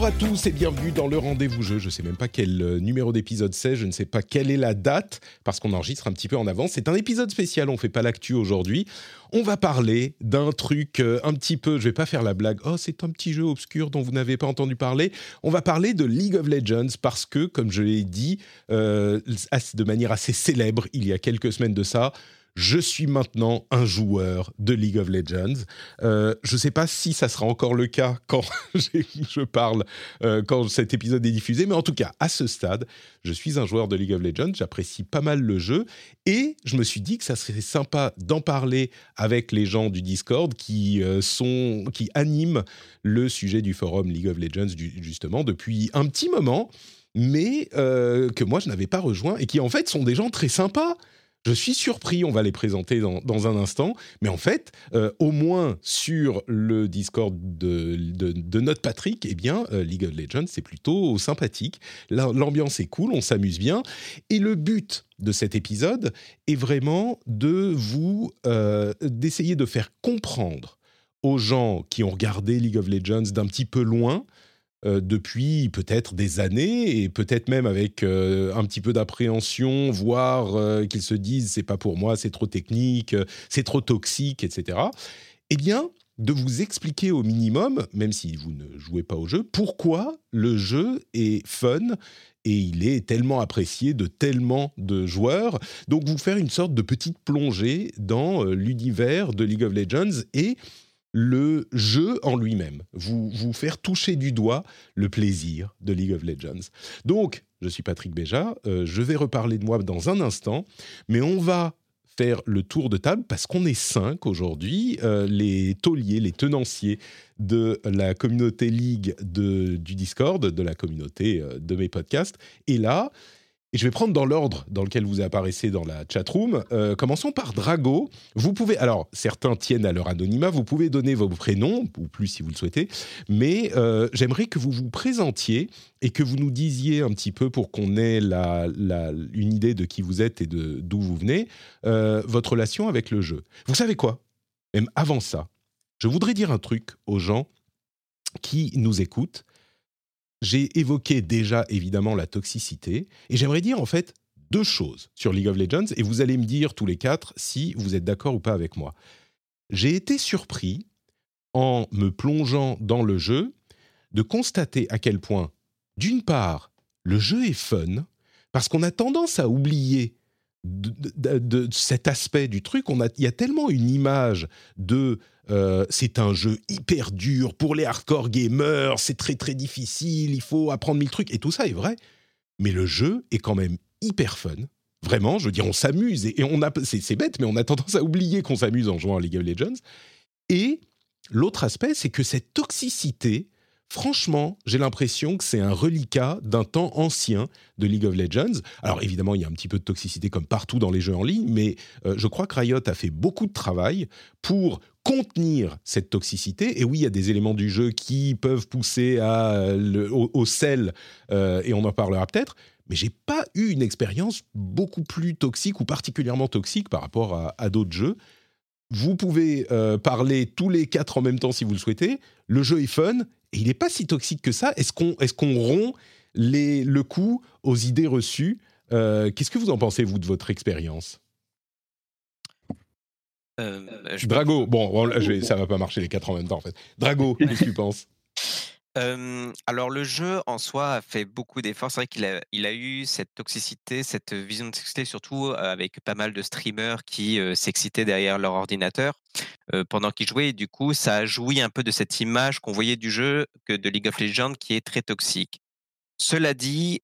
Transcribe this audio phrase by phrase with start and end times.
[0.00, 1.78] Bonjour à tous et bienvenue dans le rendez-vous jeu.
[1.78, 4.50] Je ne sais même pas quel euh, numéro d'épisode c'est, je ne sais pas quelle
[4.50, 6.70] est la date parce qu'on enregistre un petit peu en avance.
[6.72, 8.86] C'est un épisode spécial, on fait pas l'actu aujourd'hui.
[9.34, 12.60] On va parler d'un truc euh, un petit peu, je vais pas faire la blague.
[12.64, 15.12] Oh, c'est un petit jeu obscur dont vous n'avez pas entendu parler.
[15.42, 18.38] On va parler de League of Legends parce que, comme je l'ai dit
[18.70, 19.20] euh,
[19.74, 22.14] de manière assez célèbre il y a quelques semaines de ça,
[22.56, 25.64] je suis maintenant un joueur de League of Legends.
[26.02, 28.42] Euh, je ne sais pas si ça sera encore le cas quand
[28.74, 29.84] je parle,
[30.24, 32.86] euh, quand cet épisode est diffusé, mais en tout cas, à ce stade,
[33.24, 35.86] je suis un joueur de League of Legends, j'apprécie pas mal le jeu,
[36.26, 40.02] et je me suis dit que ça serait sympa d'en parler avec les gens du
[40.02, 42.64] Discord qui, euh, sont, qui animent
[43.02, 46.70] le sujet du forum League of Legends, justement, depuis un petit moment,
[47.14, 50.48] mais que moi, je n'avais pas rejoint, et qui en fait sont des gens très
[50.48, 50.96] sympas.
[51.46, 55.32] Je suis surpris, on va les présenter dans, un instant, mais en fait, euh, au
[55.32, 61.16] moins sur le Discord de, notre Patrick, eh bien, euh, League of Legends, c'est plutôt
[61.16, 61.80] sympathique.
[62.10, 63.82] L'ambiance est cool, on s'amuse bien.
[64.28, 66.12] Et le but de cet épisode
[66.46, 70.78] est vraiment de vous, euh, d'essayer de faire comprendre
[71.22, 74.26] aux gens qui ont regardé League of Legends d'un petit peu loin,
[74.86, 80.56] euh, depuis peut-être des années et peut-être même avec euh, un petit peu d'appréhension, voire
[80.56, 83.14] euh, qu'ils se disent c'est pas pour moi, c'est trop technique,
[83.50, 84.78] c'est trop toxique, etc.
[85.50, 89.42] Eh bien, de vous expliquer au minimum, même si vous ne jouez pas au jeu,
[89.42, 91.80] pourquoi le jeu est fun
[92.46, 95.58] et il est tellement apprécié de tellement de joueurs.
[95.88, 100.56] Donc vous faire une sorte de petite plongée dans l'univers de League of Legends et
[101.12, 104.62] le jeu en lui-même, vous, vous faire toucher du doigt
[104.94, 106.70] le plaisir de League of Legends.
[107.04, 110.64] Donc, je suis Patrick Béja, euh, je vais reparler de moi dans un instant,
[111.08, 111.74] mais on va
[112.16, 116.98] faire le tour de table parce qu'on est cinq aujourd'hui, euh, les tauliers, les tenanciers
[117.38, 122.36] de la communauté League de, du Discord, de la communauté euh, de mes podcasts.
[122.66, 123.10] Et là,
[123.72, 126.64] et je vais prendre dans l'ordre dans lequel vous apparaissez dans la chatroom.
[126.72, 128.10] Euh, commençons par Drago.
[128.34, 132.26] Vous pouvez, alors certains tiennent à leur anonymat, vous pouvez donner vos prénoms, ou plus
[132.26, 132.88] si vous le souhaitez,
[133.28, 135.70] mais euh, j'aimerais que vous vous présentiez
[136.02, 140.02] et que vous nous disiez un petit peu pour qu'on ait une idée de qui
[140.02, 141.46] vous êtes et d'où vous venez,
[141.86, 143.44] euh, votre relation avec le jeu.
[143.66, 144.20] Vous savez quoi?
[144.74, 145.48] Même avant ça,
[145.98, 147.46] je voudrais dire un truc aux gens
[148.42, 149.44] qui nous écoutent
[150.42, 154.14] j'ai évoqué déjà évidemment la toxicité, et j'aimerais dire en fait
[154.50, 157.74] deux choses sur League of Legends, et vous allez me dire tous les quatre si
[157.74, 158.94] vous êtes d'accord ou pas avec moi.
[159.70, 160.86] J'ai été surpris,
[161.52, 163.54] en me plongeant dans le jeu,
[164.12, 165.50] de constater à quel point,
[165.96, 166.72] d'une part,
[167.02, 168.06] le jeu est fun,
[168.52, 170.14] parce qu'on a tendance à oublier
[170.64, 172.90] de, cet aspect du truc.
[172.90, 174.46] On a, il y a tellement une image
[174.76, 175.18] de
[175.50, 180.42] euh, c'est un jeu hyper dur pour les hardcore gamers, c'est très très difficile, il
[180.42, 181.96] faut apprendre mille trucs, et tout ça est vrai.
[182.58, 184.54] Mais le jeu est quand même hyper fun.
[185.02, 187.94] Vraiment, je veux dire, on s'amuse, et, on a, c'est, bête, mais on a tendance
[187.94, 189.80] à oublier qu'on s'amuse en jouant à League of Legends.
[190.50, 190.80] Et
[191.30, 193.48] l'autre aspect, c'est que cette toxicité
[193.90, 198.60] franchement, j'ai l'impression que c'est un reliquat d'un temps ancien de League of Legends.
[198.82, 201.16] Alors évidemment, il y a un petit peu de toxicité comme partout dans les jeux
[201.16, 201.76] en ligne, mais
[202.06, 204.06] euh, je crois que Riot a fait beaucoup de travail
[204.42, 206.80] pour contenir cette toxicité.
[206.80, 209.74] Et oui, il y a des éléments du jeu qui peuvent pousser à,
[210.10, 210.92] au, sel,
[211.32, 212.54] euh, et on en parlera peut-être.
[212.88, 217.70] Mais j'ai pas eu une expérience beaucoup plus toxique ou particulièrement toxique par rapport à,
[217.70, 218.16] d'autres jeux.
[218.90, 222.18] Vous pouvez euh, parler tous les quatre en même temps si vous le souhaitez.
[222.48, 223.18] Le jeu est fun
[223.52, 224.72] et il n'est pas si toxique que ça.
[224.76, 225.94] Est-ce qu'on est qu'on rompt
[226.34, 228.58] les, le coup aux idées reçues
[228.92, 231.20] euh, Qu'est-ce que vous en pensez, vous, de votre expérience?
[233.58, 233.86] Euh,
[234.24, 235.10] Drago, bon,
[235.42, 236.74] ça va pas marcher les quatre en même temps, en fait.
[236.98, 238.06] Drago, qu'est-ce que tu penses?
[238.94, 241.90] Alors le jeu en soi a fait beaucoup d'efforts.
[241.90, 242.24] C'est vrai qu'il
[242.66, 247.38] a, eu cette toxicité, cette vision de toxicité, surtout avec pas mal de streamers qui
[247.54, 249.14] s'excitaient derrière leur ordinateur
[249.88, 250.48] pendant qu'ils jouaient.
[250.48, 253.46] Et du coup, ça a joui un peu de cette image qu'on voyait du jeu
[253.66, 255.60] que de League of Legends qui est très toxique.
[256.18, 257.00] Cela dit,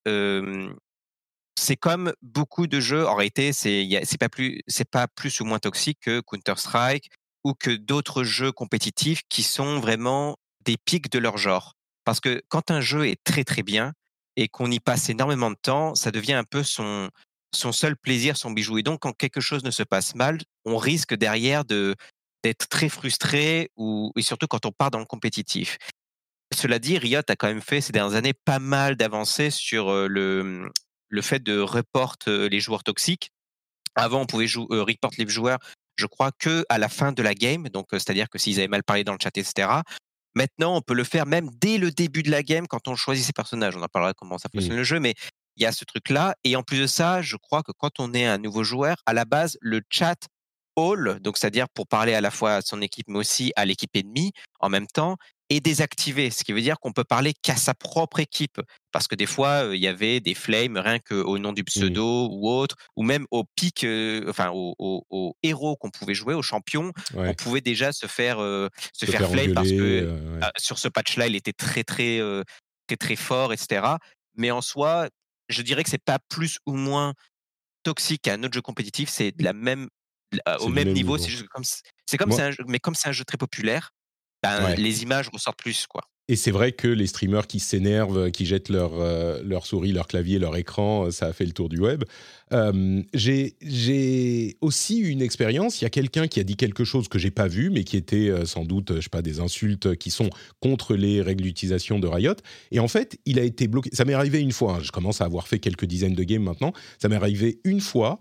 [1.58, 3.06] c'est comme beaucoup de jeux.
[3.06, 7.10] En réalité, c'est pas plus c'est pas plus ou moins toxique que Counter Strike
[7.44, 11.75] ou que d'autres jeux compétitifs qui sont vraiment des pics de leur genre.
[12.06, 13.92] Parce que quand un jeu est très très bien
[14.36, 17.10] et qu'on y passe énormément de temps, ça devient un peu son
[17.52, 18.78] seul plaisir, son bijou.
[18.78, 21.94] Et donc, quand quelque chose ne se passe mal, on risque derrière de
[22.44, 25.78] d'être très frustré ou et surtout quand on part dans le compétitif.
[26.54, 30.70] Cela dit, Riot a quand même fait ces dernières années pas mal d'avancées sur le
[31.08, 33.30] le fait de report les joueurs toxiques.
[33.96, 35.58] Avant, on pouvait jou report les joueurs,
[35.96, 38.84] je crois, que à la fin de la game, donc c'est-à-dire que s'ils avaient mal
[38.84, 39.80] parlé dans le chat, etc.
[40.36, 43.24] Maintenant, on peut le faire même dès le début de la game quand on choisit
[43.24, 43.74] ses personnages.
[43.74, 45.14] On en parlera comment ça fonctionne le jeu, mais
[45.56, 46.34] il y a ce truc-là.
[46.44, 49.14] Et en plus de ça, je crois que quand on est un nouveau joueur, à
[49.14, 50.28] la base, le chat
[50.76, 53.96] all, donc c'est-à-dire pour parler à la fois à son équipe, mais aussi à l'équipe
[53.96, 55.16] ennemie en même temps,
[55.48, 58.60] est désactivé, ce qui veut dire qu'on peut parler qu'à sa propre équipe,
[58.90, 61.66] parce que des fois il y avait des flames rien qu'au nom du mmh.
[61.66, 63.86] pseudo ou autre, ou même au pic,
[64.28, 69.30] enfin au, héros qu'on pouvait jouer, au champion, on pouvait déjà se faire se, faire,
[69.30, 72.20] flame parce que ah, sur ce patch-là il était très très
[72.86, 73.86] très très fort, etc.
[74.36, 75.08] Mais en soi,
[75.48, 77.14] je dirais que c'est pas plus ou moins
[77.82, 79.88] toxique qu'un autre jeu compétitif, c'est de la même
[80.60, 81.18] au même, niveau.
[81.18, 83.92] C'est comme c'est comme un jeu, mais comme c'est un jeu très populaire,
[84.60, 86.02] ben, les images ressortent plus quoi.
[86.28, 90.08] Et c'est vrai que les streamers qui s'énervent, qui jettent leur, euh, leur souris, leur
[90.08, 92.02] clavier, leur écran, euh, ça a fait le tour du web.
[92.52, 95.80] Euh, j'ai aussi eu une expérience.
[95.80, 97.96] Il y a quelqu'un qui a dit quelque chose que j'ai pas vu, mais qui
[97.96, 102.08] était sans doute, je sais pas, des insultes qui sont contre les règles d'utilisation de
[102.08, 102.34] Riot.
[102.72, 103.90] Et en fait, il a été bloqué.
[103.92, 104.76] Ça m'est arrivé une fois.
[104.76, 104.80] Hein.
[104.82, 106.72] Je commence à avoir fait quelques dizaines de games maintenant.
[107.00, 108.18] Ça m'est arrivé une fois.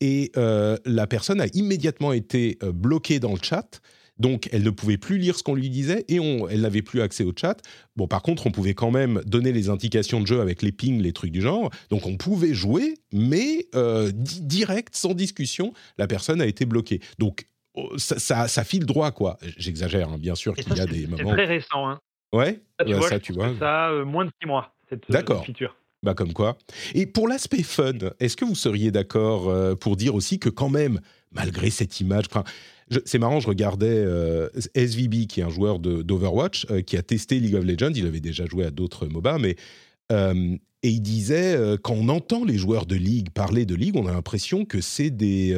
[0.00, 3.80] Et la personne a immédiatement été bloquée dans le chat
[4.18, 7.02] donc, elle ne pouvait plus lire ce qu'on lui disait et on, elle n'avait plus
[7.02, 7.60] accès au chat.
[7.96, 11.00] Bon, par contre, on pouvait quand même donner les indications de jeu avec les pings,
[11.02, 11.70] les trucs du genre.
[11.90, 17.00] Donc, on pouvait jouer, mais euh, direct, sans discussion, la personne a été bloquée.
[17.18, 19.36] Donc, oh, ça, ça, file droit, quoi.
[19.58, 21.30] J'exagère, hein, bien sûr qu'il y a des moments.
[21.30, 21.88] C'est très récent.
[21.88, 22.00] Hein.
[22.32, 23.54] Ouais, ça, tu vois, ça, tu vois.
[23.58, 25.44] Ça a euh, moins de six mois, cette euh, D'accord.
[25.44, 25.76] feature.
[26.02, 26.58] Bah comme quoi.
[26.94, 31.00] Et pour l'aspect fun, est-ce que vous seriez d'accord pour dire aussi que quand même,
[31.32, 32.28] malgré cette image,
[33.04, 37.40] c'est marrant, je regardais euh, SVB, qui est un joueur d'Overwatch, euh, qui a testé
[37.40, 37.92] League of Legends.
[37.94, 39.56] Il avait déjà joué à d'autres MOBA, mais.
[40.12, 44.06] Euh, et il disait, quand on entend les joueurs de League parler de League, on
[44.06, 45.56] a l'impression que c'est des,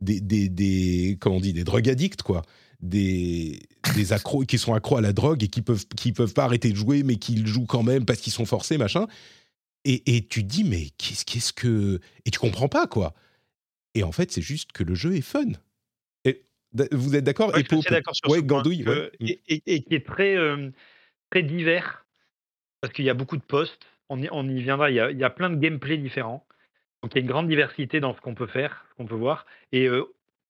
[0.00, 2.42] des, des, comment on dit, des drug addicts, quoi.
[2.80, 3.58] Des,
[3.96, 6.70] des accros qui sont accros à la drogue et qui peuvent, qui peuvent pas arrêter
[6.70, 9.08] de jouer, mais qui jouent quand même parce qu'ils sont forcés, machin.
[9.84, 11.98] Et, et tu te dis, mais qu'est-ce, qu'est-ce que.
[12.24, 13.14] Et tu comprends pas, quoi.
[13.96, 15.52] Et en fait, c'est juste que le jeu est fun.
[16.92, 17.56] Vous êtes d'accord?
[17.56, 18.84] Et pour, d'accord sur Gandouille,
[19.20, 20.70] et, qui est très, euh,
[21.30, 22.06] très divers,
[22.80, 25.10] parce qu'il y a beaucoup de postes, on y, on y viendra, il y, a,
[25.10, 26.46] il y, a, plein de gameplay différents,
[27.02, 29.14] donc il y a une grande diversité dans ce qu'on peut faire, ce qu'on peut
[29.14, 30.04] voir, et euh,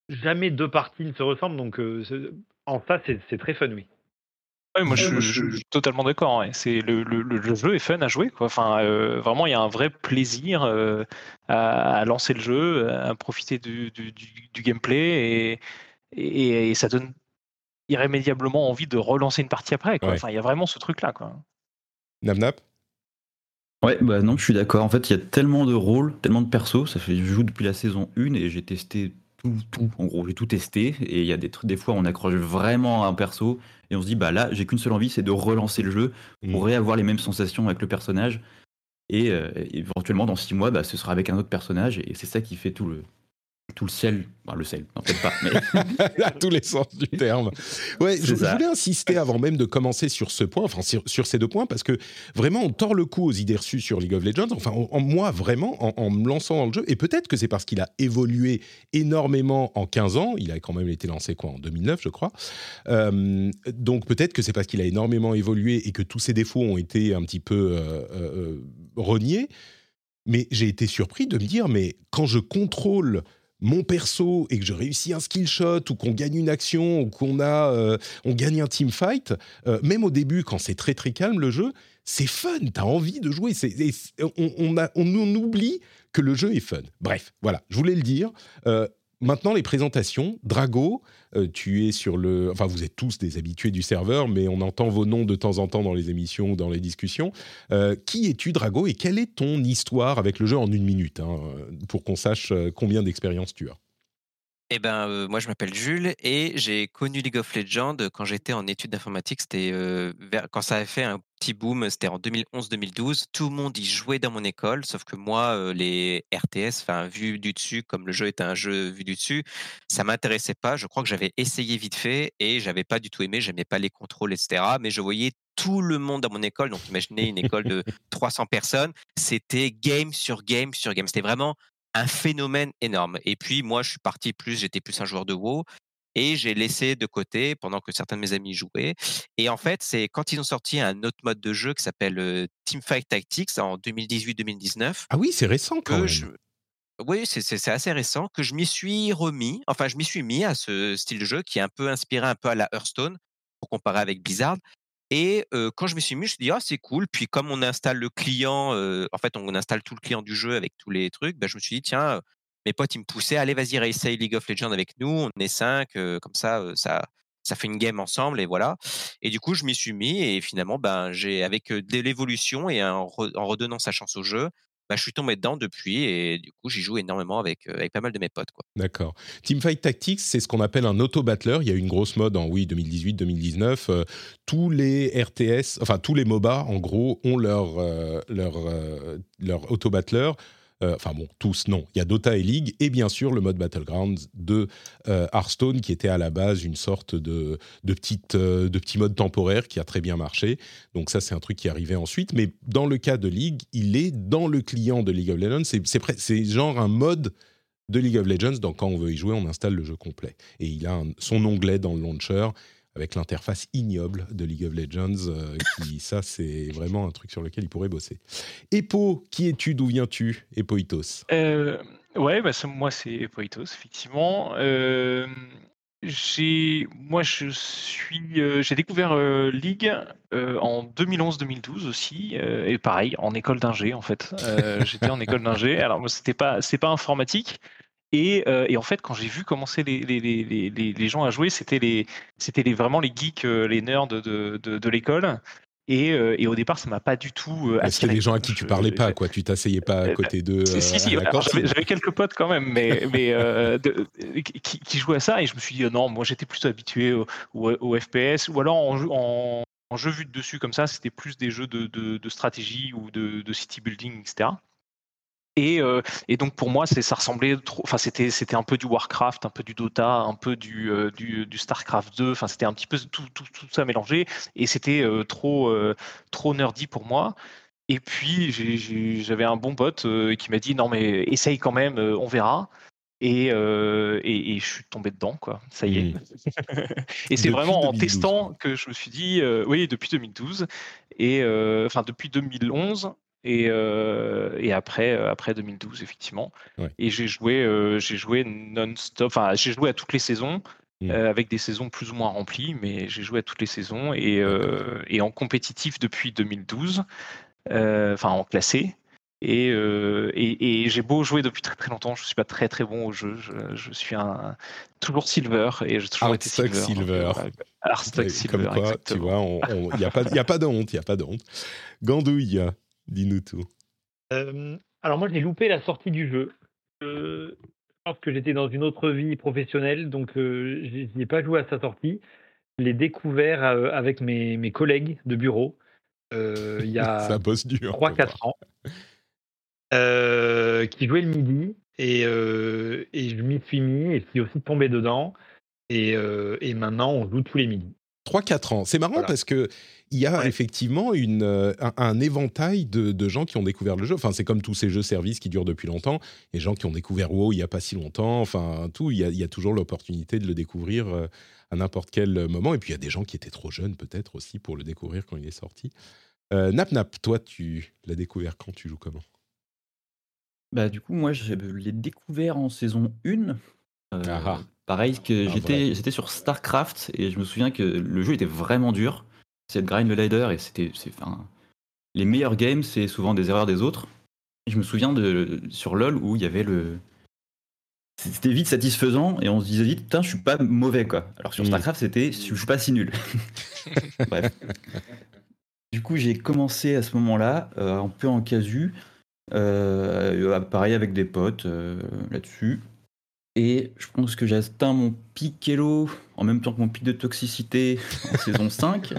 [0.09, 2.05] jamais deux parties ne se ressemblent, donc euh,
[2.67, 3.87] en ça, c'est très fun, oui.
[4.79, 6.41] Oui, moi je, suis totalement d'accord.
[6.41, 6.49] Hein.
[6.55, 8.31] C'est le, le, jeu est fun à jouer.
[8.31, 8.47] Quoi.
[8.47, 8.83] Enfin,
[9.19, 10.63] vraiment, il y a un vrai plaisir
[11.49, 15.61] à, lancer le jeu, à profiter du, du, du gameplay et,
[16.13, 17.13] et, ça donne
[17.89, 19.99] irrémédiablement envie de relancer une partie après.
[20.03, 21.13] Enfin, il y a vraiment ce truc-là.
[22.23, 22.61] Nap
[23.85, 24.85] Ouais, bah non, je suis d'accord.
[24.85, 26.93] En fait, il y a tellement de rôles, tellement de persos.
[26.93, 29.91] Ça fait, je joue depuis la saison 1 et j'ai testé tout, tout.
[29.99, 30.95] En gros, j'ai tout testé.
[31.01, 33.59] Et il y a des, des fois, on accroche vraiment à un perso
[33.91, 36.13] et on se dit, bah là, j'ai qu'une seule envie, c'est de relancer le jeu
[36.53, 36.65] pour mmh.
[36.65, 38.41] réavoir les mêmes sensations avec le personnage.
[39.09, 41.99] Et euh, éventuellement, dans six mois, bah, ce sera avec un autre personnage.
[41.99, 43.03] Et c'est ça qui fait tout le,
[43.75, 44.25] tout le sel,
[44.57, 47.51] le sel, non peut-être pas, mais à tous les sens du terme.
[48.01, 51.49] Ouais, je, voulais insister avant même de commencer sur ce point, enfin sur, ces deux
[51.49, 51.97] points, parce que
[52.35, 54.49] vraiment on tord le coup aux idées reçues sur League of Legends.
[54.51, 57.65] Enfin, en, moi vraiment, en, me lançant dans le jeu, et peut-être que c'est parce
[57.65, 58.61] qu'il a évolué
[58.93, 60.35] énormément en 15 ans.
[60.39, 62.33] Il a quand même été lancé quoi en 2009, je crois.
[62.89, 66.63] Euh, donc peut-être que c'est parce qu'il a énormément évolué et que tous ses défauts
[66.63, 68.65] ont été un petit peu euh, euh,
[68.97, 69.49] reniés.
[70.27, 73.23] Mais j'ai été surpris de me dire, mais quand je contrôle
[73.63, 77.07] mon perso et que je réussis un skill shot ou qu'on gagne une action ou
[77.09, 79.33] qu'on a euh, on gagne un team fight,
[79.67, 81.73] euh, même au début quand c'est très très calme le jeu,
[82.05, 83.53] c'est fun, t'as envie de jouer.
[84.37, 85.81] on, oublie
[86.13, 86.83] que le jeu est fun.
[87.01, 88.31] Bref, voilà, je voulais le dire.
[88.67, 88.89] Euh,
[89.23, 90.41] Maintenant, les présentations.
[90.43, 91.01] Drago,
[91.37, 92.51] euh, tu es sur le.
[92.51, 95.59] Enfin, vous êtes tous des habitués du serveur, mais on entend vos noms de temps
[95.59, 97.33] en temps dans les émissions ou dans les discussions.
[97.71, 101.21] Euh, qui es-tu, Drago, et quelle est ton histoire avec le jeu en une minute,
[101.21, 101.39] hein,
[101.89, 103.79] pour qu'on sache euh, combien d'expérience tu as?
[104.75, 108.55] Eh ben, euh, moi, je m'appelle Jules et j'ai connu League of Legends quand j'étais
[108.55, 109.43] en études d'informatique.
[109.43, 110.15] C'était euh,
[110.51, 113.25] quand ça avait fait un petit boom, c'était en 2011-2012.
[113.33, 117.07] Tout le monde y jouait dans mon école, sauf que moi, euh, les RTS, enfin,
[117.07, 119.45] vu du dessus, comme le jeu était un jeu vu du dessus,
[119.89, 120.77] ça m'intéressait pas.
[120.77, 123.43] Je crois que j'avais essayé vite fait et j'avais pas du tout aimé.
[123.43, 124.63] J'aimais pas les contrôles, etc.
[124.81, 126.71] Mais je voyais tout le monde dans mon école.
[126.71, 128.93] Donc, imaginez une école de 300 personnes.
[129.19, 131.07] C'était game sur game sur game.
[131.07, 131.57] C'était vraiment
[131.95, 133.19] un phénomène énorme.
[133.25, 135.65] Et puis moi, je suis parti plus, j'étais plus un joueur de WoW
[136.15, 138.95] et j'ai laissé de côté pendant que certains de mes amis jouaient.
[139.39, 142.49] Et en fait, c'est quand ils ont sorti un autre mode de jeu qui s'appelle
[142.65, 145.07] Teamfight Tactics en 2018-2019.
[145.11, 146.07] Ah oui, c'est récent quand même.
[146.07, 146.27] Je...
[147.07, 149.63] Oui, c'est assez récent que je m'y suis remis.
[149.67, 152.27] Enfin, je m'y suis mis à ce style de jeu qui est un peu inspiré
[152.27, 153.17] un peu à la Hearthstone
[153.61, 154.57] pour comparer avec Blizzard.
[155.15, 155.45] Et
[155.77, 157.07] quand je me suis mis, je me suis dit, ah, c'est cool.
[157.07, 160.57] Puis comme on installe le client, en fait, on installe tout le client du jeu
[160.57, 162.23] avec tous les trucs, bah, je me suis dit, tiens,
[162.65, 165.11] mes potes, ils me poussaient, allez, vas-y, réessaye League of Legends avec nous.
[165.11, 167.03] On est cinq, comme ça, ça,
[167.43, 168.77] ça fait une game ensemble et voilà.
[169.21, 171.13] Et du coup, je m'y suis mis et finalement, ben,
[171.45, 174.49] avec de l'évolution et en redonnant sa chance au jeu,
[174.93, 177.95] bah, je suis tombé dedans depuis et du coup, j'y joue énormément avec, euh, avec
[177.95, 178.51] pas mal de mes potes.
[178.51, 178.63] Quoi.
[178.77, 179.15] D'accord.
[179.43, 181.57] Teamfight Tactics, c'est ce qu'on appelle un auto-battler.
[181.63, 183.87] Il y a eu une grosse mode en oui, 2018-2019.
[183.89, 184.05] Euh,
[184.45, 188.53] tous les RTS, enfin tous les MOBA, en gros, ont leur, euh, leur,
[189.39, 190.33] leur auto-battler.
[190.83, 191.85] Euh, enfin bon, tous non.
[191.95, 194.69] Il y a Dota et League et bien sûr le mode Battlegrounds de
[195.09, 199.15] euh, Hearthstone qui était à la base une sorte de, petite, euh, de petit mode
[199.15, 200.59] temporaire qui a très bien marché.
[200.95, 202.33] Donc ça c'est un truc qui arrivait ensuite.
[202.33, 205.65] Mais dans le cas de League, il est dans le client de League of Legends.
[205.65, 207.33] C'est genre un mode
[207.89, 208.59] de League of Legends.
[208.59, 210.37] Donc quand on veut y jouer, on installe le jeu complet.
[210.59, 212.49] Et il a son onglet dans le launcher
[212.95, 215.29] avec l'interface ignoble de League of Legends.
[215.29, 218.19] Euh, qui, ça, c'est vraiment un truc sur lequel il pourrait bosser.
[218.71, 221.79] Epo, qui es-tu D'où viens-tu Epoitos euh,
[222.17, 224.53] Ouais, bah, moi, c'est Epoitos, effectivement.
[224.57, 225.27] Euh,
[226.03, 229.91] j'ai, moi, je suis, euh, j'ai découvert League
[230.33, 234.35] en 2011-2012 aussi, et pareil, en école d'ingé, en fait.
[234.85, 235.79] j'étais en école d'ingé.
[235.81, 237.61] Alors, moi, c'était pas, c'est pas informatique,
[238.15, 241.49] euh, et, en fait, quand j'ai vu commencer les, les, les, les, gens à jouer,
[241.49, 245.41] c'était les, c'était les, vraiment les geeks, euh, les nerds de, de, de, l'école.
[245.89, 247.91] Et, euh, et, au départ, ça m'a pas du tout attiré.
[247.91, 249.29] C'était des gens à qui tu parlais pas, quoi.
[249.29, 250.67] Tu t'asseyais pas à côté d'eux.
[250.67, 253.35] si, si, j'avais quelques potes quand même, mais, mais
[254.43, 255.43] qui, qui, jouaient à ça.
[255.43, 258.77] Et je me suis dit, non, moi j'étais plutôt habitué au, au, FPS ou alors
[258.77, 262.19] en, en, en, jeu vu de dessus comme ça, c'était plus des jeux de, de,
[262.19, 264.51] de stratégie ou de, de, city building, etc.
[265.57, 267.83] Et, euh, et, donc pour moi, ça ressemblait trop.
[267.85, 271.11] Enfin, c'était c'était un peu du Warcraft, un peu du Dota, un peu du euh,
[271.11, 272.33] du, du, Starcraft 2.
[272.33, 274.27] Enfin, c'était un petit peu tout, tout, tout ça mélangé.
[274.57, 275.73] Et c'était euh, trop
[276.31, 277.35] trop nerdy pour moi.
[277.89, 278.53] Et puis
[279.23, 280.07] j'avais un bon pote
[280.39, 282.71] qui m'a dit non mais essaye quand même, on verra.
[283.21, 285.61] Et, et, et, je suis tombé dedans, quoi.
[285.71, 286.03] Ça y est.
[286.03, 286.95] Mmh.
[287.31, 290.67] et c'est vraiment en testant que je me suis dit, oui, depuis 2012,
[291.19, 291.45] et
[291.87, 293.13] enfin depuis 2011,
[293.45, 296.53] et, euh, et après, euh, après 2012, effectivement.
[296.99, 300.63] Et j'ai joué, euh, j'ai joué non-stop, enfin, j'ai joué à toutes les saisons.
[301.01, 301.11] Mmh.
[301.11, 304.41] avec des saisons plus ou moins remplies, mais j'ai joué à toutes les saisons et,
[305.09, 307.03] et en compétitif depuis 2012,
[307.69, 308.95] enfin en classé.
[309.41, 312.85] Et, et, et j'ai beau jouer depuis très très longtemps, je suis pas très très
[312.85, 313.35] bon au jeu.
[313.35, 314.57] Je, je suis un
[315.01, 316.73] toujours silver et j'ai toujours été silver.
[316.73, 317.33] silver.
[318.29, 318.49] silver.
[318.49, 319.45] Comme quoi, tu vois,
[319.95, 321.43] il n'y a a pas de honte, il y a pas de honte.
[322.05, 322.63] Gandouille.
[323.13, 323.65] Dis-nous tout.
[324.31, 326.53] alors moi, j'ai loupé la sortie du jeu.
[327.03, 327.55] je
[328.05, 331.69] pense que j'étais dans une autre vie professionnelle, donc je n'y ai pas joué à
[331.69, 332.21] sa sortie.
[332.79, 335.77] Je l'ai découvert avec mes, mes, collègues de bureau
[336.33, 338.55] il y a 3-4 ans,
[340.87, 344.89] qui jouaient le midi, et, et je m'y suis mis, et je suis aussi tombé
[344.89, 345.35] dedans.
[345.91, 347.95] Et, et maintenant, on joue tous les midis.
[348.27, 348.85] 3-4 ans.
[348.85, 349.69] C'est marrant parce que
[350.13, 354.15] il y a effectivement une, euh, un, éventail de, gens qui ont découvert le jeu.
[354.15, 356.21] Enfin, c'est comme tous ces jeux services qui durent depuis longtemps.
[356.53, 358.41] Et gens qui ont découvert WoW il n'y a pas si longtemps.
[358.43, 359.11] Enfin, tout.
[359.11, 361.27] Il y a, toujours l'opportunité de le découvrir euh,
[361.71, 362.75] à n'importe quel moment.
[362.75, 364.85] Et puis, il y a des gens qui étaient trop jeunes, peut-être aussi, pour le
[364.85, 365.91] découvrir quand il est sorti.
[366.53, 368.73] Euh, Nap Nap, toi, tu l'as découvert quand?
[368.73, 369.23] Tu joues comment?
[370.73, 373.57] Bah, Du coup, moi, je l'ai découvert en saison 1.
[374.13, 374.61] Ah ah.
[374.87, 378.93] Pareil, que j'étais, j'étais sur StarCraft et je me souviens que le jeu était vraiment
[378.93, 379.25] dur
[379.73, 381.47] c'est de grind le ladder et c'était, enfin,
[382.15, 384.07] les meilleurs games, c'est souvent des erreurs des autres.
[384.67, 386.99] je me souviens de sur LoL où il y avait le,
[388.19, 391.27] c'était vite satisfaisant et on se disait vite, putain, je suis pas mauvais quoi.
[391.39, 393.11] Alors sur Starcraft, c'était, je suis pas si nul.
[394.29, 394.53] Bref.
[395.93, 398.95] Du coup, j'ai commencé à ce moment-là, euh, un peu en casu,
[399.53, 402.01] euh, pareil avec des potes euh,
[402.31, 402.81] là-dessus.
[403.55, 407.05] Et je pense que j'ai atteint mon pic Elo en même temps que mon pic
[407.05, 407.99] de toxicité
[408.33, 409.13] en saison 5.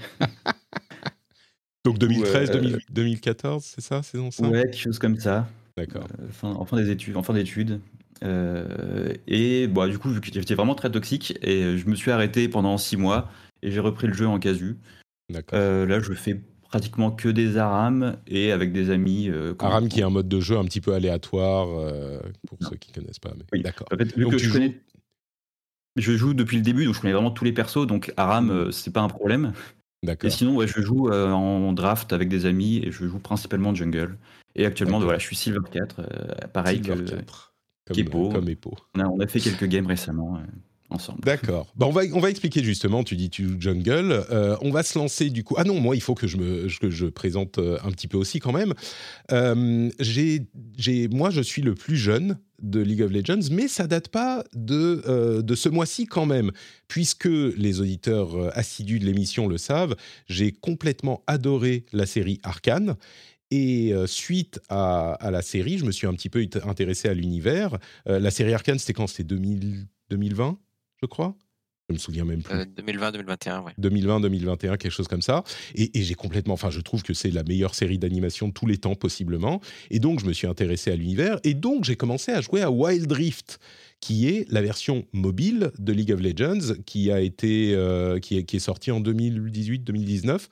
[1.85, 2.51] Donc 2013,
[2.89, 5.47] 2014, c'est ça, saison 5 Ouais, quelque chose comme ça.
[5.77, 6.07] D'accord.
[6.19, 7.79] Euh, en fin des études, en fin d'études.
[8.23, 12.11] Euh, et bon, du coup, vu que j'étais vraiment très toxique, et je me suis
[12.11, 13.29] arrêté pendant 6 mois,
[13.61, 14.77] et j'ai repris le jeu en casu.
[15.29, 15.59] D'accord.
[15.59, 16.39] Euh, là, je fais
[16.73, 19.29] pratiquement que des ARAM et avec des amis.
[19.59, 21.67] ARAM qui est un mode de jeu un petit peu aléatoire
[22.47, 23.33] pour ceux qui ne connaissent pas.
[23.37, 23.43] Mais...
[23.53, 23.61] Oui.
[23.61, 23.87] D'accord.
[23.93, 24.81] En fait, vu que je, connais...
[25.95, 28.91] je joue depuis le début, donc je connais vraiment tous les persos, donc ARAM, c'est
[28.91, 29.53] pas un problème.
[30.23, 33.73] Et sinon, ouais, je joue euh, en draft avec des amis et je joue principalement
[33.73, 34.17] jungle.
[34.55, 37.53] Et actuellement, voilà, je suis Silver 4, euh, pareil Silver que 4.
[37.85, 38.75] Comme, Comme Epo.
[38.95, 40.39] On a, on a, fait quelques games récemment.
[40.93, 41.13] Euh.
[41.23, 41.71] D'accord.
[41.75, 44.25] Bah on, va, on va expliquer justement, tu dis tu jungle.
[44.61, 45.55] on va se lancer du coup.
[45.57, 48.39] Ah non, moi il faut que je me que je présente un petit peu aussi
[48.39, 48.73] quand même.
[49.99, 54.43] j'ai, moi je suis le plus jeune de League of Legends, mais ça date pas
[54.53, 56.51] de, euh, de ce mois-ci quand même,
[56.87, 59.95] puisque les auditeurs euh, assidus de l'émission le savent,
[60.27, 62.95] j'ai complètement adoré la série Arcane.
[63.51, 67.77] Et euh, suite à, la série, je me suis un petit peu intéressé à l'univers.
[68.07, 69.05] la série Arcane, c'était quand?
[69.05, 70.57] C'était 2020,
[71.03, 71.35] je crois
[71.89, 72.55] je me souviens même plus.
[72.55, 73.73] 2020-2021, ouais.
[73.77, 75.43] 2020-2021, quelque chose comme ça.
[75.75, 78.77] Et, j'ai complètement, enfin, je trouve que c'est la meilleure série d'animation de tous les
[78.77, 79.59] temps, possiblement.
[79.91, 81.39] Et donc, je me suis intéressé à l'univers.
[81.43, 83.59] Et donc, j'ai commencé à jouer à Wild Rift,
[83.99, 88.43] qui est la version mobile de League of Legends, qui a été, euh, qui, est,
[88.43, 90.47] qui est sortie en 2018-2019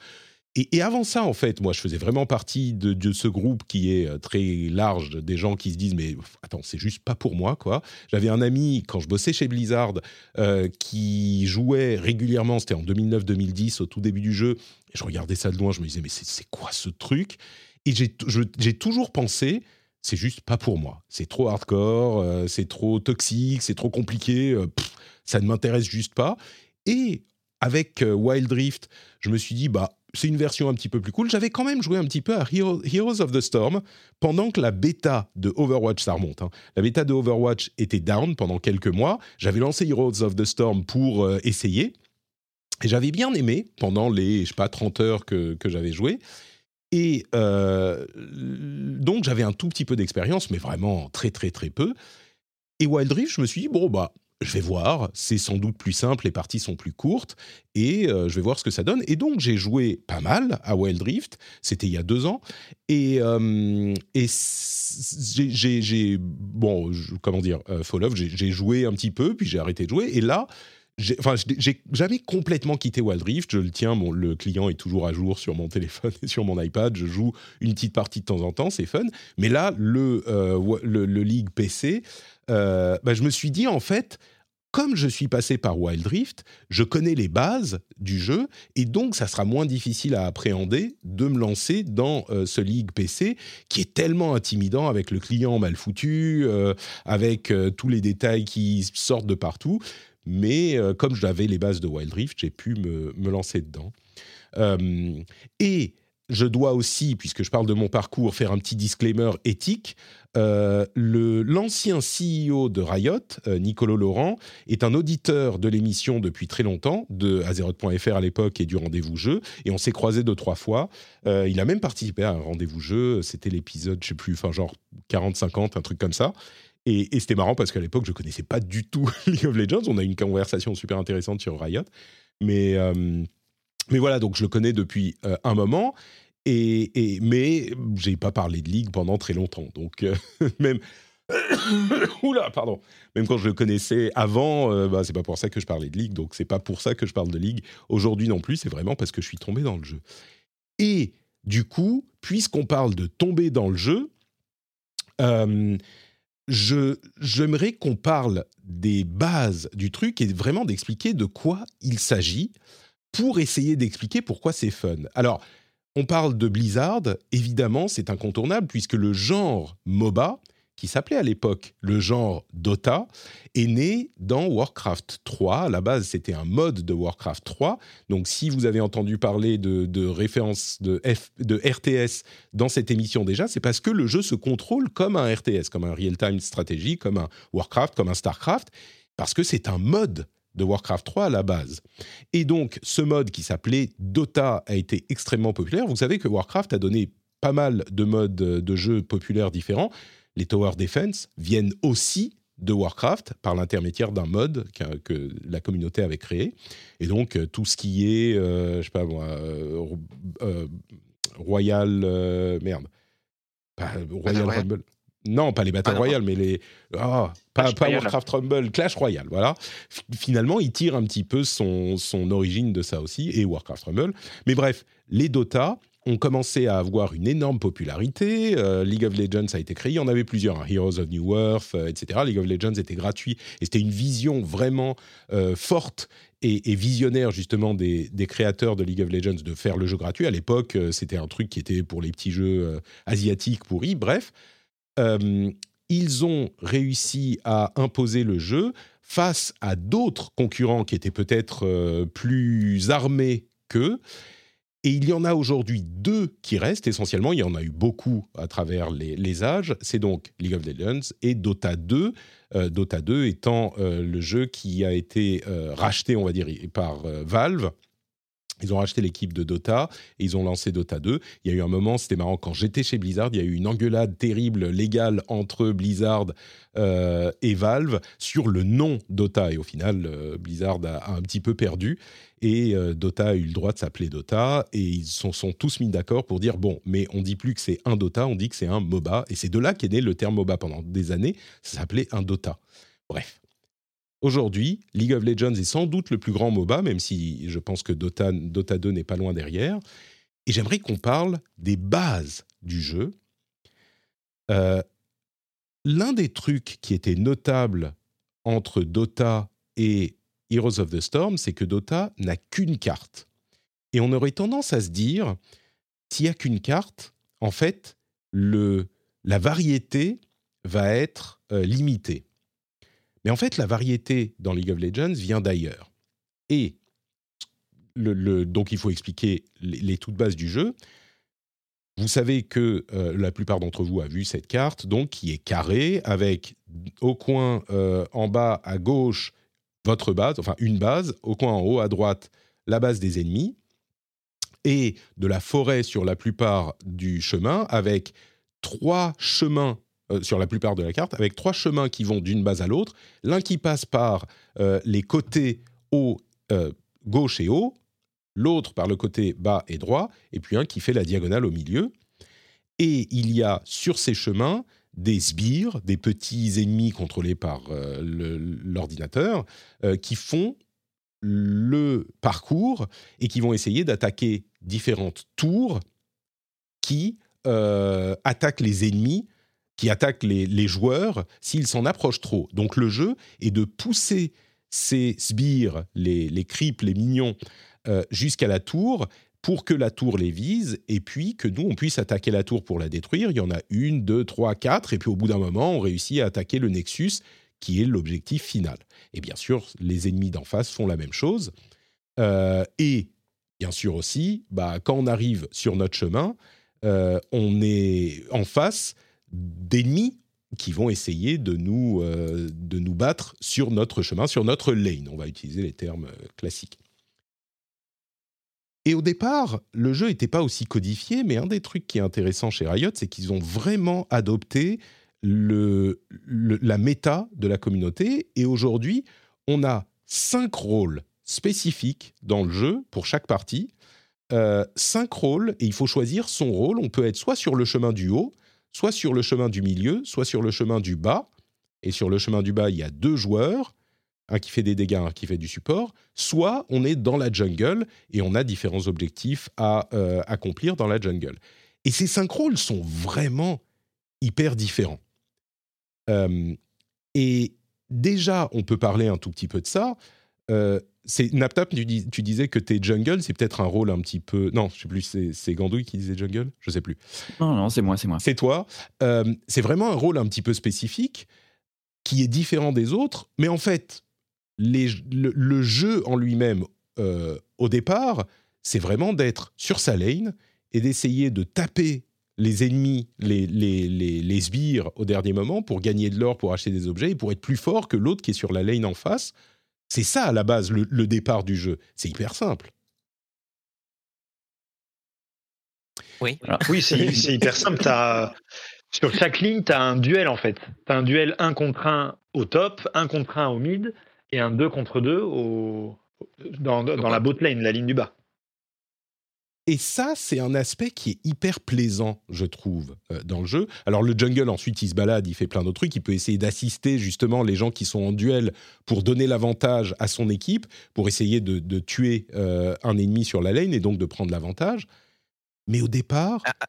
[0.56, 4.08] et, avant ça, en fait, moi, je faisais vraiment partie de, ce groupe qui est
[4.08, 7.56] euh, très large, des gens qui se disent mais attends, c'est juste pas pour moi,
[7.56, 7.82] quoi.
[8.12, 9.94] J'avais un ami quand je bossais chez Blizzard
[10.38, 14.58] euh, qui jouait régulièrement, c'était en 2009-2010, au tout début du jeu.
[14.94, 17.38] Je regardais ça de loin, je me disais mais c'est quoi ce truc?
[17.86, 19.64] Et j'ai toujours pensé
[20.04, 21.04] c'est juste pas pour moi.
[21.10, 24.58] C'est trop hardcore, euh, c'est trop toxique, c'est trop compliqué,
[25.24, 26.36] ça ne m'intéresse juste pas.
[26.88, 27.24] Et
[27.62, 28.90] avec Wild Rift,
[29.20, 31.30] je me suis dit bah c'est une version un petit peu plus cool.
[31.30, 33.82] J'avais quand même joué un petit peu à Heroes of the Storm
[34.20, 36.50] pendant que la bêta de Overwatch, ça remonte, hein.
[36.76, 39.20] la bêta de Overwatch était down pendant quelques mois.
[39.38, 41.94] J'avais lancé Heroes of the Storm pour euh, essayer.
[42.84, 46.20] Et j'avais bien aimé pendant les, je sais pas, 30 heures que, que j'avais joué.
[46.92, 51.94] Et euh, donc j'avais un tout petit peu d'expérience, mais vraiment très très très peu.
[52.80, 55.78] Et Wild Rift, je me suis dit, bon, bah, je vais voir, c'est sans doute
[55.78, 57.36] plus simple, les parties sont plus courtes,
[57.76, 59.04] et euh, je vais voir ce que ça donne.
[59.08, 62.42] Et donc j'ai joué pas mal à Wild Rift, c'était il y a deux ans,
[62.90, 69.46] et, euh, j'ai, bon, comment dire, euh, Fall of, j'ai joué un petit peu, puis
[69.46, 70.48] j'ai arrêté de jouer, et là,
[71.20, 73.52] enfin, j'ai jamais complètement quitté Wild Rift.
[73.52, 76.62] Je le tiens, le client est toujours à jour sur mon téléphone et sur mon
[76.62, 76.96] iPad.
[76.96, 79.06] Je joue une petite partie de temps en temps, c'est fun.
[79.38, 80.24] Mais là, le,
[80.84, 82.04] le, le, League PC,
[82.48, 84.20] bah, je me suis dit, en fait,
[84.72, 89.16] comme je suis passé par Wild Rift, je connais les bases du jeu et donc
[89.16, 93.38] ça sera moins difficile à appréhender de me lancer dans euh, ce League PC
[93.70, 96.74] qui est tellement intimidant avec le client mal foutu, euh,
[97.06, 99.80] avec tous les détails qui sortent de partout.
[100.26, 103.92] Mais comme j'avais les bases de Wild Rift, j'ai pu me, me, lancer dedans.
[105.60, 105.94] et
[106.32, 109.96] je dois aussi, puisque je parle de mon parcours, faire un petit disclaimer éthique.
[110.38, 116.64] Euh, l'ancien CEO de Riot, euh, Nicolo Laurent, est un auditeur de l'émission depuis très
[116.64, 120.56] longtemps, de Azeroth.fr à l'époque et du rendez-vous jeu, et on s'est croisés deux, trois
[120.56, 120.90] fois.
[121.28, 124.54] Euh, il a même participé à un rendez-vous jeu, c'était l'épisode, je sais plus, enfin
[124.54, 124.74] genre
[125.10, 126.32] 40-50, un truc comme ça.
[126.86, 129.84] Et, c'était marrant parce qu'à l'époque, je connaissais pas du tout League of Legends.
[129.88, 131.84] On a eu une conversation super intéressante sur Riot.
[132.42, 132.76] Mais,
[133.92, 135.94] mais voilà, donc je le connais depuis un moment.
[136.46, 139.68] Et, et, mais j'ai pas parlé de Ligue pendant très longtemps.
[139.76, 140.16] Donc, euh,
[140.60, 140.80] même.
[142.24, 142.82] Oula, pardon.
[143.16, 145.90] Même quand je le connaissais avant, euh, bah, c'est pas pour ça que je parlais
[145.90, 146.14] de Ligue.
[146.14, 148.58] Donc, c'est pas pour ça que je parle de Ligue aujourd'hui non plus.
[148.58, 150.02] C'est vraiment parce que je suis tombé dans le jeu.
[150.80, 154.12] Et du coup, puisqu'on parle de tomber dans le jeu,
[155.22, 155.78] euh,
[156.48, 162.52] je j'aimerais qu'on parle des bases du truc et vraiment d'expliquer de quoi il s'agit
[163.12, 164.96] pour essayer d'expliquer pourquoi c'est fun.
[165.16, 165.42] Alors,
[165.96, 167.02] on parle de Blizzard,
[167.32, 170.40] évidemment, c'est incontournable puisque le genre MOBA,
[170.78, 173.08] qui s'appelait à l'époque le genre Dota,
[173.54, 175.58] est né dans Warcraft 3.
[175.58, 177.78] À la base, c'était un mode de Warcraft 3.
[178.10, 181.00] Donc, si vous avez entendu parler de, références de,
[181.64, 182.24] RTS
[182.54, 185.84] dans cette émission déjà, c'est parce que le jeu se contrôle comme un RTS, comme
[185.84, 188.70] un real-time strategy, comme un Warcraft, comme un Starcraft,
[189.18, 191.82] parce que c'est un mode de Warcraft 3 à la base.
[192.34, 195.86] Et donc, ce mode qui s'appelait Dota a été extrêmement populaire.
[195.88, 199.92] Vous savez que Warcraft a donné pas mal de modes de jeu populaires différents.
[200.36, 204.68] Les Tower Defense viennent aussi de Warcraft par l'intermédiaire d'un mode
[205.04, 206.54] que, la communauté avait créé.
[207.00, 209.28] Et donc, tout ce qui est, je sais pas moi,
[211.38, 211.90] Royal.
[212.62, 212.88] merde.
[214.12, 214.84] Royal Rumble.
[215.28, 216.62] Non, pas les Battle ah, Royale, mais les.
[216.98, 219.56] Ah, pas, Warcraft Rumble, Clash Royale, voilà.
[220.16, 224.14] finalement, il tire un petit peu son, son origine de ça aussi, et Warcraft Rumble.
[224.48, 228.58] Mais bref, les Dota ont commencé à avoir une énorme popularité.
[228.58, 230.66] Euh, League of Legends a été créé, il y en avait plusieurs, hein.
[230.68, 232.22] Heroes of New Earth, euh, etc.
[232.26, 234.96] League of Legends était gratuit, et c'était une vision vraiment
[235.32, 236.10] euh, forte
[236.42, 240.26] et, visionnaire justement des, des, créateurs de League of Legends de faire le jeu gratuit.
[240.26, 244.34] À l'époque, c'était un truc qui était pour les petits jeux asiatiques pourris, bref.
[245.00, 245.52] Euh,
[245.90, 252.06] ils ont réussi à imposer le jeu face à d'autres concurrents qui étaient peut-être euh,
[252.06, 254.00] plus armés qu'eux.
[254.84, 257.34] Et il y en a aujourd'hui deux qui restent essentiellement.
[257.34, 259.76] Il y en a eu beaucoup à travers les, âges.
[259.82, 262.14] C'est donc League of Legends et Dota 2.
[262.56, 265.44] Euh, Dota 2 étant le jeu qui a été
[265.76, 267.72] racheté, on va dire, par Valve
[268.64, 271.20] ils ont racheté l'équipe de Dota et ils ont lancé Dota 2.
[271.44, 273.44] Il y a eu un moment, c'était marrant, quand j'étais chez Blizzard, il y a
[273.44, 276.28] eu une engueulade terrible légale entre Blizzard
[276.78, 279.52] euh, et Valve sur le nom Dota.
[279.52, 282.00] Et au final, euh, Blizzard a, un petit peu perdu
[282.42, 284.66] et euh, Dota a eu le droit de s'appeler Dota.
[284.74, 287.62] Et ils se sont, tous mis d'accord pour dire bon, mais on dit plus que
[287.62, 289.26] c'est un Dota, on dit que c'est un MOBA.
[289.30, 291.36] Et c'est de là qu'est né le terme MOBA pendant des années.
[291.62, 292.58] Ça s'appelait un Dota.
[293.10, 293.41] Bref.
[294.22, 297.82] Aujourd'hui, League of Legends est sans doute le plus grand MOBA, même si je pense
[297.82, 299.80] que Dota, Dota 2 n'est pas loin derrière.
[300.46, 303.12] Et j'aimerais qu'on parle des bases du jeu.
[304.52, 304.82] Euh,
[305.86, 307.96] l'un des trucs qui était notable
[308.44, 310.18] entre Dota et
[310.52, 313.28] Heroes of the Storm, c'est que Dota n'a qu'une carte.
[313.94, 315.36] Et on aurait tendance à se dire,
[316.10, 317.98] s'il n'y a qu'une carte, en fait,
[318.34, 320.22] la variété
[320.64, 322.26] va être euh, limitée.
[323.24, 325.92] Mais en fait, la variété dans League of Legends vient d'ailleurs.
[326.50, 326.76] Et
[327.96, 330.74] donc, il faut expliquer les, toutes bases du jeu.
[331.98, 335.38] Vous savez que euh, la plupart d'entre vous a vu cette carte, donc qui est
[335.38, 336.56] carrée, avec
[337.02, 339.34] au coin euh, en bas à gauche
[339.86, 342.32] votre base, enfin une base, au coin en haut à droite
[342.66, 343.58] la base des ennemis,
[344.64, 348.14] et de la forêt sur la plupart du chemin, avec
[348.62, 349.78] trois chemins
[350.12, 352.68] euh, sur la plupart de la carte, avec trois chemins qui vont d'une base à
[352.68, 352.94] l'autre.
[353.24, 354.26] L'un qui passe par
[354.60, 356.18] euh, les côtés haut,
[356.52, 356.72] euh,
[357.06, 357.74] gauche et haut,
[358.36, 361.52] l'autre par le côté bas et droit, et puis un qui fait la diagonale au
[361.52, 361.92] milieu.
[362.80, 367.62] Et il y a sur ces chemins des sbires, des petits ennemis contrôlés par
[368.02, 369.46] l'ordinateur,
[370.02, 370.56] qui font
[371.22, 372.88] le parcours
[373.20, 375.80] et qui vont essayer d'attaquer différentes tours
[376.82, 379.28] qui attaquent les ennemis
[379.82, 382.48] qui attaquent les, joueurs s'ils s'en approchent trop.
[382.54, 384.32] Donc le jeu est de pousser
[384.70, 387.36] ces sbires, les, les creeps, les mignons,
[387.88, 389.08] euh, jusqu'à la tour
[389.42, 392.64] pour que la tour les vise et puis que nous, on puisse attaquer la tour
[392.64, 393.32] pour la détruire.
[393.32, 395.80] Il y en a une, deux, trois, quatre, et puis au bout d'un moment, on
[395.80, 397.14] réussit à attaquer le Nexus,
[397.60, 398.78] qui est l'objectif final.
[399.16, 401.54] Et bien sûr, les ennemis d'en face font la même chose.
[402.20, 403.08] Euh, et
[403.60, 406.36] bien sûr aussi, bah, quand on arrive sur notre chemin,
[406.86, 408.94] euh, on est en face
[409.32, 410.18] d'ennemis
[410.58, 415.08] qui vont essayer de nous, euh, de nous battre sur notre chemin, sur notre lane.
[415.12, 416.78] On va utiliser les termes euh, classiques.
[418.86, 422.02] Et au départ, le jeu n'était pas aussi codifié, mais un des trucs qui est
[422.02, 424.80] intéressant chez Riot, c'est qu'ils ont vraiment adopté
[425.22, 428.32] le, la méta de la communauté.
[428.36, 429.06] Et aujourd'hui,
[429.48, 433.70] on a cinq rôles spécifiques dans le jeu pour chaque partie.
[434.34, 436.80] Euh, cinq rôles, et il faut choisir son rôle.
[436.80, 438.34] On peut être soit sur le chemin du haut,
[438.72, 441.30] soit sur le chemin du milieu, soit sur le chemin du bas.
[441.84, 443.74] Et sur le chemin du bas, il y a deux joueurs,
[444.30, 445.94] un qui fait des dégâts, un qui fait du support.
[446.14, 450.88] Soit on est dans la jungle et on a différents objectifs à euh, accomplir dans
[450.88, 451.38] la jungle.
[451.84, 453.62] Et ces cinq rôles sont vraiment
[454.22, 455.00] hyper différents.
[456.10, 456.56] Euh,
[457.16, 457.56] et
[457.90, 459.98] déjà, on peut parler un tout petit peu de ça.
[460.50, 464.52] Euh, c'est Naptap, tu, disais que t'es jungle, c'est peut-être un rôle un petit peu.
[464.54, 466.98] Non, je sais plus, c'est Gandouille qui disait jungle Je sais plus.
[467.40, 468.20] Non, non, c'est moi, c'est moi.
[468.20, 468.68] C'est toi.
[469.02, 471.28] Euh, c'est vraiment un rôle un petit peu spécifique
[472.04, 474.04] qui est différent des autres, mais en fait,
[474.58, 476.66] le, jeu en lui-même,
[477.00, 478.28] euh, au départ,
[478.64, 480.36] c'est vraiment d'être sur sa lane
[480.72, 482.04] et d'essayer de taper
[482.38, 486.54] les ennemis, les, les, les, les sbires au dernier moment pour gagner de l'or, pour
[486.54, 488.86] acheter des objets et pour être plus fort que l'autre qui est sur la lane
[488.86, 489.34] en face
[489.92, 491.78] c'est ça à la base le, départ du jeu.
[491.98, 492.72] C'est hyper simple.
[496.22, 497.86] Oui, oui c'est hyper simple.
[497.86, 498.34] As,
[498.92, 500.62] sur chaque ligne, tu as un duel en fait.
[500.86, 503.94] Tu as un duel un contre un au top, un contre un au mid
[504.32, 506.00] et un 2 contre 2 au,
[506.60, 508.14] dans, dans la bot lane, la ligne du bas.
[509.72, 513.68] Et ça, c'est un aspect qui est hyper plaisant, je trouve, euh, dans le jeu.
[513.86, 515.96] Alors le jungle, ensuite, il se balade, il fait plein d'autres trucs.
[515.96, 518.52] Il peut essayer d'assister justement les gens qui sont en duel
[518.86, 523.54] pour donner l'avantage à son équipe, pour essayer de, tuer euh, un ennemi sur la
[523.54, 524.88] lane et donc de prendre l'avantage.
[525.68, 526.42] Mais au départ...
[526.44, 526.66] Ah, ah.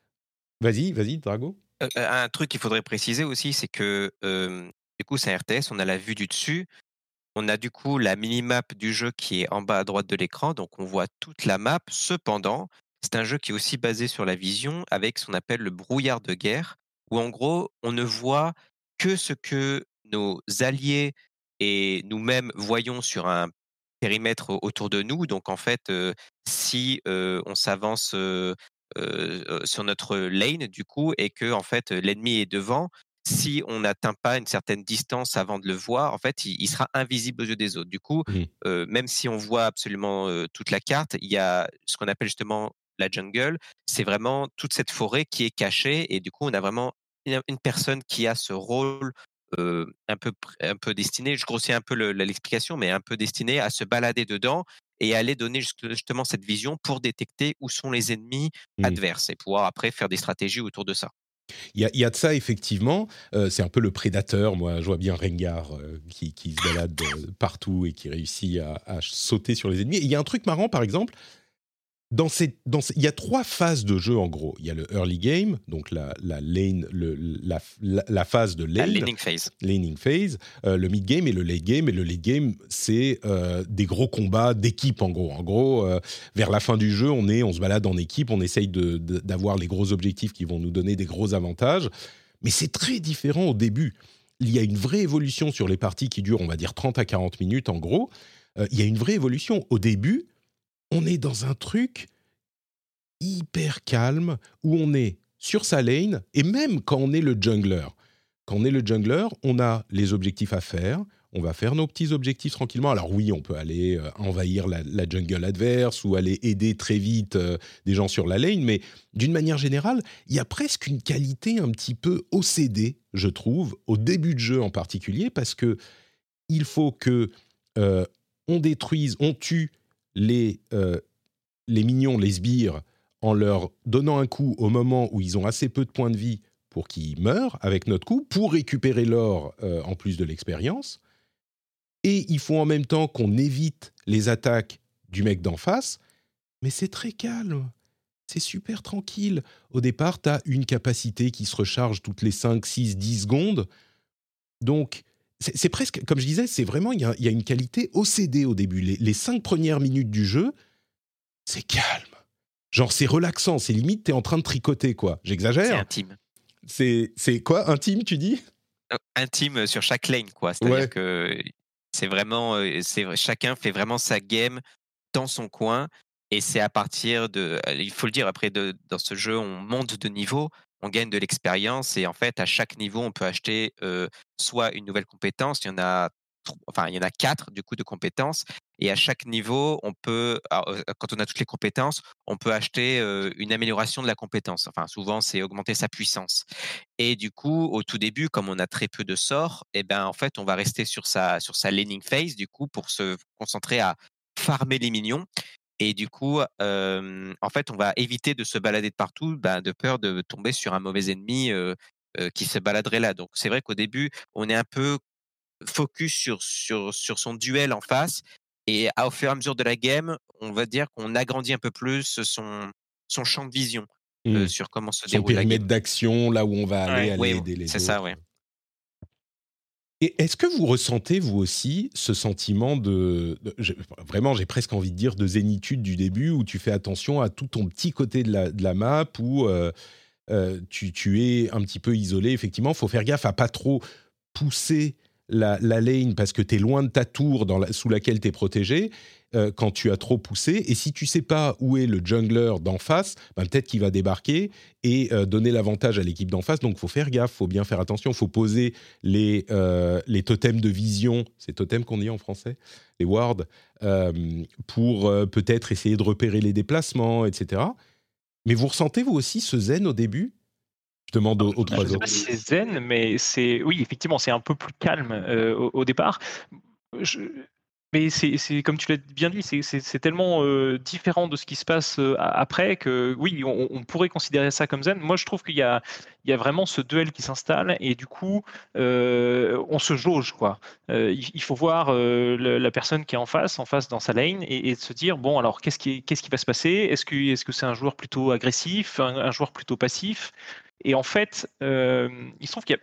[0.60, 1.58] Vas-y, vas-y, Drago.
[1.82, 5.80] Euh, un truc qu'il faudrait préciser aussi, c'est que du coup, c'est un RTS, on
[5.80, 6.68] a la vue du dessus.
[7.34, 10.14] On a du coup la mini-map du jeu qui est en bas à droite de
[10.14, 11.80] l'écran, donc on voit toute la map.
[11.90, 12.68] Cependant,
[13.02, 15.70] c'est un jeu qui est aussi basé sur la vision avec ce qu'on appelle le
[15.70, 16.76] brouillard de guerre,
[17.10, 18.52] où en gros, on ne voit
[18.98, 21.12] que ce que nos alliés
[21.60, 23.48] et nous-mêmes voyons sur un
[24.00, 25.26] périmètre autour de nous.
[25.26, 25.92] Donc en fait,
[26.48, 28.14] si on s'avance
[29.64, 32.88] sur notre lane du coup et que en fait l'ennemi est devant,
[33.26, 36.88] si on n'atteint pas une certaine distance avant de le voir, en fait, il, sera
[36.94, 37.90] invisible aux yeux des autres.
[37.90, 38.42] Du coup, mmh.
[38.66, 42.08] euh, même si on voit absolument euh, toute la carte, il y a ce qu'on
[42.08, 43.58] appelle justement la jungle.
[43.86, 46.92] C'est vraiment toute cette forêt qui est cachée et du coup, on a vraiment
[47.26, 49.12] une, personne qui a ce rôle
[49.58, 51.36] euh, un peu un peu destiné.
[51.36, 54.64] Je grossis un peu l'explication, mais un peu destiné à se balader dedans
[55.00, 58.84] et aller donner justement cette vision pour détecter où sont les ennemis mmh.
[58.84, 61.10] adverses et pouvoir après faire des stratégies autour de ça.
[61.74, 63.08] Il y, a, de ça, effectivement.
[63.34, 64.56] Euh, c'est un peu le prédateur.
[64.56, 66.98] Moi, je vois bien Rengar euh, qui, se balade
[67.38, 69.98] partout et qui réussit à, à, sauter sur les ennemis.
[69.98, 71.14] il y a un truc marrant, par exemple,
[72.12, 74.54] dans ces, dans il y a trois phases de jeu en gros.
[74.60, 78.64] Il y a le early game, donc la, la lane, le, la, la, phase de
[78.64, 81.88] lane, la laning phase, laning phase euh, le mid game et le late game.
[81.88, 85.32] Et le late game, c'est euh, des gros combats d'équipe en gros.
[85.32, 86.00] En gros, euh,
[86.36, 88.98] vers la fin du jeu, on est, on se balade en équipe, on essaye de,
[88.98, 91.88] d'avoir les gros objectifs qui vont nous donner des gros avantages.
[92.42, 93.94] Mais c'est très différent au début.
[94.38, 96.98] Il y a une vraie évolution sur les parties qui durent, on va dire 30
[96.98, 98.10] à 40 minutes en gros.
[98.70, 100.26] il y a une vraie évolution au début
[100.92, 102.08] on est dans un truc
[103.20, 107.86] hyper calme où on est sur sa lane et même quand on est le jungler.
[108.44, 111.02] Quand on est le jungler, on a les objectifs à faire.
[111.32, 112.90] On va faire nos petits objectifs tranquillement.
[112.90, 117.36] Alors oui, on peut aller euh, envahir la, jungle adverse ou aller aider très vite
[117.36, 118.82] euh, des gens sur la lane, mais
[119.14, 123.74] d'une manière générale, il y a presque une qualité un petit peu OCD, je trouve,
[123.86, 125.78] au début de jeu en particulier, parce que
[126.50, 127.30] il faut que
[127.78, 128.04] euh,
[128.46, 129.70] on détruise, on tue
[130.14, 131.00] les, euh,
[131.68, 132.82] les mignons, les sbires,
[133.20, 136.16] en leur donnant un coup au moment où ils ont assez peu de points de
[136.16, 141.00] vie pour qu'ils meurent avec notre coup, pour récupérer l'or euh, en plus de l'expérience.
[142.02, 145.98] Et il faut en même temps qu'on évite les attaques du mec d'en face,
[146.62, 147.70] mais c'est très calme.
[148.26, 149.42] C'est super tranquille.
[149.70, 153.68] Au départ, tu as une capacité qui se recharge toutes les 5, 6, 10 secondes.
[154.62, 155.02] Donc,
[155.42, 158.80] c'est presque, comme je disais, c'est vraiment, il y, a, une qualité OCD au début.
[158.80, 160.52] Les, cinq premières minutes du jeu,
[161.44, 162.06] c'est calme.
[162.70, 165.20] Genre, c'est relaxant, c'est limite, t'es en train de tricoter, quoi.
[165.24, 165.66] J'exagère.
[165.66, 166.16] C'est intime.
[167.16, 168.42] C'est quoi, intime, tu dis?
[168.92, 170.54] Euh, Intime sur chaque lane, quoi.
[170.54, 171.36] C'est-à-dire que
[171.92, 172.80] c'est vraiment, euh,
[173.14, 174.60] chacun fait vraiment sa game
[175.12, 175.88] dans son coin.
[176.30, 179.60] Et c'est à partir de, il faut le dire, après, de, dans ce jeu, on
[179.60, 180.48] monte de niveau
[180.82, 183.72] on gagne de l'expérience et en fait, à chaque niveau, on peut acheter
[184.40, 186.10] soit une nouvelle compétence, il y en a
[186.66, 188.44] enfin il y en a quatre du coup de compétences
[188.78, 190.40] et à chaque niveau on peut
[190.98, 192.98] quand on a toutes les compétences on peut acheter
[193.36, 194.66] une amélioration de la compétence.
[194.66, 196.44] Enfin souvent c'est augmenter sa puissance
[196.98, 199.82] et du coup au tout début comme on a très peu de sorts et eh
[199.82, 202.90] ben en fait on va rester sur sa sur sa laning phase du coup pour
[202.90, 203.96] se concentrer à
[204.38, 205.26] farmer les minions
[205.78, 209.72] et du coup, en fait, on va éviter de se balader de partout, bah, de
[209.72, 211.50] peur de tomber sur un mauvais ennemi
[212.34, 213.14] qui se baladerait là.
[213.14, 214.98] Donc, c'est vrai qu'au début, on est un peu
[215.66, 218.22] focus sur, sur, sur son duel en face.
[218.66, 221.58] Et au fur et à mesure de la game, on va dire qu'on agrandit un
[221.58, 222.70] peu plus son,
[223.08, 223.86] son champ de vision
[224.24, 224.46] mmh.
[224.46, 225.66] sur comment se déroule la game.
[225.66, 227.72] d'action, là où on va aller, aller aider les autres.
[227.72, 228.14] C'est ça, ouais.
[230.02, 233.38] Et est-ce que vous ressentez, vous aussi, ce sentiment de...
[234.04, 237.28] vraiment, j'ai presque envie de dire de zénitude du début, où tu fais attention à
[237.28, 239.70] tout ton petit côté de la, de la map, où euh,
[240.28, 242.32] euh, tu, tu, es un petit peu isolé?
[242.32, 243.80] Effectivement, il faut faire gaffe à pas trop
[244.34, 244.96] pousser
[245.28, 248.32] la, la lane parce que tu es loin de ta tour sous laquelle tu es
[248.32, 248.90] protégé.
[249.34, 250.62] Euh, quand tu as trop poussé.
[250.66, 253.90] Et si tu sais pas où est le jungler d'en face, ben, peut-être qu'il va
[253.90, 254.50] débarquer
[254.82, 256.58] et euh, donner l'avantage à l'équipe d'en face.
[256.60, 258.12] Donc, faut faire gaffe, faut bien faire attention.
[258.12, 262.58] faut poser les, euh, les totems de vision, c'est totems qu'on dit en français,
[263.00, 263.44] les wards,
[264.66, 267.62] pour peut-être essayer de repérer les déplacements, etc.
[268.44, 270.34] Mais vous ressentez, vous aussi, ce zen au début?
[271.14, 272.06] Demande aux, trois autres.
[272.06, 275.24] c'est zen, mais c'est oui, effectivement, c'est un peu plus calme
[275.58, 276.18] au, au, départ.
[277.00, 277.20] Je,
[277.92, 280.44] mais c'est comme tu l'as bien dit, c'est tellement
[280.76, 284.98] différent de ce qui se passe après que oui, on, pourrait considérer ça comme zen.
[284.98, 285.82] Moi, je trouve qu'il y, a
[286.26, 290.34] vraiment ce duel qui s'installe et du coup, on se jauge.
[290.88, 294.74] Il, faut voir la personne qui est en face, en face dans sa lane et,
[294.74, 296.88] se dire bon, alors qu'est-ce qui, va se passer?
[296.90, 300.32] Est-ce que c'est -ce c'est un joueur plutôt agressif, un, un joueur plutôt passif?
[300.84, 302.82] Et en fait, il se trouve qu'il y a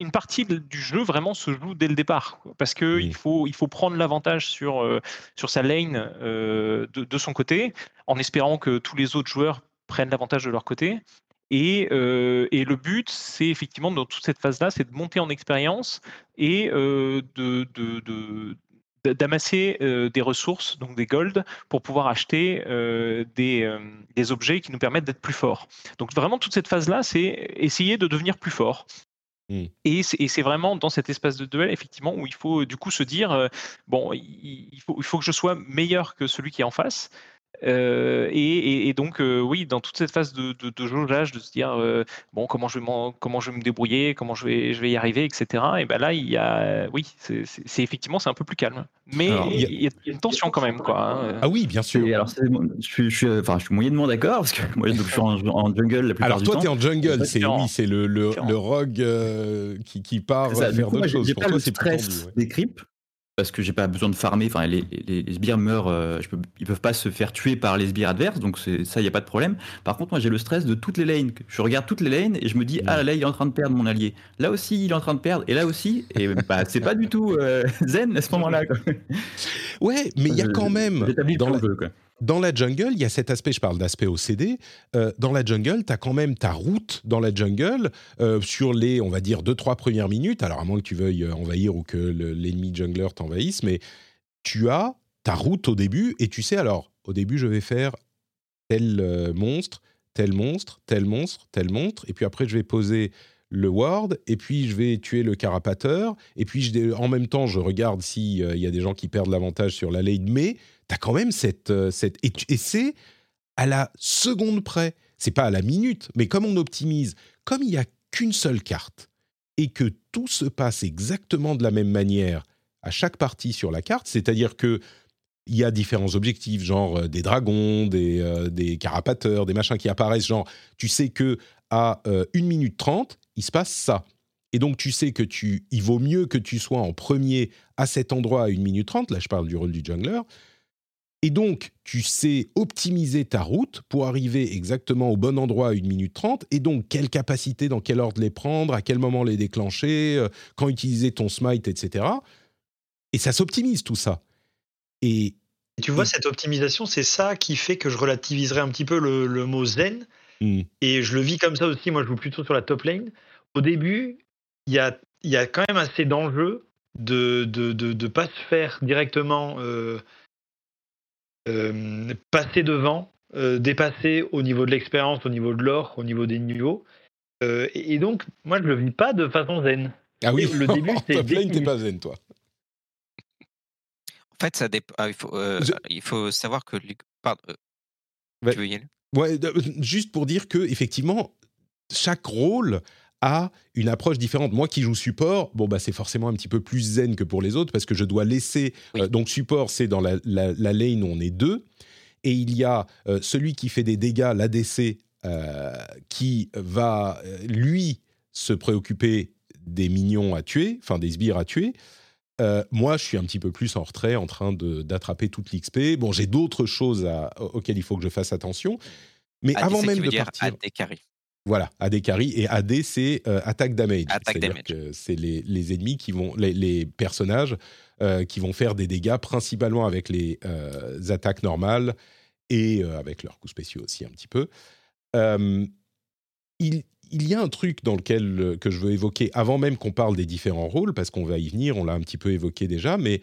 [0.00, 3.54] une partie du jeu vraiment se joue dès le départ parce que il faut il
[3.54, 5.00] faut prendre l'avantage sur euh,
[5.36, 7.74] sur sa lane euh, de, son côté
[8.06, 11.00] en espérant que tous les autres joueurs prennent l'avantage de leur côté
[11.50, 15.18] et, euh, et le but c'est effectivement dans toute cette phase là c'est de monter
[15.18, 16.00] en expérience
[16.36, 18.56] et de, de,
[19.04, 22.62] d'amasser des ressources, donc des gold, pour pouvoir acheter
[23.34, 23.78] des,
[24.14, 25.66] des, objets qui nous permettent d'être plus forts.
[25.98, 28.86] Donc vraiment toute cette phase-là, c'est essayer de devenir plus fort.
[29.48, 29.64] Mmh.
[29.84, 33.02] Et c'est vraiment dans cet espace de duel, effectivement, où il faut du coup se
[33.02, 33.48] dire, euh,
[33.86, 37.10] bon, il, faut, il faut que je sois meilleur que celui qui est en face.
[37.64, 41.50] Euh, et, donc, euh, oui, dans toute cette phase de, de, de jaugeage, de se
[41.50, 42.86] dire, euh, bon, comment je, vais
[43.18, 45.62] comment je vais me débrouiller, comment je vais, je vais y arriver, etc.
[45.78, 48.86] Et ben là, il y a, oui, c'est effectivement, c'est un peu plus calme.
[49.14, 51.00] Mais il, y a, une tension quand même, quoi.
[51.00, 51.38] Hein.
[51.42, 52.04] Ah oui, bien sûr.
[52.06, 52.28] alors,
[52.78, 56.14] je, suis, enfin, je suis moyennement d'accord, parce que moi, je suis en, jungle la
[56.14, 56.52] plupart alors, du temps.
[56.52, 59.02] Alors, toi, tu es en jungle, c'est oui, c'est le, le, le, rogue
[59.84, 61.32] qui, qui part faire d'autres choses.
[61.34, 62.14] Pour toi, c'est plus tendu.
[62.36, 62.84] Des creeps,
[63.38, 64.46] parce que j'ai pas besoin de farmer.
[64.46, 67.76] Enfin, les, les, sbires meurent, euh, je peux, ils peuvent pas se faire tuer par
[67.76, 69.54] les sbires adverses, donc ça, il n'y a pas de problème.
[69.84, 71.30] Par contre, moi, j'ai le stress de toutes les lanes.
[71.46, 73.46] Je regarde toutes les lanes et je me dis, ah là, il est en train
[73.46, 74.12] de perdre mon allié.
[74.40, 76.96] Là aussi, il est en train de perdre, et là aussi, et bah, c'est pas
[76.96, 78.62] du tout euh, zen à ce moment-là.
[79.80, 81.06] Ouais, mais il y a quand même.
[81.38, 81.90] Dans le jeu, quoi
[82.20, 84.58] dans la jungle, il y a cet aspect, je parle d'aspect OCD,
[84.96, 88.72] euh, dans la jungle, tu as quand même ta route dans la jungle euh, sur
[88.72, 91.76] les, on va dire, 2-3 premières minutes, alors à moins que tu veuilles euh, envahir
[91.76, 93.78] ou que l'ennemi jungler t'envahisse, mais
[94.42, 97.94] tu as ta route au début et tu sais, alors, au début, je vais faire
[98.68, 99.80] tel monstre,
[100.12, 103.12] tel monstre, tel monstre, tel monstre, et puis après, je vais poser
[103.50, 107.60] le ward, et puis je vais tuer le carapateur, et puis en même temps, je
[107.60, 110.56] regarde s'il y a des gens qui perdent l'avantage sur la lane, mais
[110.88, 111.70] tu as quand même cette...
[111.70, 112.94] Euh, cette et, c'est
[113.56, 117.70] à la seconde près, c'est pas à la minute, mais comme on optimise, comme il
[117.70, 119.10] n'y a qu'une seule carte,
[119.56, 122.44] et que tout se passe exactement de la même manière
[122.82, 124.80] à chaque partie sur la carte, c'est-à-dire que
[125.46, 129.78] il y a différents objectifs, genre euh, des dragons, des, euh, des, carapateurs, des machins
[129.78, 131.38] qui apparaissent, genre tu sais que
[131.70, 134.04] à 1 minute 30, il se passe ça.
[134.52, 137.86] Et donc tu sais que tu, il vaut mieux que tu sois en premier à
[137.86, 140.20] cet endroit à 1 minute 30, là je parle du rôle du jungler,
[141.22, 145.80] et donc, tu sais optimiser ta route pour arriver exactement au bon endroit à 1
[145.82, 146.44] minute 30.
[146.52, 150.28] Et donc, quelle capacité, dans quel ordre les prendre, à quel moment les déclencher, euh,
[150.54, 152.04] quand utiliser ton smite, etc.
[153.12, 154.22] Et ça s'optimise tout ça.
[155.02, 155.34] Et,
[155.82, 159.46] tu vois, cette optimisation, c'est ça qui fait que je relativiserai un petit peu le,
[159.46, 160.06] mot zen.
[160.40, 160.62] Hmm.
[160.80, 161.90] Et je le vis comme ça aussi.
[161.90, 163.10] Moi, je joue plutôt sur la top lane.
[163.54, 164.18] Au début,
[164.68, 168.40] il y a, y a quand même assez d'enjeux de ne de, de, pas se
[168.48, 169.56] faire directement.
[169.58, 169.98] Euh,
[171.48, 176.26] euh, passer devant, euh, dépasser au niveau de l'expérience, au niveau de l'or, au niveau
[176.26, 176.84] des niveaux.
[177.42, 179.92] Euh, et, donc, moi, je le vis pas de façon zen.
[180.24, 181.24] Ah oui, le début, c'est.
[181.24, 182.14] t'es pas zen, toi.
[183.40, 184.94] En fait, ça dépend.
[184.98, 185.32] Ah, il, faut,
[185.88, 186.76] il faut savoir que.
[187.22, 187.42] Pardon.
[188.44, 188.86] tu veux y aller?
[189.16, 189.38] Ouais,
[189.80, 191.34] juste pour dire que effectivement,
[191.90, 192.82] chaque rôle
[193.20, 194.52] a une approche différente.
[194.52, 197.42] Moi qui joue support, bon bah c'est forcément un petit peu plus zen que pour
[197.42, 198.74] les autres parce que je dois laisser.
[198.96, 201.64] Euh, donc support, c'est dans la, lane où on est deux,
[202.24, 205.72] et il y a euh, celui qui fait des dégâts, l'ADC, euh,
[206.08, 208.00] qui va lui
[208.32, 209.32] se préoccuper
[209.66, 211.72] des minions à tuer, enfin des sbires à tuer.
[212.70, 215.98] moi, je suis un petit peu plus en retrait, en train d'attraper toute l'XP.
[215.98, 218.78] Bon, j'ai d'autres choses auxquelles il faut que je fasse attention.
[219.42, 220.52] Mais avant même de partir,
[221.48, 222.32] voilà, AD carry.
[222.36, 224.04] Et AD, c'est euh, attaque damage.
[224.92, 227.56] C'est les, les, ennemis qui vont, les, personnages
[228.02, 231.96] euh, qui vont faire des dégâts principalement avec les euh, attaques normales
[232.50, 234.48] et avec leurs coups spéciaux aussi un petit peu.
[235.14, 239.92] il, il y a un truc dans lequel que je veux évoquer avant même qu'on
[239.92, 242.66] parle des différents rôles, parce qu'on va y venir, on l'a un petit peu évoqué
[242.66, 243.20] déjà, mais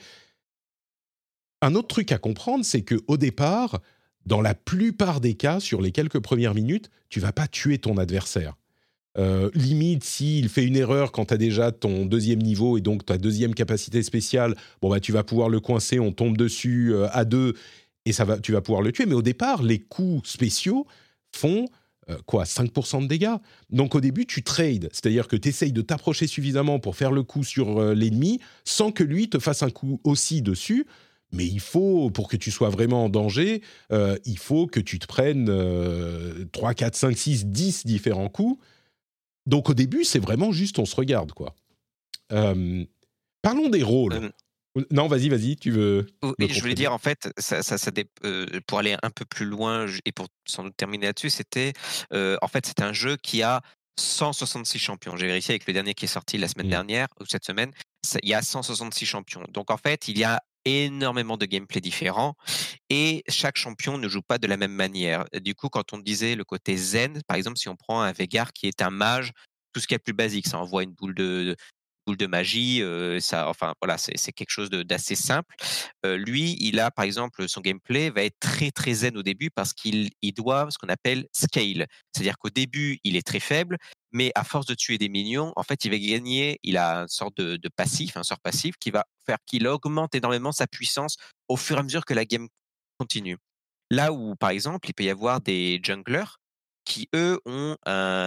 [1.61, 3.79] un autre truc à comprendre, c'est que au départ,
[4.25, 7.97] dans la plupart des cas, sur les quelques premières minutes, tu vas pas tuer ton
[7.97, 8.55] adversaire.
[9.17, 13.05] Euh, limite, s'il fait une erreur quand tu as déjà ton deuxième niveau et donc
[13.05, 17.07] ta deuxième capacité spéciale, bon bah tu vas pouvoir le coincer, on tombe dessus euh,
[17.13, 17.53] à deux
[18.05, 19.05] et ça va, tu vas pouvoir le tuer.
[19.05, 20.85] Mais au départ, les coups spéciaux
[21.33, 21.67] font
[22.27, 23.33] quoi, 5% de dégâts.
[23.71, 27.23] Donc au début, tu trades, c'est-à-dire que tu essayes de t'approcher suffisamment pour faire le
[27.23, 30.85] coup sur l'ennemi sans que lui te fasse un coup aussi dessus.
[31.35, 33.61] Mais il faut, pour que tu sois vraiment en danger,
[33.91, 35.45] il faut que tu te prennes
[36.51, 38.59] 3, 4, 5, 6, 10 différents coups.
[39.45, 41.55] Donc au début, c'est vraiment juste on se regarde, quoi.
[42.29, 44.31] parlons des rôles.
[44.91, 46.05] Non, vas-y, vas-y, tu veux.
[46.21, 47.77] Oui, je voulais dire, en fait, ça, ça,
[48.25, 51.73] euh, pour aller un peu plus loin et pour sans doute terminer là-dessus, c'était.
[52.13, 53.61] Euh, en fait, c'est un jeu qui a
[53.97, 55.15] 166 champions.
[55.15, 56.71] J'ai vérifié avec le dernier qui est sorti la semaine mmh.
[56.71, 57.71] dernière, ou cette semaine,
[58.21, 59.45] il y a 166 champions.
[59.49, 62.35] Donc, en fait, il y a énormément de gameplay différents
[62.89, 65.25] et chaque champion ne joue pas de la même manière.
[65.41, 68.53] Du coup, quand on disait le côté zen, par exemple, si on prend un Vegar
[68.53, 69.31] qui est un mage,
[69.73, 71.55] tout ce qui est plus basique, ça envoie une boule de,
[72.05, 72.83] boule de magie,
[73.19, 75.55] ça, enfin voilà, c'est quelque chose d'assez simple.
[76.03, 79.73] lui, il a par exemple son gameplay va être très très zen au début parce
[79.73, 83.77] qu'il il doit ce qu'on appelle scale, c'est-à-dire qu'au début il est très faible,
[84.15, 86.57] mais à force de tuer des minions, en fait, il va gagner.
[86.63, 90.53] Il a une sorte de passif, un sort passif qui va faire qu'il augmente énormément
[90.53, 91.17] sa puissance
[91.49, 92.47] au fur et à mesure que la game
[92.97, 93.37] continue.
[93.91, 96.37] Là où, par exemple, il peut y avoir des junglers
[96.85, 97.75] qui, eux, ont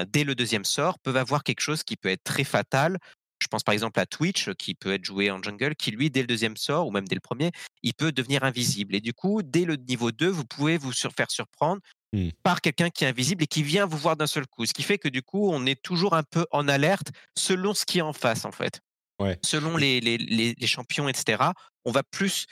[0.08, 2.98] dès le deuxième sort, peuvent avoir quelque chose qui peut être très fatal
[3.38, 6.20] je pense par exemple à Twitch, qui peut être joué en jungle, qui lui, dès
[6.20, 7.50] le deuxième sort, ou même dès le premier,
[7.82, 8.94] il peut devenir invisible.
[8.94, 11.80] Et du coup, dès le niveau 2, vous pouvez vous faire surprendre
[12.12, 12.30] mmh.
[12.42, 14.66] par quelqu'un qui est invisible et qui vient vous voir d'un seul coup.
[14.66, 17.84] Ce qui fait que du coup, on est toujours un peu en alerte selon ce
[17.84, 18.80] qui est en face, en fait.
[19.44, 21.42] Selon les, les, les, champions, etc.,
[21.84, 22.46] on va plus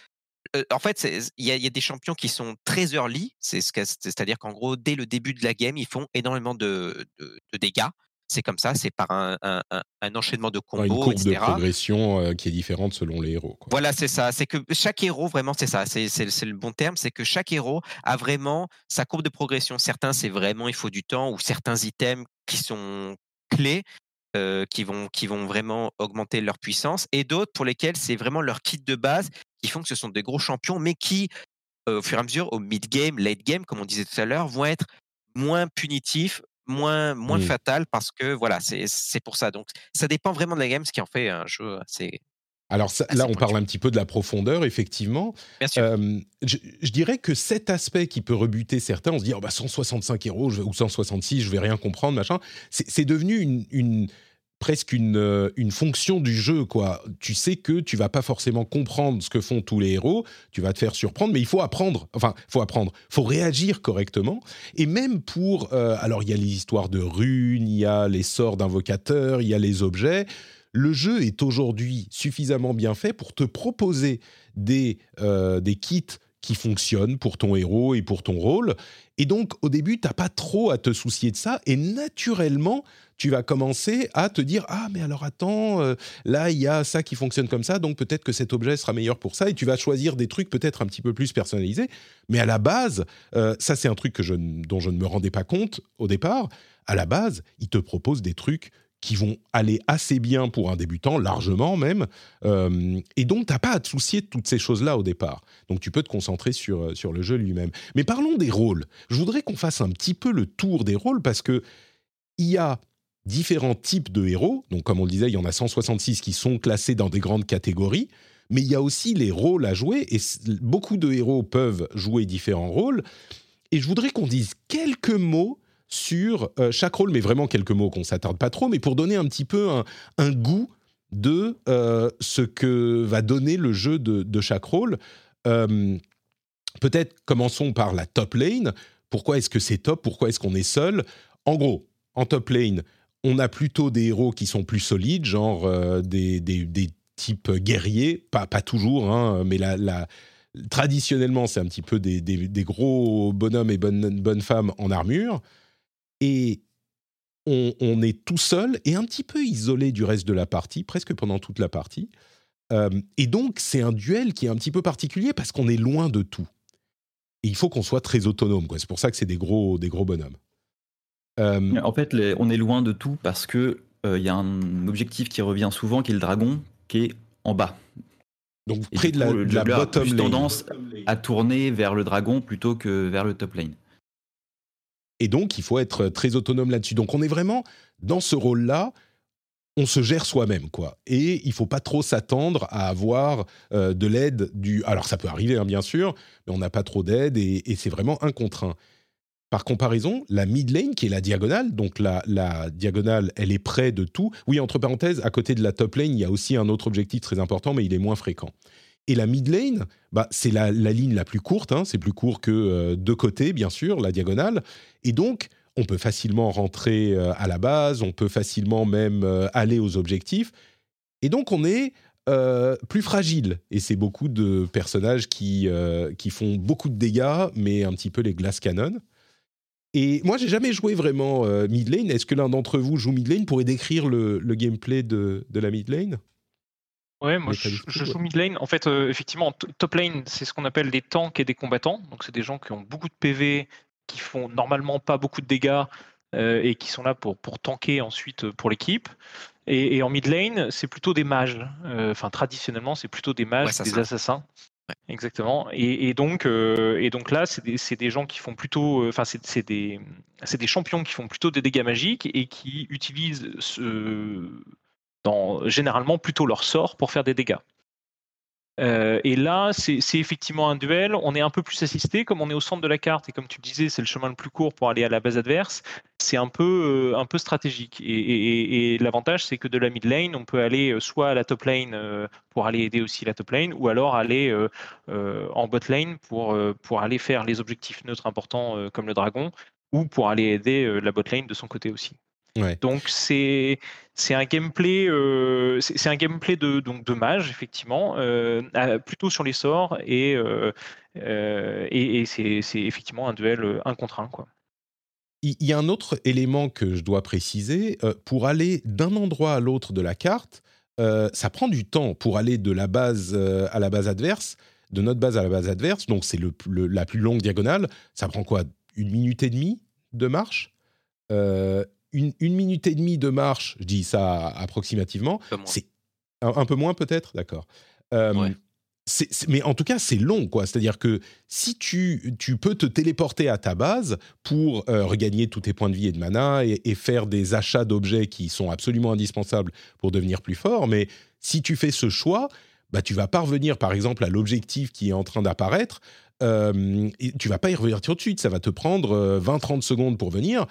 [0.72, 1.06] en fait,
[1.36, 5.06] il y, y, a des champions qui sont très early, c'est-à-dire qu'en gros, dès le
[5.06, 7.88] début de la game, ils font énormément de, de, de dégâts
[8.28, 9.60] c'est comme ça, c'est par un,
[10.14, 13.58] enchaînement de combos, Une courbe de progression euh, qui est différente selon les héros.
[13.70, 14.32] Voilà, c'est ça.
[14.32, 15.86] C'est que chaque héros, vraiment, c'est ça.
[15.86, 16.96] C'est le bon terme.
[16.96, 19.78] C'est que chaque héros a vraiment sa courbe de progression.
[19.78, 23.16] Certains, c'est vraiment, il faut du temps, ou certains items qui sont
[23.50, 23.82] clés,
[24.36, 28.42] euh, qui, vont, qui vont vraiment augmenter leur puissance, et d'autres pour lesquels c'est vraiment
[28.42, 29.30] leur kit de base,
[29.62, 31.28] qui font que ce sont des gros champions, mais qui,
[31.88, 34.48] euh, au fur et à mesure, au mid-game, late-game, comme on disait tout à l'heure,
[34.48, 34.84] vont être
[35.34, 39.50] moins punitifs, moins, moins fatal parce que voilà, c'est pour ça.
[39.50, 42.20] Donc, ça dépend vraiment de la game, ce qui en fait un jeu assez.
[42.68, 45.34] Alors là, on parle un petit peu de la profondeur, effectivement.
[45.60, 45.96] Bien sûr.
[46.42, 50.26] je, dirais que cet aspect qui peut rebuter certains, on se dit oh bah 165
[50.26, 52.40] héros ou 166, je vais rien comprendre, machin.
[52.70, 54.08] C'est devenu une, une
[54.58, 57.02] presque une, euh, une, fonction du jeu, quoi.
[57.20, 60.60] Tu sais que tu vas pas forcément comprendre ce que font tous les héros, tu
[60.60, 62.08] vas te faire surprendre, mais il faut apprendre.
[62.14, 64.40] Enfin, faut apprendre, faut réagir correctement.
[64.74, 68.08] Et même pour, euh, alors il y a les histoires de runes, il y a
[68.08, 70.26] les sorts d'invocateurs, il y a les objets.
[70.72, 74.20] Le jeu est aujourd'hui suffisamment bien fait pour te proposer
[74.56, 76.04] des, euh, des kits
[76.46, 78.74] qui fonctionnent pour ton héros et pour ton rôle.
[79.18, 81.60] Et donc, au début, tu n'as pas trop à te soucier de ça.
[81.66, 82.84] Et naturellement,
[83.16, 85.94] tu vas commencer à te dire ah mais alors attends euh,
[86.24, 88.92] là il y a ça qui fonctionne comme ça donc peut-être que cet objet sera
[88.92, 91.88] meilleur pour ça et tu vas choisir des trucs peut-être un petit peu plus personnalisés
[92.28, 93.04] mais à la base
[93.34, 96.08] euh, ça c'est un truc que je, dont je ne me rendais pas compte au
[96.08, 96.48] départ
[96.86, 100.76] à la base il te propose des trucs qui vont aller assez bien pour un
[100.76, 102.06] débutant, largement même.
[102.44, 105.42] Euh, et donc, tu n'as pas à te soucier de toutes ces choses-là au départ.
[105.68, 107.70] Donc, tu peux te concentrer sur, sur le jeu lui-même.
[107.94, 108.86] Mais parlons des rôles.
[109.10, 111.62] Je voudrais qu'on fasse un petit peu le tour des rôles parce que
[112.38, 112.80] il y a
[113.26, 114.64] différents types de héros.
[114.70, 117.20] Donc, comme on le disait, il y en a 166 qui sont classés dans des
[117.20, 118.08] grandes catégories.
[118.48, 120.20] Mais il y a aussi les rôles à jouer et
[120.60, 123.02] beaucoup de héros peuvent jouer différents rôles.
[123.72, 125.58] Et je voudrais qu'on dise quelques mots
[125.88, 129.16] sur euh, chaque rôle, mais vraiment quelques mots qu'on s'attarde pas trop, mais pour donner
[129.16, 129.68] un petit peu
[130.18, 130.70] un, goût
[131.12, 134.98] de euh, ce que va donner le jeu de, chaque rôle.
[135.46, 135.96] Euh,
[136.80, 138.72] peut-être commençons par la top lane.
[139.10, 140.02] Pourquoi est-ce que c'est top?
[140.02, 141.04] Pourquoi est-ce qu'on est seul?
[141.44, 142.82] En gros, en top lane,
[143.26, 146.40] on a plutôt des héros qui sont plus solides, genre euh, des,
[147.16, 149.58] types guerriers, pas, toujours, hein, mais
[150.70, 155.40] traditionnellement, c'est un petit peu des, gros bonhommes et bonnes, bonnes femmes en armure.
[156.20, 156.62] Et
[157.46, 161.14] on, est tout seul et un petit peu isolé du reste de la partie, presque
[161.14, 162.10] pendant toute la partie.
[162.72, 165.76] Euh, et donc, c'est un duel qui est un petit peu particulier parce qu'on est
[165.76, 166.46] loin de tout.
[167.42, 168.66] Et il faut qu'on soit très autonome.
[168.78, 170.36] C'est pour ça que c'est des gros, des gros bonhommes.
[171.38, 174.86] Euh, en fait, on est loin de tout parce que il euh, y a un
[174.88, 177.14] objectif qui revient souvent, qui est le dragon, qui est
[177.44, 177.76] en bas.
[178.66, 180.64] Donc près de la, la bottom a tendance
[181.06, 183.74] à tourner vers le dragon plutôt que vers le top lane.
[185.18, 186.94] Et donc, il faut être très autonome là-dessus.
[186.94, 187.64] Donc, on est vraiment
[188.02, 188.92] dans ce rôle-là.
[189.78, 190.98] On se gère soi-même, quoi.
[191.06, 194.82] Et il faut pas trop s'attendre à avoir euh, de l'aide du.
[194.84, 196.14] Alors, ça peut arriver, hein, bien sûr,
[196.46, 198.74] mais on n'a pas trop d'aide et, et c'est vraiment un contre un.
[199.50, 202.22] Par comparaison, la mid lane, qui est la diagonale, donc la,
[202.70, 204.30] diagonale, elle est près de tout.
[204.46, 206.88] Oui, entre parenthèses, à côté de la top lane, il y a aussi un autre
[206.88, 208.50] objectif très important, mais il est moins fréquent.
[209.06, 212.40] Et la mid lane, bah, c'est la, ligne la plus courte, hein, c'est plus court
[212.40, 214.64] que euh, deux côtés, bien sûr, la diagonale.
[215.04, 219.46] Et donc, on peut facilement rentrer euh, à la base, on peut facilement même euh,
[219.52, 220.50] aller aux objectifs.
[221.22, 221.92] Et donc, on est
[222.88, 223.60] plus fragile.
[223.70, 225.68] Et c'est beaucoup de personnages qui,
[226.18, 228.98] qui font beaucoup de dégâts, mais un petit peu les glass cannon.
[229.94, 232.10] Et moi, j'ai jamais joué vraiment mid lane.
[232.10, 235.60] Est-ce que l'un d'entre vous joue mid lane Pourrait décrire le, le gameplay de, de
[235.60, 236.18] la mid lane?
[237.22, 238.58] Ouais, moi je, joue mid lane.
[238.60, 242.00] En fait, euh, effectivement, top lane, c'est ce qu'on appelle des tanks et des combattants.
[242.10, 243.68] Donc, c'est des gens qui ont beaucoup de PV,
[244.06, 245.82] qui font normalement pas beaucoup de dégâts
[246.34, 249.08] euh, et qui sont là pour, pour tanker ensuite euh, pour l'équipe.
[249.66, 251.58] Et, en mid lane, c'est plutôt des mages.
[251.84, 254.44] Enfin, traditionnellement, c'est plutôt des mages, des assassins.
[255.08, 255.68] Exactement.
[255.72, 260.00] Et, donc, et donc là, c'est des, des, gens qui font plutôt, enfin, c'est des,
[260.58, 264.48] des champions qui font plutôt des dégâts magiques et qui utilisent ce,
[265.66, 267.56] généralement plutôt leur sort pour faire des dégâts.
[268.78, 271.14] Euh, et là, c'est effectivement un duel.
[271.14, 273.32] On est un peu plus assisté, comme on est au centre de la carte, et
[273.32, 275.38] comme tu le disais, c'est le chemin le plus court pour aller à la base
[275.38, 275.82] adverse.
[276.18, 278.00] C'est un peu, euh, stratégique.
[278.04, 281.44] Et, l'avantage, c'est que de la mid lane, on peut aller euh, soit à la
[281.44, 284.54] top lane pour aller aider aussi la top lane, ou alors aller
[285.08, 289.52] en bot lane pour, pour aller faire les objectifs neutres importants comme le dragon,
[289.92, 292.16] ou pour aller aider la bot lane de son côté aussi.
[292.80, 293.78] Donc c'est
[294.16, 298.62] c'est un gameplay euh, c'est un gameplay de donc de mage effectivement euh,
[299.04, 300.72] plutôt sur les sorts et euh,
[301.14, 304.48] et, c'est effectivement un duel un contre un quoi.
[305.42, 309.60] Il y a un autre élément que je dois préciser pour aller d'un endroit à
[309.60, 310.62] l'autre de la carte.
[310.98, 313.34] ça prend du temps pour aller de la base
[313.70, 314.56] à la base adverse,
[314.90, 316.06] de notre base à la base adverse.
[316.06, 316.52] Donc c'est le,
[316.86, 317.88] la plus longue diagonale.
[318.14, 318.64] Ça prend quoi?
[318.96, 319.80] Une minute et demie
[320.12, 320.74] de marche?
[322.16, 325.86] Une, minute et demie de marche, je dis ça approximativement, c'est
[326.42, 327.66] un, peu moins peut-être, d'accord.
[328.14, 328.50] Euh,
[329.48, 330.66] mais en tout cas, c'est long, quoi.
[330.66, 335.60] C'est-à-dire que si tu, tu peux te téléporter à ta base pour euh, regagner tous
[335.60, 339.12] tes points de vie et de mana et, faire des achats d'objets qui sont absolument
[339.12, 341.08] indispensables pour devenir plus fort, mais
[341.38, 342.48] si tu fais ce choix,
[342.90, 346.00] bah, tu vas parvenir, par exemple, à l'objectif qui est en train d'apparaître.
[346.42, 347.08] Euh,
[347.38, 350.30] tu vas pas y revenir tout de suite, ça va te prendre 20-30 secondes pour
[350.30, 350.66] venir.